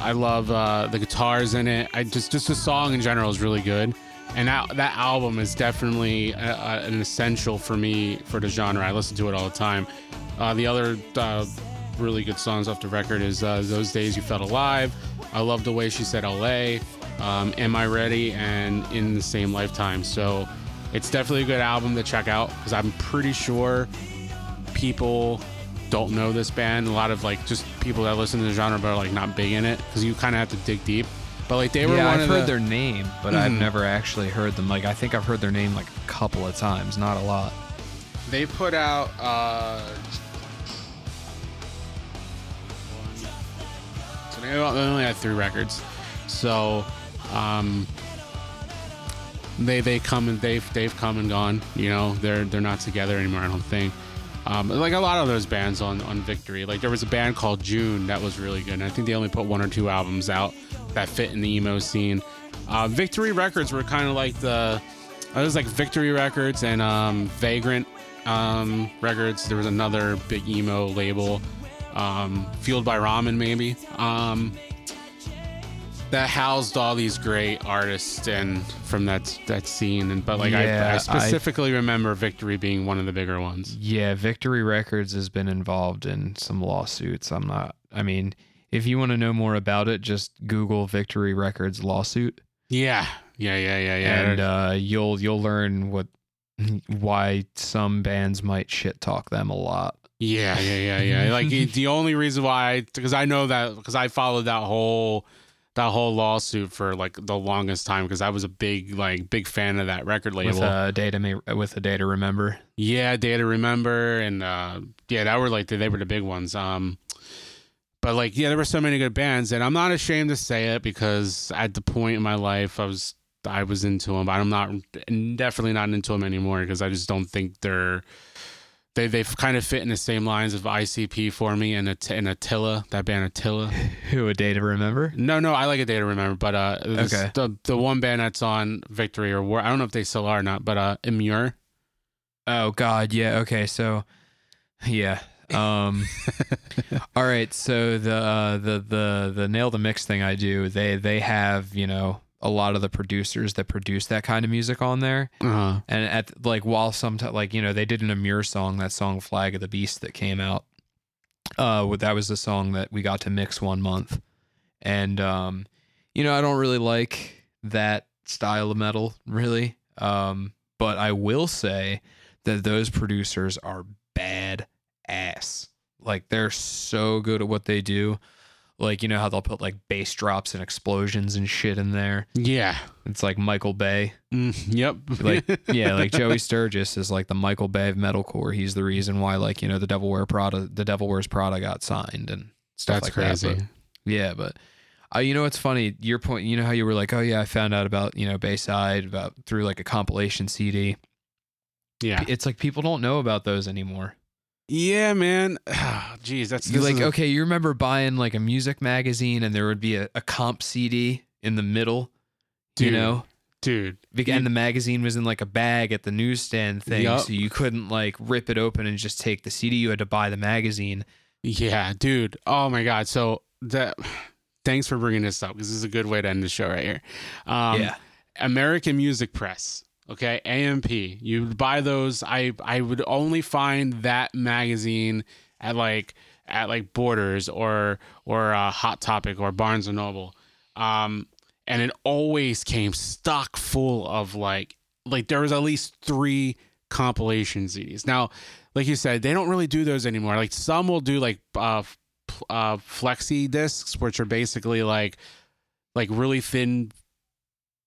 i 0.00 0.12
love 0.12 0.50
uh, 0.50 0.88
the 0.88 0.98
guitars 0.98 1.54
in 1.54 1.68
it. 1.68 1.88
I 1.94 2.04
just 2.04 2.32
just 2.32 2.48
the 2.48 2.54
song 2.54 2.94
in 2.94 3.00
general 3.00 3.30
is 3.30 3.40
really 3.40 3.62
good. 3.62 3.94
And 4.36 4.48
that, 4.48 4.76
that 4.76 4.96
album 4.96 5.38
is 5.38 5.54
definitely 5.54 6.32
a, 6.32 6.38
a, 6.38 6.80
an 6.86 7.00
essential 7.00 7.56
for 7.56 7.76
me 7.76 8.16
for 8.24 8.40
the 8.40 8.48
genre. 8.48 8.84
I 8.84 8.90
listen 8.90 9.16
to 9.18 9.28
it 9.28 9.34
all 9.34 9.48
the 9.48 9.54
time. 9.54 9.86
Uh, 10.38 10.54
the 10.54 10.66
other 10.66 10.98
uh, 11.16 11.46
really 11.98 12.24
good 12.24 12.38
songs 12.38 12.66
off 12.66 12.80
the 12.80 12.88
record 12.88 13.22
is 13.22 13.44
uh, 13.44 13.62
those 13.64 13.92
days 13.92 14.16
you 14.16 14.22
felt 14.22 14.40
alive. 14.40 14.92
I 15.32 15.40
love 15.40 15.62
the 15.62 15.72
way 15.72 15.88
she 15.88 16.04
said 16.04 16.24
la 16.24 16.78
um, 17.20 17.54
am 17.58 17.76
i 17.76 17.86
ready? 17.86 18.32
And 18.32 18.84
in 18.92 19.14
the 19.14 19.22
same 19.22 19.52
lifetime. 19.52 20.02
So 20.02 20.48
it's 20.94 21.10
definitely 21.10 21.42
a 21.42 21.46
good 21.46 21.60
album 21.60 21.94
to 21.96 22.02
check 22.02 22.26
out 22.28 22.48
because 22.56 22.72
I'm 22.72 22.92
pretty 22.92 23.32
sure 23.32 23.86
people 24.72 25.40
don't 25.90 26.12
know 26.12 26.32
this 26.32 26.50
band. 26.50 26.86
A 26.88 26.90
lot 26.90 27.10
of 27.10 27.22
like 27.24 27.44
just 27.46 27.64
people 27.80 28.04
that 28.04 28.16
listen 28.16 28.40
to 28.40 28.46
the 28.46 28.52
genre 28.52 28.78
but 28.78 28.88
are 28.88 28.96
like 28.96 29.12
not 29.12 29.36
big 29.36 29.52
in 29.52 29.64
it 29.64 29.76
because 29.78 30.02
you 30.04 30.14
kind 30.14 30.34
of 30.34 30.38
have 30.38 30.48
to 30.50 30.56
dig 30.66 30.82
deep. 30.84 31.06
But 31.48 31.56
like 31.56 31.72
they 31.72 31.84
were 31.86 31.96
yeah, 31.96 32.06
one 32.06 32.20
I've 32.20 32.28
heard 32.28 32.42
the, 32.42 32.46
their 32.46 32.60
name, 32.60 33.06
but 33.22 33.34
I've 33.34 33.52
Mhm. 33.52 33.58
never 33.58 33.84
actually 33.84 34.30
heard 34.30 34.54
them. 34.56 34.66
Like, 34.68 34.86
I 34.86 34.94
think 34.94 35.14
I've 35.14 35.24
heard 35.24 35.40
their 35.42 35.50
name 35.50 35.74
like 35.74 35.86
a 35.88 36.08
couple 36.08 36.46
of 36.46 36.56
times, 36.56 36.96
not 36.96 37.16
a 37.18 37.20
lot. 37.20 37.52
they 38.30 38.46
put 38.46 38.72
out 38.72 39.10
uh 39.20 39.80
so 44.30 44.40
they 44.40 44.54
only 44.56 45.04
had 45.04 45.14
three 45.16 45.34
records 45.34 45.82
so 46.26 46.84
um 47.32 47.86
they 49.58 49.80
they 49.80 49.98
come 49.98 50.28
and 50.28 50.40
they've 50.40 50.72
they've 50.72 50.96
come 50.96 51.18
and 51.18 51.28
gone 51.28 51.62
you 51.76 51.88
know 51.88 52.14
they're 52.14 52.44
they're 52.44 52.60
not 52.60 52.80
together 52.80 53.18
anymore 53.18 53.40
i 53.40 53.48
don't 53.48 53.60
think. 53.60 53.92
Um, 54.46 54.68
like 54.68 54.92
a 54.92 54.98
lot 54.98 55.22
of 55.22 55.26
those 55.26 55.46
bands 55.46 55.80
on 55.80 56.02
on 56.02 56.20
victory 56.20 56.66
like 56.66 56.82
there 56.82 56.90
was 56.90 57.02
a 57.02 57.06
band 57.06 57.34
called 57.34 57.62
june 57.62 58.06
that 58.08 58.20
was 58.20 58.38
really 58.38 58.62
good 58.62 58.74
and 58.74 58.84
i 58.84 58.90
think 58.90 59.06
they 59.06 59.14
only 59.14 59.30
put 59.30 59.46
one 59.46 59.62
or 59.62 59.68
two 59.68 59.88
albums 59.88 60.28
out 60.28 60.52
that 60.94 61.08
fit 61.08 61.32
in 61.32 61.40
the 61.40 61.48
emo 61.48 61.78
scene. 61.78 62.22
Uh, 62.68 62.88
victory 62.88 63.32
records 63.32 63.72
were 63.72 63.82
kind 63.82 64.08
of 64.08 64.14
like 64.14 64.34
the 64.40 64.80
it 65.34 65.40
was 65.40 65.56
like 65.56 65.66
victory 65.66 66.12
records 66.12 66.62
and 66.62 66.80
um, 66.80 67.26
vagrant 67.26 67.86
um, 68.24 68.90
records. 69.00 69.46
There 69.48 69.56
was 69.56 69.66
another 69.66 70.16
big 70.28 70.48
emo 70.48 70.86
label 70.86 71.42
um, 71.94 72.46
fueled 72.60 72.84
by 72.84 72.98
ramen 72.98 73.36
maybe. 73.36 73.76
Um, 73.98 74.52
that 76.10 76.28
housed 76.30 76.76
all 76.76 76.94
these 76.94 77.18
great 77.18 77.64
artists 77.64 78.28
and 78.28 78.64
from 78.84 79.04
that 79.06 79.38
that 79.46 79.66
scene 79.66 80.10
and 80.12 80.24
but 80.24 80.38
like 80.38 80.52
I, 80.54 80.64
Yeah, 80.64 80.90
I 80.92 80.94
I- 80.94 80.98
specifically 80.98 81.72
remember 81.72 82.14
victory 82.14 82.56
being 82.56 82.86
one 82.86 82.98
of 82.98 83.06
the 83.06 83.12
bigger 83.12 83.40
ones 83.40 83.76
Yeah, 83.76 84.14
Victory 84.14 84.62
Records 84.62 85.12
has 85.14 85.28
been 85.28 85.48
involved 85.48 86.06
in 86.06 86.36
some 86.36 86.62
lawsuits. 86.62 87.32
I'm 87.32 87.46
not, 87.46 87.74
I 87.92 88.02
mean, 88.02 88.34
if 88.70 88.86
you 88.86 88.98
want 88.98 89.10
to 89.10 89.16
know 89.16 89.32
more 89.32 89.54
about 89.56 89.88
it, 89.88 90.00
just 90.02 90.32
Google 90.46 90.86
Victory 90.86 91.34
Records 91.34 91.82
lawsuit 91.82 92.40
yeah 92.70 93.06
yeah 93.36 93.56
yeah 93.56 93.78
yeah 93.78 93.96
yeah 93.98 94.20
and 94.30 94.40
uh, 94.40 94.74
you'll 94.76 95.20
you'll 95.20 95.42
learn 95.42 95.90
what 95.90 96.06
why 96.86 97.44
some 97.56 98.02
bands 98.02 98.42
might 98.42 98.70
shit 98.70 99.00
talk 99.00 99.30
them 99.30 99.50
a 99.50 99.56
lot. 99.56 99.96
Yeah, 100.20 100.58
yeah, 100.60 101.00
yeah, 101.00 101.24
yeah. 101.26 101.32
like 101.32 101.48
the 101.72 101.88
only 101.88 102.14
reason 102.14 102.44
why, 102.44 102.82
because 102.94 103.12
I 103.12 103.24
know 103.24 103.48
that 103.48 103.74
because 103.74 103.96
I 103.96 104.06
followed 104.08 104.42
that 104.46 104.62
whole 104.62 105.26
that 105.74 105.90
whole 105.90 106.14
lawsuit 106.14 106.72
for 106.72 106.94
like 106.94 107.16
the 107.20 107.36
longest 107.36 107.86
time 107.86 108.04
because 108.04 108.20
I 108.20 108.30
was 108.30 108.44
a 108.44 108.48
big 108.48 108.94
like 108.94 109.28
big 109.28 109.46
fan 109.48 109.78
of 109.78 109.88
that 109.88 110.06
record 110.06 110.34
label. 110.34 110.60
With 110.60 110.62
a 110.62 110.92
data 110.92 111.18
ma- 111.18 111.54
with 111.54 111.76
a 111.76 111.80
Day 111.80 111.96
to 111.96 112.06
Remember. 112.06 112.58
yeah, 112.76 113.16
Day 113.16 113.36
to 113.36 113.44
Remember 113.44 114.20
and 114.20 114.42
uh 114.42 114.80
yeah, 115.08 115.24
that 115.24 115.38
were 115.40 115.48
like 115.48 115.66
the, 115.66 115.76
they 115.76 115.88
were 115.88 115.98
the 115.98 116.06
big 116.06 116.22
ones. 116.22 116.54
Um 116.54 116.98
but 118.00 118.14
like 118.14 118.36
yeah, 118.36 118.48
there 118.48 118.56
were 118.56 118.64
so 118.64 118.80
many 118.80 118.98
good 118.98 119.14
bands 119.14 119.50
and 119.52 119.64
I'm 119.64 119.72
not 119.72 119.90
ashamed 119.90 120.30
to 120.30 120.36
say 120.36 120.74
it 120.74 120.82
because 120.82 121.50
at 121.54 121.74
the 121.74 121.80
point 121.80 122.16
in 122.16 122.22
my 122.22 122.34
life 122.36 122.78
I 122.78 122.84
was 122.86 123.14
I 123.46 123.64
was 123.64 123.84
into 123.84 124.12
them, 124.12 124.26
but 124.26 124.32
I'm 124.32 124.48
not 124.48 124.70
definitely 125.36 125.74
not 125.74 125.90
into 125.90 126.12
them 126.12 126.24
anymore 126.24 126.60
because 126.60 126.80
I 126.82 126.88
just 126.88 127.08
don't 127.08 127.26
think 127.26 127.60
they're 127.60 128.02
they 128.94 129.06
they've 129.08 129.36
kind 129.36 129.56
of 129.56 129.64
fit 129.64 129.82
in 129.82 129.88
the 129.88 129.96
same 129.96 130.24
lines 130.24 130.54
of 130.54 130.62
ICP 130.62 131.32
for 131.32 131.56
me 131.56 131.74
and 131.74 131.88
Att- 131.88 132.10
and 132.10 132.28
Attila 132.28 132.84
that 132.90 133.04
band 133.04 133.24
Attila. 133.24 133.66
Who 134.10 134.28
a 134.28 134.34
day 134.34 134.52
to 134.54 134.60
remember? 134.60 135.12
No, 135.16 135.40
no, 135.40 135.52
I 135.52 135.64
like 135.66 135.80
a 135.80 135.84
day 135.84 135.98
to 135.98 136.04
remember, 136.04 136.36
but 136.36 136.54
uh, 136.54 136.78
this- 136.84 137.12
Okay. 137.12 137.30
the 137.34 137.56
the 137.64 137.76
one 137.76 138.00
band 138.00 138.20
that's 138.20 138.42
on 138.42 138.82
Victory 138.90 139.32
or 139.32 139.42
War, 139.42 139.60
I 139.60 139.68
don't 139.68 139.78
know 139.78 139.84
if 139.84 139.92
they 139.92 140.04
still 140.04 140.26
are 140.26 140.38
or 140.38 140.42
not, 140.42 140.64
but 140.64 140.76
uh, 140.78 140.96
Emmure. 141.02 141.54
Oh 142.46 142.70
God, 142.72 143.12
yeah. 143.12 143.38
Okay, 143.38 143.66
so 143.66 144.04
yeah. 144.86 145.20
Um. 145.52 146.04
all 147.14 147.24
right. 147.24 147.52
So 147.52 147.98
the 147.98 148.14
uh, 148.14 148.56
the 148.56 148.78
the 148.86 149.32
the 149.36 149.46
nail 149.48 149.70
the 149.70 149.78
mix 149.78 150.06
thing 150.06 150.22
I 150.22 150.36
do. 150.36 150.70
They 150.70 150.96
they 150.96 151.20
have 151.20 151.74
you 151.74 151.86
know 151.86 152.22
a 152.44 152.50
lot 152.50 152.76
of 152.76 152.82
the 152.82 152.88
producers 152.88 153.54
that 153.54 153.66
produce 153.66 154.06
that 154.06 154.22
kind 154.22 154.44
of 154.44 154.50
music 154.50 154.80
on 154.82 155.00
there, 155.00 155.30
Uh, 155.40 155.80
and 155.88 156.04
at 156.04 156.44
like 156.46 156.64
while 156.64 156.92
sometimes 156.92 157.32
like 157.32 157.52
you 157.54 157.60
know 157.62 157.72
they 157.72 157.84
did 157.86 158.02
an 158.02 158.08
Emmure 158.10 158.46
song, 158.46 158.76
that 158.76 158.92
song 158.92 159.18
Flag 159.18 159.54
of 159.56 159.60
the 159.60 159.68
Beast 159.68 160.00
that 160.02 160.14
came 160.14 160.38
out. 160.40 160.64
Uh, 161.58 161.96
that 161.96 162.14
was 162.14 162.28
the 162.28 162.36
song 162.36 162.72
that 162.72 162.92
we 162.92 163.02
got 163.02 163.20
to 163.22 163.30
mix 163.30 163.60
one 163.62 163.80
month, 163.80 164.20
and 164.82 165.20
um, 165.20 165.66
you 166.14 166.22
know, 166.22 166.34
I 166.34 166.40
don't 166.40 166.58
really 166.58 166.78
like 166.78 167.44
that 167.64 168.06
style 168.26 168.70
of 168.70 168.76
metal, 168.76 169.14
really. 169.26 169.76
Um, 169.98 170.52
but 170.78 170.98
I 170.98 171.12
will 171.12 171.46
say 171.46 172.00
that 172.44 172.62
those 172.64 172.90
producers 172.90 173.56
are 173.58 173.86
bad 174.14 174.66
ass. 175.08 175.68
Like 176.00 176.28
they're 176.28 176.50
so 176.50 177.20
good 177.20 177.40
at 177.42 177.48
what 177.48 177.64
they 177.64 177.80
do. 177.80 178.18
Like 178.78 179.02
you 179.02 179.08
know 179.08 179.18
how 179.18 179.28
they'll 179.28 179.40
put 179.42 179.60
like 179.60 179.76
bass 179.88 180.12
drops 180.14 180.52
and 180.54 180.62
explosions 180.62 181.36
and 181.36 181.48
shit 181.48 181.78
in 181.78 181.92
there. 181.92 182.26
Yeah. 182.34 182.76
It's 183.06 183.22
like 183.22 183.38
Michael 183.38 183.72
Bay. 183.72 184.14
Mm, 184.32 184.74
yep. 184.74 184.96
Like 185.20 185.60
yeah, 185.72 185.94
like 185.94 186.10
Joey 186.10 186.38
Sturgis 186.38 186.96
is 186.96 187.10
like 187.10 187.28
the 187.28 187.34
Michael 187.34 187.68
Bay 187.68 187.90
of 187.90 187.96
metalcore. 187.96 188.52
He's 188.54 188.74
the 188.74 188.82
reason 188.82 189.20
why 189.20 189.36
like 189.36 189.62
you 189.62 189.68
know 189.68 189.78
the 189.78 189.86
Devil 189.86 190.10
Wear 190.10 190.26
Prada, 190.26 190.68
the 190.72 190.84
Devil 190.84 191.06
Wears 191.08 191.28
Prada 191.28 191.60
got 191.60 191.82
signed 191.84 192.30
and 192.30 192.50
stuff 192.76 193.02
That's 193.02 193.04
like 193.04 193.12
crazy. 193.12 193.48
that. 193.48 193.58
But, 193.58 193.66
yeah, 194.12 194.34
but 194.34 194.56
uh, 195.14 195.20
you 195.20 195.34
know 195.34 195.42
what's 195.42 195.58
funny? 195.58 195.94
Your 196.00 196.18
point. 196.18 196.46
You 196.46 196.56
know 196.56 196.64
how 196.64 196.72
you 196.72 196.84
were 196.84 196.94
like, 196.94 197.12
oh 197.12 197.20
yeah, 197.20 197.40
I 197.40 197.44
found 197.44 197.74
out 197.74 197.86
about 197.86 198.16
you 198.16 198.26
know 198.26 198.38
Bayside 198.38 199.04
about 199.04 199.34
through 199.46 199.64
like 199.64 199.78
a 199.78 199.84
compilation 199.84 200.48
CD. 200.48 200.96
yeah. 202.02 202.24
It's 202.26 202.44
like 202.44 202.58
people 202.58 202.82
don't 202.82 203.00
know 203.00 203.20
about 203.20 203.44
those 203.44 203.68
anymore. 203.68 204.16
Yeah, 204.68 205.12
man. 205.12 205.58
Jeez, 205.66 206.48
that's 206.48 206.70
You 206.70 206.80
like 206.80 206.98
a- 206.98 207.06
okay, 207.06 207.26
you 207.26 207.40
remember 207.40 207.74
buying 207.74 208.16
like 208.16 208.34
a 208.34 208.40
music 208.40 208.80
magazine 208.80 209.42
and 209.42 209.54
there 209.54 209.66
would 209.66 209.80
be 209.80 209.96
a, 209.96 210.08
a 210.14 210.20
comp 210.20 210.62
CD 210.62 211.24
in 211.42 211.56
the 211.56 211.62
middle, 211.62 212.10
you 212.78 212.90
know, 212.90 213.24
dude. 213.60 213.98
And 214.26 214.46
the 214.46 214.50
magazine 214.50 215.02
was 215.02 215.16
in 215.16 215.24
like 215.24 215.40
a 215.42 215.46
bag 215.46 215.92
at 215.92 216.02
the 216.04 216.10
newsstand 216.10 216.82
thing, 216.82 217.02
Yup. 217.02 217.20
so 217.20 217.32
you 217.32 217.50
couldn't 217.50 217.88
like 217.88 218.16
rip 218.18 218.48
it 218.48 218.56
open 218.58 218.86
and 218.86 218.96
just 218.96 219.20
take 219.20 219.42
the 219.42 219.50
CD. 219.50 219.76
You 219.76 219.90
had 219.90 219.98
to 219.98 220.06
buy 220.06 220.30
the 220.30 220.36
magazine. 220.38 221.04
Yeah, 221.42 221.92
dude. 221.98 222.38
Oh 222.46 222.70
my 222.70 222.84
god. 222.84 223.06
So 223.08 223.42
that. 223.62 223.94
Thanks 224.64 224.86
for 224.86 224.96
bringing 224.96 225.20
this 225.20 225.42
up 225.42 225.52
because 225.52 225.68
this 225.68 225.76
is 225.76 225.84
a 225.84 225.88
good 225.88 226.06
way 226.06 226.22
to 226.22 226.26
end 226.26 226.42
the 226.42 226.48
show 226.48 226.66
right 226.70 226.82
here. 226.82 227.02
Um, 227.46 227.82
yeah, 227.82 227.96
American 228.40 228.96
Music 228.96 229.34
Press. 229.34 229.84
Okay, 230.10 230.40
AMP. 230.44 230.90
You 230.90 231.46
buy 231.46 231.80
those. 231.80 232.22
I 232.22 232.52
I 232.62 232.80
would 232.80 233.02
only 233.06 233.40
find 233.40 234.02
that 234.02 234.34
magazine 234.34 235.24
at 235.60 235.76
like 235.76 236.14
at 236.46 236.68
like 236.68 236.92
Borders 236.92 237.48
or 237.48 237.98
or 238.24 238.52
uh, 238.52 238.70
Hot 238.70 239.00
Topic 239.00 239.40
or 239.40 239.50
Barnes 239.52 239.86
and 239.86 239.96
Noble. 239.96 240.34
Um, 240.76 241.26
and 241.66 241.80
it 241.80 241.90
always 242.04 242.64
came 242.64 242.92
stock 242.92 243.56
full 243.56 244.06
of 244.06 244.34
like 244.34 244.76
like 245.06 245.28
there 245.28 245.40
was 245.40 245.52
at 245.52 245.62
least 245.62 245.96
three 246.02 246.56
compilation 246.90 247.64
CDs. 247.64 248.06
Now, 248.06 248.30
like 248.74 248.86
you 248.86 248.96
said, 248.96 249.22
they 249.22 249.32
don't 249.32 249.48
really 249.48 249.66
do 249.66 249.84
those 249.84 250.06
anymore. 250.06 250.36
Like 250.36 250.52
some 250.52 250.88
will 250.88 251.00
do 251.00 251.18
like 251.18 251.40
uh, 251.54 251.82
uh 252.50 252.76
flexi 252.76 253.50
discs, 253.50 253.96
which 253.96 254.20
are 254.20 254.26
basically 254.26 254.82
like 254.82 255.16
like 255.94 256.08
really 256.10 256.40
thin 256.40 256.90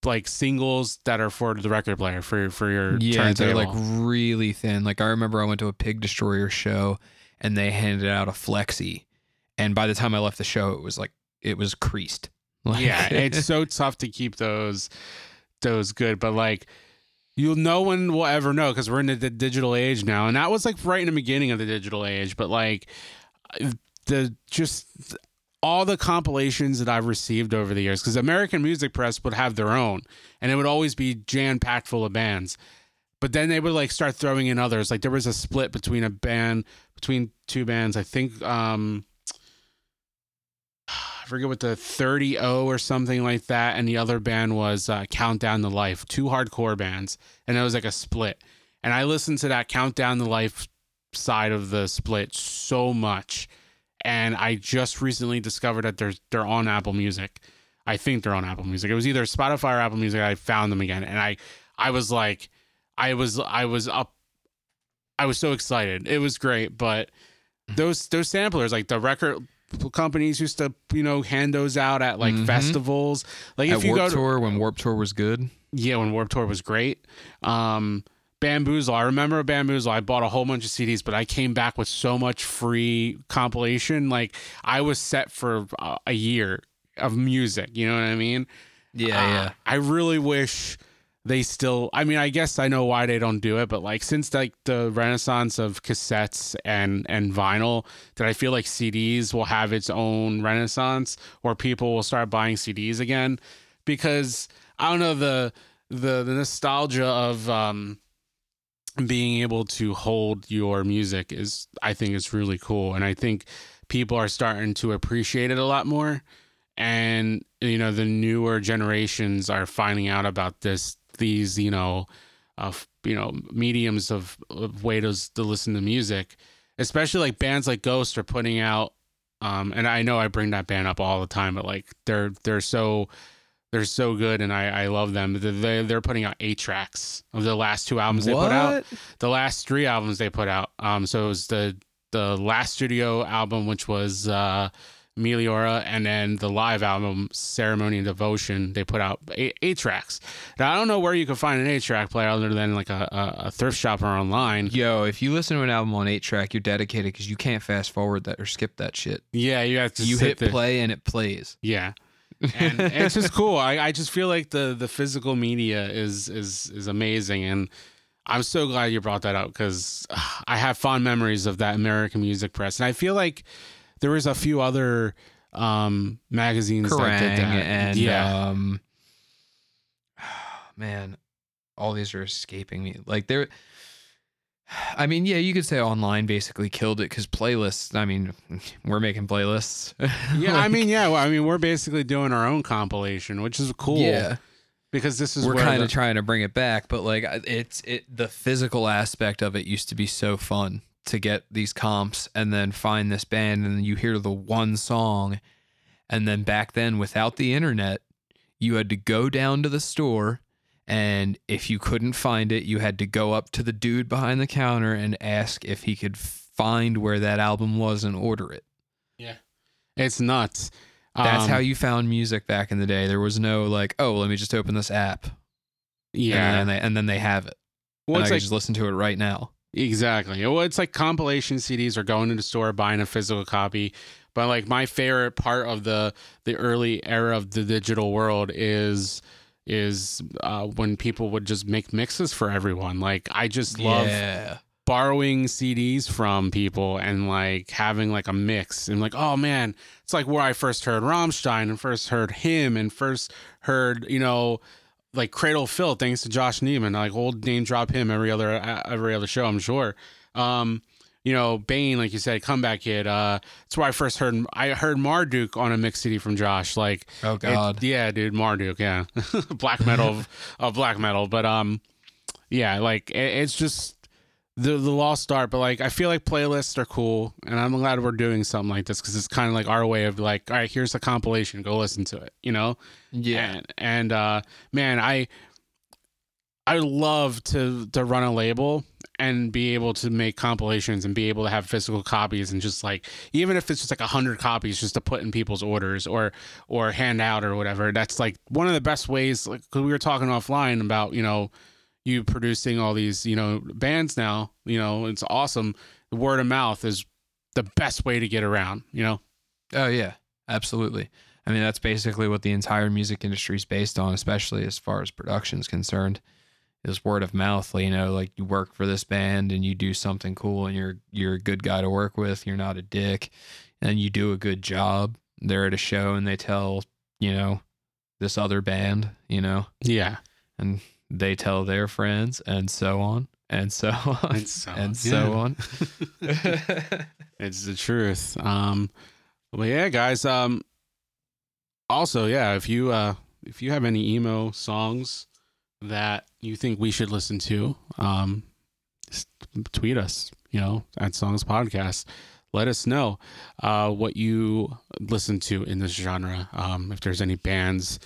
like 0.04 0.28
singles 0.28 1.00
that 1.06 1.20
are 1.20 1.30
for 1.30 1.54
the 1.54 1.70
record 1.70 1.98
player 1.98 2.22
for 2.22 2.50
for 2.50 2.70
your 2.70 2.98
yeah, 2.98 3.34
they're 3.34 3.56
like 3.56 3.70
really 3.74 4.54
thin. 4.54 4.84
Like 4.84 5.02
I 5.02 5.08
remember 5.08 5.42
I 5.42 5.46
went 5.46 5.60
to 5.60 5.68
a 5.68 5.74
Pig 5.74 6.02
Destroyer 6.02 6.50
show 6.50 6.98
and 7.42 7.58
they 7.58 7.72
handed 7.72 8.10
out 8.10 8.28
a 8.28 8.32
flexi, 8.32 9.06
and 9.58 9.76
by 9.76 9.88
the 9.88 9.94
time 9.94 10.14
I 10.14 10.20
left 10.20 10.38
the 10.38 10.44
show, 10.44 10.72
it 10.74 10.82
was 10.82 10.98
like 10.98 11.12
it 11.42 11.58
was 11.58 11.76
creased. 11.76 12.30
Like, 12.66 12.84
yeah, 12.84 13.08
it's 13.08 13.46
so 13.46 13.64
tough 13.64 13.98
to 14.00 14.10
keep 14.10 14.36
those 14.36 14.90
those 15.62 15.94
good, 15.94 16.20
but 16.20 16.34
like 16.34 16.66
you'll 17.38 17.56
no 17.56 17.82
one 17.82 18.12
will 18.12 18.26
ever 18.26 18.52
know 18.52 18.72
because 18.72 18.90
we're 18.90 19.00
in 19.00 19.06
the, 19.06 19.16
the 19.16 19.30
digital 19.30 19.74
age 19.74 20.04
now, 20.04 20.28
and 20.28 20.36
that 20.36 20.52
was 20.52 20.66
like 20.66 20.76
right 20.84 21.00
in 21.00 21.06
the 21.06 21.14
beginning 21.14 21.52
of 21.52 21.60
the 21.60 21.66
digital 21.66 22.06
age. 22.06 22.36
But 22.36 22.50
like 22.50 22.88
uh, 23.62 23.72
the 24.06 24.36
just 24.52 25.16
all 25.64 25.86
the 25.86 25.98
compilations 25.98 26.80
that 26.80 26.90
I've 26.90 27.06
received 27.06 27.54
over 27.54 27.74
the 27.74 27.82
years, 27.82 28.02
because 28.02 28.16
American 28.16 28.62
Music 28.62 28.94
Press 28.94 29.24
would 29.24 29.34
have 29.34 29.56
their 29.56 29.72
own, 29.72 30.02
and 30.42 30.52
it 30.52 30.56
would 30.56 30.66
always 30.66 30.96
be 30.96 31.16
jam 31.16 31.60
packed 31.60 31.88
full 31.88 32.06
of 32.06 32.14
bands. 32.14 32.58
But 33.20 33.34
then 33.34 33.50
they 33.50 33.60
would 33.60 33.74
like 33.74 33.92
start 33.92 34.16
throwing 34.16 34.48
in 34.48 34.60
others. 34.60 34.92
Like 34.92 35.02
there 35.02 35.12
was 35.12 35.26
a 35.26 35.34
split 35.34 35.72
between 35.72 36.04
a 36.04 36.10
band 36.10 36.66
between 36.94 37.32
two 37.48 37.66
bands. 37.66 37.98
I 37.98 38.04
think 38.04 38.42
um 38.44 39.06
I 40.88 41.30
forget 41.30 41.50
what 41.50 41.60
the 41.60 41.76
30 41.76 42.38
O 42.38 42.66
or 42.66 42.78
something 42.78 43.24
like 43.24 43.48
that, 43.48 43.78
and 43.78 43.88
the 43.88 43.98
other 43.98 44.20
band 44.20 44.56
was 44.56 44.88
uh, 44.88 45.04
Countdown 45.10 45.62
to 45.62 45.68
Life, 45.68 46.06
two 46.06 46.26
hardcore 46.26 46.78
bands, 46.78 47.18
and 47.46 47.58
it 47.58 47.62
was 47.62 47.74
like 47.74 47.84
a 47.84 47.92
split. 47.92 48.42
And 48.82 48.94
I 48.94 49.04
listened 49.04 49.40
to 49.40 49.50
that 49.50 49.68
Countdown 49.68 50.20
to 50.20 50.24
Life 50.24 50.68
side 51.12 51.52
of 51.52 51.70
the 51.70 51.88
split 51.88 52.34
so 52.34 52.94
much, 52.94 53.50
and 54.08 54.36
I 54.36 54.56
just 54.56 55.02
recently 55.02 55.40
discovered 55.40 55.84
that 55.84 55.98
they're 55.98 56.14
they're 56.32 56.46
on 56.46 56.68
Apple 56.68 56.94
Music. 56.94 57.40
I 57.86 57.98
think 57.98 58.24
they're 58.24 58.34
on 58.34 58.46
Apple 58.46 58.64
Music. 58.66 58.90
It 58.90 58.96
was 58.96 59.06
either 59.08 59.24
Spotify 59.26 59.76
or 59.76 59.80
Apple 59.82 59.98
Music. 59.98 60.20
I 60.22 60.34
found 60.36 60.72
them 60.72 60.82
again, 60.82 61.04
and 61.04 61.20
I 61.20 61.38
I 61.78 61.92
was 61.92 62.12
like, 62.12 62.50
I 62.98 63.14
was 63.14 63.40
I 63.40 63.66
was 63.66 63.88
up, 63.88 64.14
I 65.20 65.26
was 65.26 65.38
so 65.38 65.52
excited. 65.52 66.08
It 66.08 66.20
was 66.20 66.38
great, 66.38 66.78
but 66.78 67.12
those 67.76 68.08
those 68.08 68.30
samplers, 68.30 68.72
like 68.72 68.88
the 68.88 69.00
record 69.00 69.46
companies 69.92 70.40
used 70.40 70.58
to 70.60 70.74
you 70.94 71.04
know 71.04 71.22
hand 71.22 71.54
those 71.54 71.76
out 71.76 72.02
at 72.02 72.18
like 72.20 72.34
Mhm. 72.34 72.46
festivals 72.46 73.26
like 73.58 73.70
At 73.70 73.80
if 73.80 73.84
you 73.84 73.94
go 73.96 74.08
to, 74.08 74.16
Tour 74.16 74.40
when 74.40 74.58
Warped 74.58 74.80
Tour 74.80 74.96
was 74.96 75.12
good. 75.12 75.50
yeah 75.74 75.98
when 75.98 76.14
warped 76.14 76.32
tour 76.32 76.46
was 76.46 76.62
great 76.62 77.06
um 77.44 78.06
bamboozle. 78.40 78.94
I 78.94 79.04
remember 79.04 79.42
bamboozle. 79.44 79.92
I 79.92 80.00
bought 80.00 80.24
a 80.24 80.30
whole 80.30 80.46
bunch 80.46 80.64
of 80.66 80.72
cds 80.72 81.04
but 81.04 81.14
i 81.14 81.26
came 81.26 81.54
back 81.54 81.78
with 81.78 81.88
so 81.88 82.18
much 82.18 82.44
free 82.44 83.18
compilation. 83.30 84.10
Like 84.10 84.36
i 84.64 84.82
was 84.82 85.00
set 85.00 85.32
for 85.32 85.66
uh, 85.80 85.98
a 86.06 86.14
year 86.14 86.62
of 86.98 87.16
music 87.16 87.70
you 87.74 87.88
know 87.88 87.94
what 87.94 88.04
i 88.04 88.16
mean? 88.16 88.48
Yeah, 88.94 89.46
uh, 89.46 89.50
I 89.66 89.76
really 89.76 90.18
wish 90.18 90.78
they 91.28 91.44
still. 91.44 91.90
I 91.94 92.04
mean, 92.04 92.18
I 92.18 92.30
guess 92.30 92.58
I 92.58 92.68
know 92.68 92.86
why 92.86 93.06
they 93.06 93.20
don't 93.20 93.40
do 93.40 93.60
it, 93.60 93.70
but 93.70 93.84
like 93.84 94.02
since 94.02 94.34
like 94.34 94.54
the 94.64 94.90
renaissance 94.92 95.60
of 95.60 95.84
cassettes 95.84 96.56
and 96.66 97.06
and 97.10 97.34
vinyl, 97.34 97.86
that 98.16 98.28
I 98.28 98.34
feel 98.34 98.52
like 98.52 98.66
CDs 98.66 99.34
will 99.34 99.46
have 99.46 99.74
its 99.74 99.90
own 99.90 100.42
renaissance, 100.42 101.18
or 101.44 101.56
people 101.56 101.94
will 101.94 102.04
start 102.04 102.30
buying 102.30 102.56
CDs 102.56 103.00
again, 103.00 103.40
because 103.86 104.48
I 104.80 104.90
don't 104.90 105.00
know 105.00 105.14
the 105.14 105.54
the 105.90 106.24
the 106.24 106.34
nostalgia 106.34 107.06
of 107.06 107.50
um 107.50 108.00
being 109.06 109.42
able 109.42 109.66
to 109.66 109.94
hold 109.94 110.50
your 110.50 110.84
music 110.84 111.32
is 111.32 111.68
I 111.82 111.94
think 111.94 112.14
is 112.14 112.34
really 112.34 112.58
cool, 112.58 112.96
and 112.96 113.04
I 113.04 113.14
think 113.14 113.46
people 113.90 114.18
are 114.18 114.28
starting 114.28 114.74
to 114.76 114.94
appreciate 114.94 115.52
it 115.52 115.58
a 115.58 115.66
lot 115.66 115.86
more. 115.86 116.24
And 116.78 117.44
you 117.62 117.78
know 117.78 117.92
the 117.92 118.06
newer 118.06 118.60
generations 118.60 119.50
are 119.50 119.66
finding 119.66 120.08
out 120.08 120.26
about 120.26 120.62
this 120.62 120.98
these 121.18 121.58
you 121.58 121.72
know 121.72 122.06
of 122.58 122.88
you 123.04 123.16
know 123.16 123.34
mediums 123.52 124.12
of, 124.12 124.38
of 124.50 124.84
way 124.84 125.00
to, 125.00 125.34
to 125.34 125.44
listen 125.44 125.74
to 125.74 125.82
music. 125.82 126.36
Especially 126.80 127.22
like 127.22 127.40
bands 127.40 127.68
like 127.68 127.82
ghost 127.82 128.18
are 128.18 128.24
putting 128.24 128.60
out 128.60 128.94
um 129.42 129.72
and 129.76 129.88
i 129.88 130.02
know 130.02 130.20
i 130.20 130.28
bring 130.28 130.52
that 130.52 130.68
band 130.68 130.88
up 130.88 131.00
all 131.00 131.22
the 131.22 131.28
time 131.28 131.56
but 131.56 131.66
like 131.66 131.86
they're 132.06 132.32
they're 132.44 132.62
so 132.62 133.08
they're 133.72 133.86
so 133.86 134.16
good 134.16 134.42
and 134.42 134.52
i 134.54 134.84
i 134.84 134.88
love 134.88 135.14
them 135.14 135.38
they're, 135.40 135.84
they're 135.84 136.02
putting 136.02 136.24
out 136.24 136.36
eight 136.40 136.58
tracks 136.58 137.24
of 137.34 137.44
the 137.44 137.56
last 137.56 137.88
two 137.88 138.00
albums 138.00 138.26
they 138.26 138.34
put 138.34 138.52
out 138.52 138.84
the 139.20 139.30
last 139.30 139.68
three 139.68 139.86
albums 139.86 140.18
they 140.18 140.30
put 140.30 140.48
out. 140.48 140.72
Um, 140.80 141.06
so 141.06 141.26
it 141.26 141.28
was 141.28 141.48
the 141.48 141.76
the 142.12 142.38
last 142.38 142.74
studio 142.74 143.26
album, 143.26 143.68
which 143.68 143.88
was 143.88 144.28
uh, 144.30 144.70
Meliora, 145.18 145.84
and 145.86 146.06
then 146.06 146.38
the 146.38 146.50
live 146.50 146.84
album, 146.84 147.28
Ceremony 147.34 147.98
and 147.98 148.06
Devotion. 148.06 148.74
They 148.74 148.84
put 148.84 149.02
out 149.02 149.20
eight, 149.36 149.58
eight 149.62 149.78
tracks. 149.78 150.20
Now 150.60 150.72
I 150.72 150.76
don't 150.76 150.88
know 150.88 151.00
where 151.00 151.14
you 151.14 151.26
can 151.26 151.36
find 151.36 151.60
an 151.60 151.68
eight 151.68 151.82
track 151.84 152.10
player 152.10 152.30
other 152.30 152.54
than 152.54 152.76
like 152.76 152.90
a, 152.90 153.10
a, 153.12 153.48
a 153.48 153.52
thrift 153.52 153.78
shop 153.78 154.02
or 154.02 154.08
online. 154.08 154.68
Yo, 154.68 155.04
if 155.04 155.22
you 155.22 155.34
listen 155.34 155.58
to 155.58 155.64
an 155.64 155.70
album 155.70 155.94
on 155.96 156.08
eight 156.08 156.24
track, 156.24 156.54
you're 156.54 156.62
dedicated 156.62 157.12
because 157.12 157.30
you 157.30 157.36
can't 157.36 157.62
fast 157.64 157.92
forward 157.92 158.24
that 158.26 158.40
or 158.40 158.46
skip 158.46 158.78
that 158.78 158.96
shit. 158.96 159.24
Yeah, 159.34 159.64
you 159.64 159.78
have 159.80 159.94
to. 159.96 160.04
you 160.04 160.18
hit 160.18 160.38
there. 160.38 160.50
play 160.50 160.80
and 160.80 160.92
it 160.92 161.04
plays. 161.04 161.58
Yeah. 161.62 161.94
And 162.42 162.80
it's 162.80 163.16
just 163.16 163.34
cool. 163.34 163.58
I, 163.58 163.78
I 163.80 163.92
just 163.92 164.12
feel 164.12 164.28
like 164.28 164.50
the 164.50 164.76
the 164.78 164.88
physical 164.88 165.36
media 165.36 165.88
is 165.90 166.30
is 166.30 166.70
is 166.72 166.88
amazing, 166.88 167.44
and 167.44 167.70
I'm 168.26 168.44
so 168.44 168.68
glad 168.68 168.86
you 168.86 169.02
brought 169.02 169.24
that 169.24 169.36
up 169.36 169.48
because 169.48 170.06
I 170.48 170.58
have 170.58 170.78
fond 170.78 171.04
memories 171.04 171.46
of 171.46 171.58
that 171.60 171.76
American 171.76 172.22
Music 172.22 172.54
Press, 172.54 172.80
and 172.80 172.86
I 172.86 172.92
feel 172.92 173.14
like 173.16 173.44
there 174.02 174.12
was 174.12 174.26
a 174.26 174.36
few 174.36 174.62
other 174.62 175.16
um 175.54 176.20
magazines 176.30 176.90
that 176.90 177.20
did 177.20 177.40
that. 177.40 177.66
and 177.66 177.98
yeah, 177.98 178.48
um, 178.50 178.82
man, 180.78 181.18
all 181.78 181.94
these 181.94 182.14
are 182.14 182.24
escaping 182.24 182.84
me. 182.84 183.00
Like 183.06 183.28
they're, 183.28 183.48
I 184.98 185.08
mean, 185.08 185.26
yeah, 185.26 185.38
you 185.38 185.54
could 185.54 185.66
say 185.66 185.80
online 185.80 186.26
basically 186.26 186.70
killed 186.70 187.00
it 187.00 187.10
because 187.10 187.26
playlists. 187.26 187.96
I 187.96 188.06
mean, 188.06 188.34
we're 188.86 189.00
making 189.00 189.28
playlists. 189.28 189.94
yeah. 190.38 190.58
I 190.58 190.68
mean, 190.68 190.90
yeah. 190.90 191.08
Well, 191.08 191.16
I 191.16 191.30
mean, 191.30 191.46
we're 191.46 191.58
basically 191.58 192.04
doing 192.04 192.34
our 192.34 192.46
own 192.46 192.64
compilation, 192.64 193.42
which 193.42 193.60
is 193.60 193.72
cool. 193.74 194.00
yeah, 194.00 194.38
because 194.92 195.18
this 195.18 195.38
is 195.38 195.46
we're 195.46 195.56
kind 195.56 195.80
the- 195.82 195.86
of 195.86 195.92
trying 195.92 196.16
to 196.16 196.22
bring 196.22 196.42
it 196.42 196.54
back, 196.54 196.90
but 196.90 197.02
like 197.04 197.24
it's 197.46 197.82
it 197.82 198.04
the 198.14 198.28
physical 198.28 198.88
aspect 198.88 199.42
of 199.42 199.56
it 199.56 199.66
used 199.66 199.90
to 199.90 199.96
be 199.96 200.06
so 200.08 200.36
fun 200.36 200.82
to 201.06 201.20
get 201.20 201.44
these 201.50 201.72
comps 201.72 202.28
and 202.36 202.52
then 202.52 202.72
find 202.72 203.10
this 203.12 203.24
band 203.24 203.66
and 203.66 203.86
you 203.86 203.96
hear 203.96 204.20
the 204.20 204.30
one 204.30 204.76
song 204.76 205.40
and 206.10 206.28
then 206.28 206.44
back 206.44 206.74
then 206.74 206.98
without 206.98 207.38
the 207.38 207.54
internet 207.54 208.02
you 208.60 208.76
had 208.76 208.90
to 208.90 208.98
go 208.98 209.30
down 209.30 209.64
to 209.64 209.70
the 209.70 209.80
store 209.80 210.42
and 210.88 211.38
if 211.48 211.70
you 211.70 211.80
couldn't 211.80 212.14
find 212.14 212.52
it 212.52 212.64
you 212.64 212.80
had 212.80 212.98
to 213.00 213.06
go 213.06 213.34
up 213.34 213.50
to 213.52 213.62
the 213.64 213.74
dude 213.74 214.08
behind 214.08 214.40
the 214.40 214.48
counter 214.48 214.94
and 214.94 215.18
ask 215.22 215.66
if 215.66 215.84
he 215.84 215.96
could 215.96 216.18
find 216.18 216.98
where 216.98 217.20
that 217.20 217.40
album 217.40 217.78
was 217.78 218.04
and 218.04 218.16
order 218.16 218.52
it 218.52 218.64
Yeah. 219.18 219.36
It's 219.96 220.20
nuts. 220.20 220.72
that's 221.16 221.44
Um, 221.46 221.50
how 221.50 221.58
you 221.58 221.76
found 221.76 222.08
music 222.10 222.48
back 222.48 222.72
in 222.72 222.80
the 222.80 222.86
day 222.88 223.08
there 223.08 223.20
was 223.20 223.40
no 223.40 223.66
like 223.66 223.96
oh 224.00 224.14
let 224.16 224.30
me 224.30 224.36
just 224.36 224.54
open 224.54 224.76
this 224.76 224.90
app 224.92 225.28
Yeah. 226.14 226.38
and 226.38 226.58
then 226.60 226.68
they, 226.78 226.80
and 226.86 226.98
then 226.98 227.06
they 227.06 227.20
have 227.20 227.46
it 227.48 227.56
well, 228.08 228.18
and 228.18 228.22
it's 228.24 228.28
I 228.28 228.30
can 228.30 228.36
like 228.36 228.42
just 228.42 228.52
listen 228.54 228.74
to 228.76 228.86
it 228.88 228.92
right 228.92 229.18
now 229.18 229.52
Exactly. 229.74 230.44
Well, 230.44 230.62
it's 230.62 230.78
like 230.80 230.92
compilation 230.94 231.58
CDs 231.58 231.98
or 231.98 232.04
going 232.04 232.30
to 232.30 232.36
the 232.36 232.42
store 232.42 232.72
buying 232.74 233.00
a 233.02 233.06
physical 233.06 233.46
copy. 233.46 233.94
But 234.34 234.48
like 234.48 234.68
my 234.68 234.88
favorite 234.88 235.36
part 235.36 235.68
of 235.68 235.84
the 235.84 236.14
the 236.46 236.56
early 236.56 237.06
era 237.06 237.36
of 237.38 237.52
the 237.52 237.64
digital 237.64 238.12
world 238.12 238.50
is 238.56 239.22
is 239.68 240.22
uh, 240.42 240.66
when 240.66 240.98
people 240.98 241.30
would 241.32 241.46
just 241.46 241.68
make 241.68 241.94
mixes 241.94 242.34
for 242.34 242.50
everyone. 242.50 243.00
Like 243.00 243.28
I 243.32 243.48
just 243.48 243.80
love 243.80 244.08
yeah 244.08 244.58
borrowing 244.88 245.44
CDs 245.44 246.10
from 246.10 246.50
people 246.50 246.96
and 246.98 247.28
like 247.28 247.70
having 247.72 248.10
like 248.10 248.30
a 248.30 248.34
mix 248.34 248.88
and 248.88 249.02
like 249.02 249.14
oh 249.14 249.36
man, 249.36 249.76
it's 250.02 250.14
like 250.14 250.26
where 250.26 250.42
I 250.42 250.54
first 250.54 250.86
heard 250.86 251.04
Rammstein 251.04 251.64
and 251.64 251.80
first 251.80 252.08
heard 252.08 252.32
him 252.32 252.78
and 252.78 252.92
first 252.92 253.34
heard 253.62 254.06
you 254.10 254.20
know 254.20 254.62
like 255.14 255.32
Cradle 255.32 255.68
Filth 255.68 256.00
thanks 256.00 256.22
to 256.22 256.30
Josh 256.30 256.62
Neiman 256.62 256.94
like 256.94 257.14
old 257.14 257.46
name 257.46 257.66
drop 257.66 257.92
him 257.92 258.10
every 258.10 258.32
other 258.32 258.56
uh, 258.56 258.82
every 258.86 259.14
other 259.14 259.28
show 259.28 259.46
I'm 259.46 259.60
sure. 259.60 259.96
Um, 260.34 260.82
you 261.28 261.34
know 261.34 261.58
Bane 261.58 261.98
like 261.98 262.14
you 262.14 262.20
said 262.20 262.42
comeback 262.42 262.80
kid. 262.80 263.06
Uh, 263.06 263.40
that's 263.66 263.76
where 263.76 263.86
I 263.86 263.92
first 263.92 264.18
heard 264.18 264.34
I 264.54 264.70
heard 264.70 264.98
Marduk 264.98 265.58
on 265.58 265.74
a 265.74 265.78
mix 265.78 266.00
CD 266.00 266.20
from 266.20 266.38
Josh 266.38 266.78
like 266.78 267.06
oh 267.22 267.34
it- 267.34 267.42
god 267.42 267.84
yeah, 267.84 268.12
dude, 268.12 268.34
Marduk, 268.34 268.80
yeah, 268.80 269.04
black 269.50 269.86
metal 269.86 270.08
of, 270.08 270.30
of 270.60 270.76
black 270.76 270.98
metal, 270.98 271.28
but 271.28 271.46
um, 271.46 271.82
yeah, 272.50 272.80
like 272.80 273.12
it, 273.12 273.18
it's 273.18 273.54
just 273.54 273.98
the 274.56 274.78
the 274.78 274.90
lost 274.90 275.30
art. 275.30 275.50
But 275.50 275.58
like, 275.60 275.82
I 275.82 275.90
feel 275.90 276.08
like 276.08 276.24
playlists 276.24 276.78
are 276.78 276.86
cool, 276.86 277.34
and 277.46 277.60
I'm 277.60 277.74
glad 277.74 278.02
we're 278.02 278.12
doing 278.14 278.46
something 278.46 278.70
like 278.70 278.86
this 278.86 279.02
because 279.02 279.18
it's 279.18 279.28
kind 279.28 279.50
of 279.50 279.54
like 279.54 279.68
our 279.68 279.86
way 279.86 280.06
of 280.06 280.20
like, 280.20 280.50
all 280.50 280.56
right, 280.56 280.72
here's 280.72 280.96
a 280.96 281.00
compilation, 281.00 281.62
go 281.62 281.78
listen 281.78 282.06
to 282.06 282.18
it, 282.20 282.32
you 282.42 282.54
know? 282.54 282.78
yeah 283.12 283.56
and, 283.56 283.74
and 283.78 284.12
uh, 284.14 284.42
man, 284.72 284.98
I 285.02 285.28
I 286.66 286.78
love 286.80 287.44
to 287.46 287.86
to 287.88 288.06
run 288.06 288.24
a 288.24 288.34
label 288.34 288.86
and 289.20 289.52
be 289.52 289.74
able 289.74 289.94
to 289.94 290.10
make 290.10 290.36
compilations 290.36 291.04
and 291.04 291.16
be 291.16 291.30
able 291.30 291.44
to 291.44 291.50
have 291.50 291.66
physical 291.66 292.04
copies 292.04 292.52
and 292.52 292.62
just 292.62 292.84
like 292.84 293.08
even 293.34 293.58
if 293.58 293.72
it's 293.72 293.80
just 293.80 293.92
like 293.92 294.02
a 294.02 294.08
hundred 294.08 294.38
copies 294.38 294.80
just 294.80 294.94
to 294.94 295.02
put 295.02 295.22
in 295.22 295.32
people's 295.32 295.64
orders 295.64 296.06
or 296.06 296.32
or 296.68 296.92
hand 296.92 297.20
out 297.20 297.44
or 297.44 297.56
whatever 297.56 297.92
that's 297.92 298.20
like 298.20 298.36
one 298.50 298.68
of 298.68 298.74
the 298.74 298.82
best 298.82 299.10
ways 299.10 299.48
like 299.48 299.62
cause 299.72 299.82
we 299.82 299.92
were 299.92 299.98
talking 299.98 300.28
offline 300.28 300.82
about 300.82 301.14
you 301.14 301.24
know 301.24 301.50
you 302.06 302.24
producing 302.24 302.80
all 302.80 302.94
these 302.94 303.26
you 303.26 303.36
know 303.36 303.62
bands 303.74 304.18
now 304.18 304.52
you 304.66 304.78
know 304.78 305.08
it's 305.08 305.24
awesome 305.30 305.74
the 306.12 306.18
word 306.18 306.40
of 306.40 306.46
mouth 306.46 306.86
is 306.86 307.04
the 307.56 307.64
best 307.76 308.06
way 308.06 308.20
to 308.20 308.28
get 308.28 308.44
around 308.44 308.84
you 308.92 309.04
know 309.04 309.20
Oh 309.74 309.88
yeah, 309.88 310.14
absolutely. 310.48 311.10
I 311.46 311.52
mean, 311.52 311.62
that's 311.62 311.80
basically 311.80 312.28
what 312.28 312.42
the 312.42 312.52
entire 312.52 312.90
music 312.90 313.24
industry 313.24 313.56
is 313.56 313.66
based 313.66 313.98
on, 313.98 314.14
especially 314.14 314.66
as 314.66 314.78
far 314.78 315.02
as 315.02 315.12
production 315.12 315.60
is 315.60 315.68
concerned. 315.68 316.20
Is 316.84 317.04
word 317.04 317.24
of 317.24 317.34
mouth. 317.34 317.74
You 317.76 317.90
know, 317.90 318.14
like 318.14 318.32
you 318.38 318.46
work 318.46 318.74
for 318.74 318.86
this 318.86 319.04
band 319.04 319.52
and 319.52 319.66
you 319.66 319.76
do 319.76 319.94
something 319.94 320.36
cool, 320.36 320.68
and 320.68 320.76
you're 320.76 320.98
you're 321.12 321.34
a 321.34 321.40
good 321.40 321.64
guy 321.64 321.82
to 321.82 321.90
work 321.90 322.18
with. 322.18 322.48
You're 322.48 322.58
not 322.58 322.78
a 322.78 322.82
dick, 322.82 323.30
and 323.82 324.00
you 324.00 324.10
do 324.10 324.32
a 324.32 324.38
good 324.38 324.62
job. 324.62 325.18
They're 325.40 325.66
at 325.66 325.74
a 325.74 325.78
show 325.78 326.16
and 326.16 326.26
they 326.26 326.38
tell 326.38 326.84
you 327.20 327.34
know 327.34 327.62
this 328.20 328.38
other 328.38 328.62
band, 328.62 329.10
you 329.28 329.42
know, 329.42 329.68
yeah 329.84 330.18
and 330.58 330.80
they 331.10 331.36
tell 331.36 331.64
their 331.64 331.88
friends, 331.88 332.42
and 332.42 332.70
so 332.70 333.00
on 333.02 333.28
and 333.50 333.72
so 333.72 333.90
on 334.24 334.36
and 334.36 334.48
so, 334.48 334.72
and 334.72 334.98
so 334.98 335.56
yeah. 336.22 336.98
on. 336.98 337.06
It's 337.40 337.66
the 337.66 337.76
truth. 337.76 338.36
Um, 338.44 338.90
well, 339.54 339.68
yeah, 339.68 339.90
guys. 339.90 340.26
Um, 340.26 340.64
also, 341.88 342.26
yeah, 342.26 342.56
if 342.56 342.68
you 342.68 342.92
uh, 342.92 343.14
if 343.44 343.62
you 343.62 343.72
have 343.72 343.86
any 343.86 344.16
emo 344.16 344.50
songs 344.50 345.27
that 345.82 346.28
you 346.42 346.56
think 346.56 346.80
we 346.80 346.92
should 346.92 347.12
listen 347.12 347.40
to, 347.40 347.76
um, 347.98 348.44
tweet 349.72 349.98
us. 349.98 350.32
You 350.52 350.62
know, 350.62 350.84
at 350.98 351.14
Songs 351.14 351.44
Podcast. 351.44 352.06
Let 352.54 352.70
us 352.70 352.88
know 352.88 353.20
uh, 353.62 353.92
what 353.92 354.16
you 354.16 354.78
listen 355.00 355.40
to 355.42 355.64
in 355.64 355.80
this 355.80 355.92
genre. 355.92 356.50
Um, 356.54 356.92
if 356.94 357.02
there's 357.02 357.22
any 357.22 357.36
bands, 357.36 358.00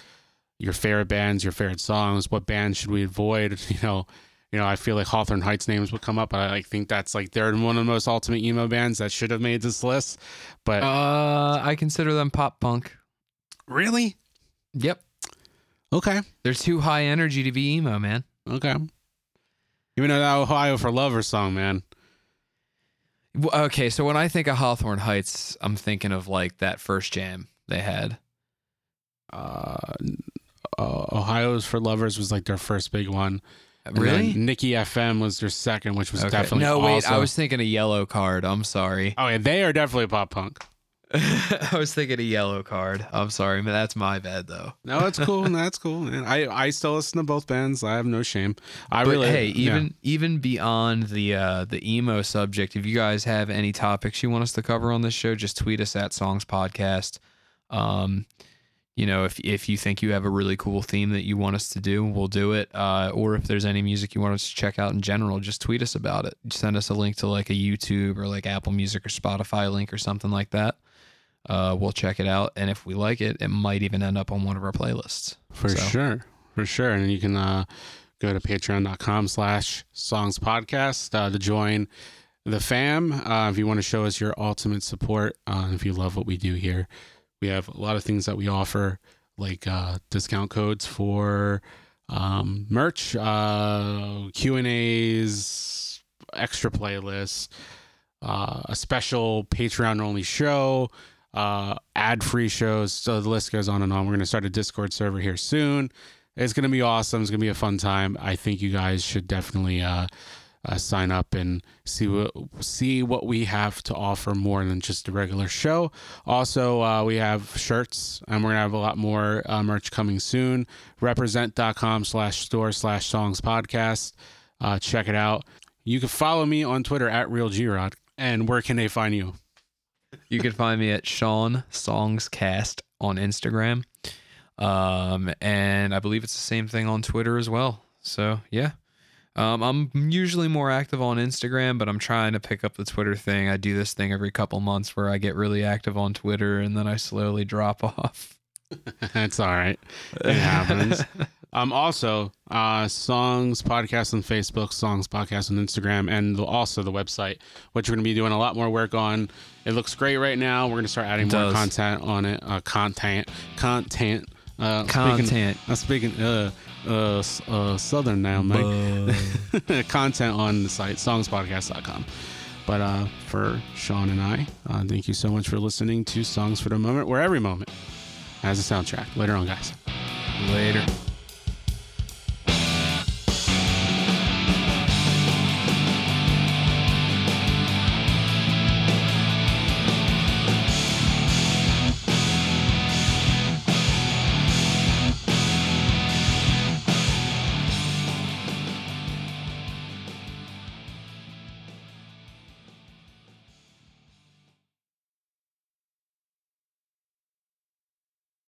your 0.58 0.74
favorite 0.74 1.08
bands, 1.08 1.44
your 1.44 1.54
favorite 1.54 1.80
songs, 1.80 2.32
what 2.32 2.48
bands 2.48 2.80
should 2.80 2.90
we 2.92 3.04
avoid? 3.04 3.60
You 3.70 3.78
know, 3.84 4.08
you 4.52 4.60
know, 4.60 4.66
I 4.66 4.76
feel 4.76 4.96
like 4.96 5.08
Hawthorne 5.08 5.42
Heights 5.42 5.68
names 5.68 5.92
would 5.92 6.02
come 6.02 6.20
up. 6.20 6.32
But 6.32 6.40
I 6.40 6.50
like 6.50 6.68
think 6.68 6.90
that's 6.90 7.16
like 7.16 7.32
they're 7.32 7.54
one 7.54 7.78
of 7.78 7.86
the 7.86 7.92
most 7.92 8.08
ultimate 8.08 8.42
emo 8.42 8.68
bands 8.68 8.98
that 8.98 9.12
should 9.12 9.32
have 9.32 9.40
made 9.40 9.62
this 9.62 9.84
list. 9.84 10.20
But 10.66 10.84
uh, 10.84 11.62
I 11.64 11.76
consider 11.76 12.14
them 12.14 12.32
pop 12.32 12.60
punk. 12.60 12.96
really, 13.68 14.18
Yep. 14.74 15.02
Okay, 15.94 16.22
They're 16.44 16.54
too 16.54 16.80
high 16.80 17.04
energy 17.04 17.44
to 17.44 17.52
be 17.52 17.74
emo, 17.74 18.00
man. 18.00 18.24
okay. 18.50 18.76
Even 19.98 20.10
though 20.10 20.20
that 20.20 20.36
Ohio 20.38 20.78
for 20.78 20.90
Lovers 20.90 21.28
song, 21.28 21.54
man. 21.54 21.84
Okay, 23.54 23.90
so 23.90 24.06
when 24.06 24.16
I 24.18 24.28
think 24.30 24.48
of 24.48 24.58
Hawthorne 24.58 25.00
Heights, 25.00 25.58
I'm 25.62 25.76
thinking 25.76 26.12
of 26.14 26.28
like 26.30 26.58
that 26.60 26.80
first 26.80 27.12
jam 27.14 27.50
they 27.68 27.80
had. 27.80 28.18
Uh, 29.34 29.78
uh, 30.78 31.06
Ohio's 31.12 31.66
for 31.66 31.80
Lovers 31.80 32.18
was 32.18 32.32
like 32.32 32.46
their 32.46 32.58
first 32.58 32.92
big 32.92 33.08
one. 33.10 33.42
And 33.86 33.98
Really? 33.98 34.34
Niki 34.34 34.72
FM 34.72 35.20
was 35.22 35.40
their 35.40 35.50
second, 35.50 35.96
which 35.96 36.12
was 36.12 36.22
Okay. 36.24 36.30
definitely 36.32 36.66
No, 36.66 36.80
wait, 36.80 37.10
I 37.10 37.18
was 37.18 37.34
thinking 37.34 37.60
of 37.60 37.66
Yellowcard. 37.66 38.44
I'm 38.44 38.64
sorry. 38.64 39.14
Oh 39.18 39.28
yeah, 39.28 39.38
they 39.40 39.64
are 39.64 39.74
definitely 39.74 40.08
pop 40.08 40.30
punk. 40.30 40.64
I 41.72 41.78
was 41.78 41.94
thinking 41.94 42.20
a 42.20 42.24
Yellowcard. 42.24 43.06
I'm 43.12 43.30
sorry, 43.30 43.62
but 43.62 43.72
that's 43.72 43.96
my 43.96 44.20
bad 44.20 44.48
though. 44.48 44.74
No, 44.86 45.00
that's 45.02 45.20
cool. 45.20 45.44
that's 45.50 45.78
cool. 45.78 46.08
And 46.08 46.26
I 46.26 46.48
I 46.52 46.70
still 46.70 46.96
listen 46.96 47.18
to 47.18 47.24
both 47.24 47.48
bands. 47.48 47.84
I 47.84 47.96
have 47.96 48.06
no 48.06 48.24
shame. 48.24 48.56
I 48.92 49.04
but 49.04 49.12
really 49.12 49.28
hey, 49.28 49.46
yeah. 49.48 49.72
even 49.72 49.94
even 50.02 50.38
beyond 50.38 51.04
the 51.04 51.36
uh, 51.36 51.66
the 51.66 51.96
emo 51.96 52.22
subject, 52.22 52.76
if 52.76 52.86
you 52.86 52.96
guys 52.96 53.26
have 53.26 53.50
any 53.50 53.74
topics 53.74 54.24
you 54.24 54.30
want 54.30 54.44
us 54.44 54.54
to 54.54 54.62
cover 54.62 54.92
on 54.92 55.02
this 55.02 55.14
show, 55.14 55.36
just 55.36 55.58
tweet 55.58 55.82
us 55.82 55.96
at 55.96 56.14
Songs 56.14 56.46
Podcast. 56.46 57.20
Um, 57.70 58.26
you 58.96 59.06
know, 59.06 59.26
if 59.26 59.40
if 59.42 59.68
you 59.68 59.78
think 59.78 60.02
you 60.02 60.14
have 60.14 60.24
a 60.24 60.30
really 60.30 60.56
cool 60.56 60.82
theme 60.82 61.10
that 61.10 61.26
you 61.26 61.36
want 61.36 61.56
us 61.56 61.68
to 61.70 61.82
do, 61.82 62.06
we'll 62.06 62.28
do 62.28 62.54
it. 62.54 62.70
Uh, 62.74 63.12
or 63.14 63.36
if 63.36 63.46
there's 63.46 63.66
any 63.66 63.82
music 63.82 64.16
you 64.16 64.22
want 64.22 64.34
us 64.34 64.48
to 64.48 64.56
check 64.56 64.80
out 64.80 64.94
in 64.94 65.02
general, 65.02 65.40
just 65.40 65.62
tweet 65.62 65.82
us 65.82 65.96
about 65.96 66.26
it. 66.26 66.36
Send 66.50 66.78
us 66.78 66.90
a 66.90 66.94
link 66.94 67.18
to 67.18 67.28
like 67.28 67.50
a 67.50 67.54
YouTube 67.54 68.18
or 68.18 68.28
like 68.28 68.46
Apple 68.46 68.72
Music 68.72 69.06
or 69.06 69.10
Spotify 69.10 69.70
link 69.72 69.92
or 69.92 69.98
something 69.98 70.32
like 70.32 70.52
that. 70.52 70.76
Uh, 71.50 71.76
we'll 71.80 71.92
check 71.92 72.20
it 72.20 72.28
out, 72.28 72.52
and 72.56 72.70
if 72.70 72.86
we 72.86 72.94
like 72.94 73.20
it, 73.22 73.38
it 73.40 73.48
might 73.50 73.82
even 73.82 74.04
end 74.04 74.18
up 74.18 74.32
on 74.32 74.44
one 74.44 74.56
of 74.58 74.64
our 74.64 74.72
playlists. 74.72 75.36
For 75.52 75.70
So- 75.70 75.82
sure. 75.90 76.26
For 76.56 76.66
sure. 76.66 76.92
And 76.92 77.12
you 77.12 77.20
can 77.20 77.36
uh, 77.38 77.64
go 78.20 78.34
to 78.34 78.40
patreon.com 78.40 79.28
slash 79.30 79.86
songs 79.94 80.38
podcast 80.38 81.16
uh, 81.16 81.30
to 81.30 81.40
join 81.40 81.88
the 82.46 82.60
fam. 82.60 83.12
Uh, 83.14 83.50
if 83.50 83.58
you 83.58 83.66
want 83.66 83.78
to 83.78 83.82
show 83.82 84.04
us 84.06 84.20
your 84.20 84.34
ultimate 84.38 84.84
support, 84.84 85.38
uh, 85.48 85.70
if 85.74 85.86
you 85.86 85.94
love 85.94 86.16
what 86.18 86.26
we 86.26 86.36
do 86.38 86.54
here, 86.56 86.88
we 87.42 87.48
have 87.48 87.68
a 87.70 87.78
lot 87.80 87.96
of 87.96 88.04
things 88.04 88.26
that 88.26 88.36
we 88.38 88.48
offer, 88.48 89.00
like 89.38 89.66
uh, 89.66 89.98
discount 90.10 90.52
codes 90.52 90.86
for 90.86 91.62
um, 92.10 92.68
merch, 92.70 93.16
uh, 93.16 94.28
Q 94.34 94.58
and 94.58 94.68
A's, 94.68 96.04
extra 96.34 96.70
playlists, 96.70 97.48
uh, 98.22 98.62
a 98.66 98.76
special 98.76 99.46
Patreon 99.46 100.02
only 100.02 100.22
show, 100.24 100.90
uh, 101.34 101.76
ad 101.96 102.24
free 102.24 102.50
shows. 102.50 102.94
So 102.94 103.22
the 103.22 103.30
list 103.30 103.52
goes 103.52 103.70
on 103.70 103.82
and 103.82 103.92
on. 103.92 104.06
We're 104.06 104.12
going 104.12 104.20
to 104.20 104.26
start 104.26 104.46
a 104.46 104.50
Discord 104.50 104.94
server 104.94 105.20
here 105.20 105.38
soon. 105.38 105.92
It's 106.36 106.54
going 106.54 106.64
to 106.64 106.70
be 106.70 106.82
awesome. 106.82 107.22
It's 107.22 107.30
going 107.30 107.40
to 107.40 107.44
be 107.46 107.50
a 107.50 107.54
fun 107.54 107.78
time. 107.78 108.18
I 108.20 108.36
think 108.36 108.62
you 108.62 108.72
guys 108.72 109.04
should 109.04 109.28
definitely 109.28 109.82
uh, 109.82 110.08
uh, 110.64 110.78
sign 110.78 111.12
up 111.12 111.34
and 111.34 111.64
see 111.86 112.08
what 112.08 112.32
see 112.60 113.04
what 113.04 113.26
we 113.26 113.46
have 113.46 113.82
to 113.84 113.96
offer 113.96 114.34
more 114.34 114.64
than 114.64 114.80
just 114.80 115.08
a 115.08 115.12
regular 115.12 115.48
show. 115.48 115.92
Also, 116.26 116.82
uh, 116.82 117.04
we 117.04 117.16
have 117.16 117.58
shirts, 117.58 118.22
and 118.28 118.44
we're 118.44 118.52
gonna 118.52 118.62
have 118.62 118.74
a 118.74 118.78
lot 118.78 118.98
more 118.98 119.42
uh, 119.46 119.62
merch 119.64 119.92
coming 119.92 120.20
soon. 120.20 120.68
Represent.com 121.02 122.06
slash 122.06 122.40
store 122.46 122.72
slash 122.72 123.08
songs 123.08 123.42
podcast. 123.42 124.14
Uh, 124.60 124.80
check 124.80 125.08
it 125.08 125.16
out. 125.16 125.44
You 125.84 126.00
can 126.00 126.10
follow 126.10 126.46
me 126.46 126.64
on 126.64 126.84
Twitter 126.84 127.10
at 127.10 127.30
Real 127.30 127.50
Grod. 127.50 127.94
And 128.18 128.48
where 128.48 128.62
can 128.62 128.78
they 128.78 128.88
find 128.88 129.16
you? 129.16 129.34
You 130.30 130.40
can 130.40 130.52
find 130.52 130.80
me 130.80 130.92
at 130.92 131.08
Sean 131.08 131.64
Songscast 131.72 132.82
on 133.00 133.18
Instagram. 133.18 133.84
Um, 134.58 135.34
and 135.42 135.94
I 135.94 136.00
believe 136.00 136.24
it's 136.24 136.36
the 136.36 136.42
same 136.42 136.68
thing 136.68 136.88
on 136.88 137.02
Twitter 137.02 137.38
as 137.38 137.50
well. 137.50 137.84
So 138.02 138.42
yeah. 138.50 138.72
Um, 139.36 139.64
I'm 139.64 139.92
usually 140.10 140.50
more 140.50 140.70
active 140.70 141.02
on 141.02 141.18
Instagram, 141.18 141.78
but 141.78 141.88
I'm 141.88 142.00
trying 142.00 142.34
to 142.34 142.40
pick 142.40 142.66
up 142.66 142.76
the 142.76 142.84
Twitter 142.84 143.16
thing. 143.16 143.48
I 143.48 143.56
do 143.56 143.76
this 143.76 143.94
thing 143.94 144.12
every 144.12 144.30
couple 144.30 144.60
months 144.60 144.96
where 144.96 145.10
I 145.10 145.20
get 145.20 145.36
really 145.36 145.64
active 145.64 145.98
on 145.98 146.14
Twitter 146.14 146.60
and 146.60 146.76
then 146.76 146.86
I 146.86 146.98
slowly 146.98 147.46
drop 147.46 147.82
off. 147.84 148.41
it's 149.16 149.40
all 149.40 149.48
right. 149.48 149.80
It 150.24 150.34
happens. 150.34 151.04
um, 151.54 151.72
also, 151.74 152.32
uh, 152.50 152.88
songs 152.88 153.62
podcast 153.62 154.14
on 154.14 154.24
Facebook, 154.24 154.74
songs 154.74 155.08
podcast 155.08 155.52
on 155.52 155.58
Instagram, 155.58 156.10
and 156.12 156.36
the, 156.36 156.44
also 156.44 156.84
the 156.84 156.92
website, 156.92 157.38
which 157.74 157.90
we're 157.90 157.96
going 157.96 158.04
to 158.04 158.10
be 158.10 158.14
doing 158.14 158.32
a 158.32 158.38
lot 158.40 158.56
more 158.56 158.70
work 158.70 158.94
on. 158.94 159.30
It 159.66 159.74
looks 159.74 159.94
great 159.96 160.18
right 160.18 160.38
now. 160.38 160.68
We're 160.68 160.74
going 160.76 160.84
to 160.86 160.90
start 160.90 161.08
adding 161.08 161.28
It 161.28 161.34
more 161.34 161.44
does. 161.44 161.54
content 161.54 162.02
on 162.04 162.26
it. 162.26 162.40
Uh, 162.44 162.62
content, 162.62 163.30
content, 163.58 164.26
uh, 164.60 164.84
Content. 164.86 165.58
Speaking, 165.58 165.58
I'm 165.68 165.76
speaking 165.76 166.22
uh, 166.24 166.52
uh, 166.88 167.20
s- 167.20 167.42
uh, 167.48 167.78
southern 167.78 168.22
now, 168.22 168.42
Mike. 168.44 169.88
content 169.88 170.36
on 170.38 170.64
the 170.64 170.70
site 170.70 170.98
songspodcast.com. 170.98 172.06
But 172.68 172.80
uh, 172.82 173.06
for 173.28 173.60
Sean 173.76 174.10
and 174.10 174.22
I, 174.22 174.46
uh, 174.70 174.84
thank 174.86 175.08
you 175.08 175.16
so 175.16 175.30
much 175.30 175.50
for 175.50 175.58
listening 175.60 176.06
to 176.06 176.24
Songs 176.24 176.62
for 176.62 176.70
the 176.70 176.78
Moment, 176.78 177.08
where 177.08 177.20
every 177.22 177.40
moment 177.40 177.70
has 178.42 178.60
a 178.60 178.74
soundtrack. 178.74 179.16
Later 179.16 179.34
on, 179.34 179.46
guys. 179.46 179.74
Later. 180.50 180.86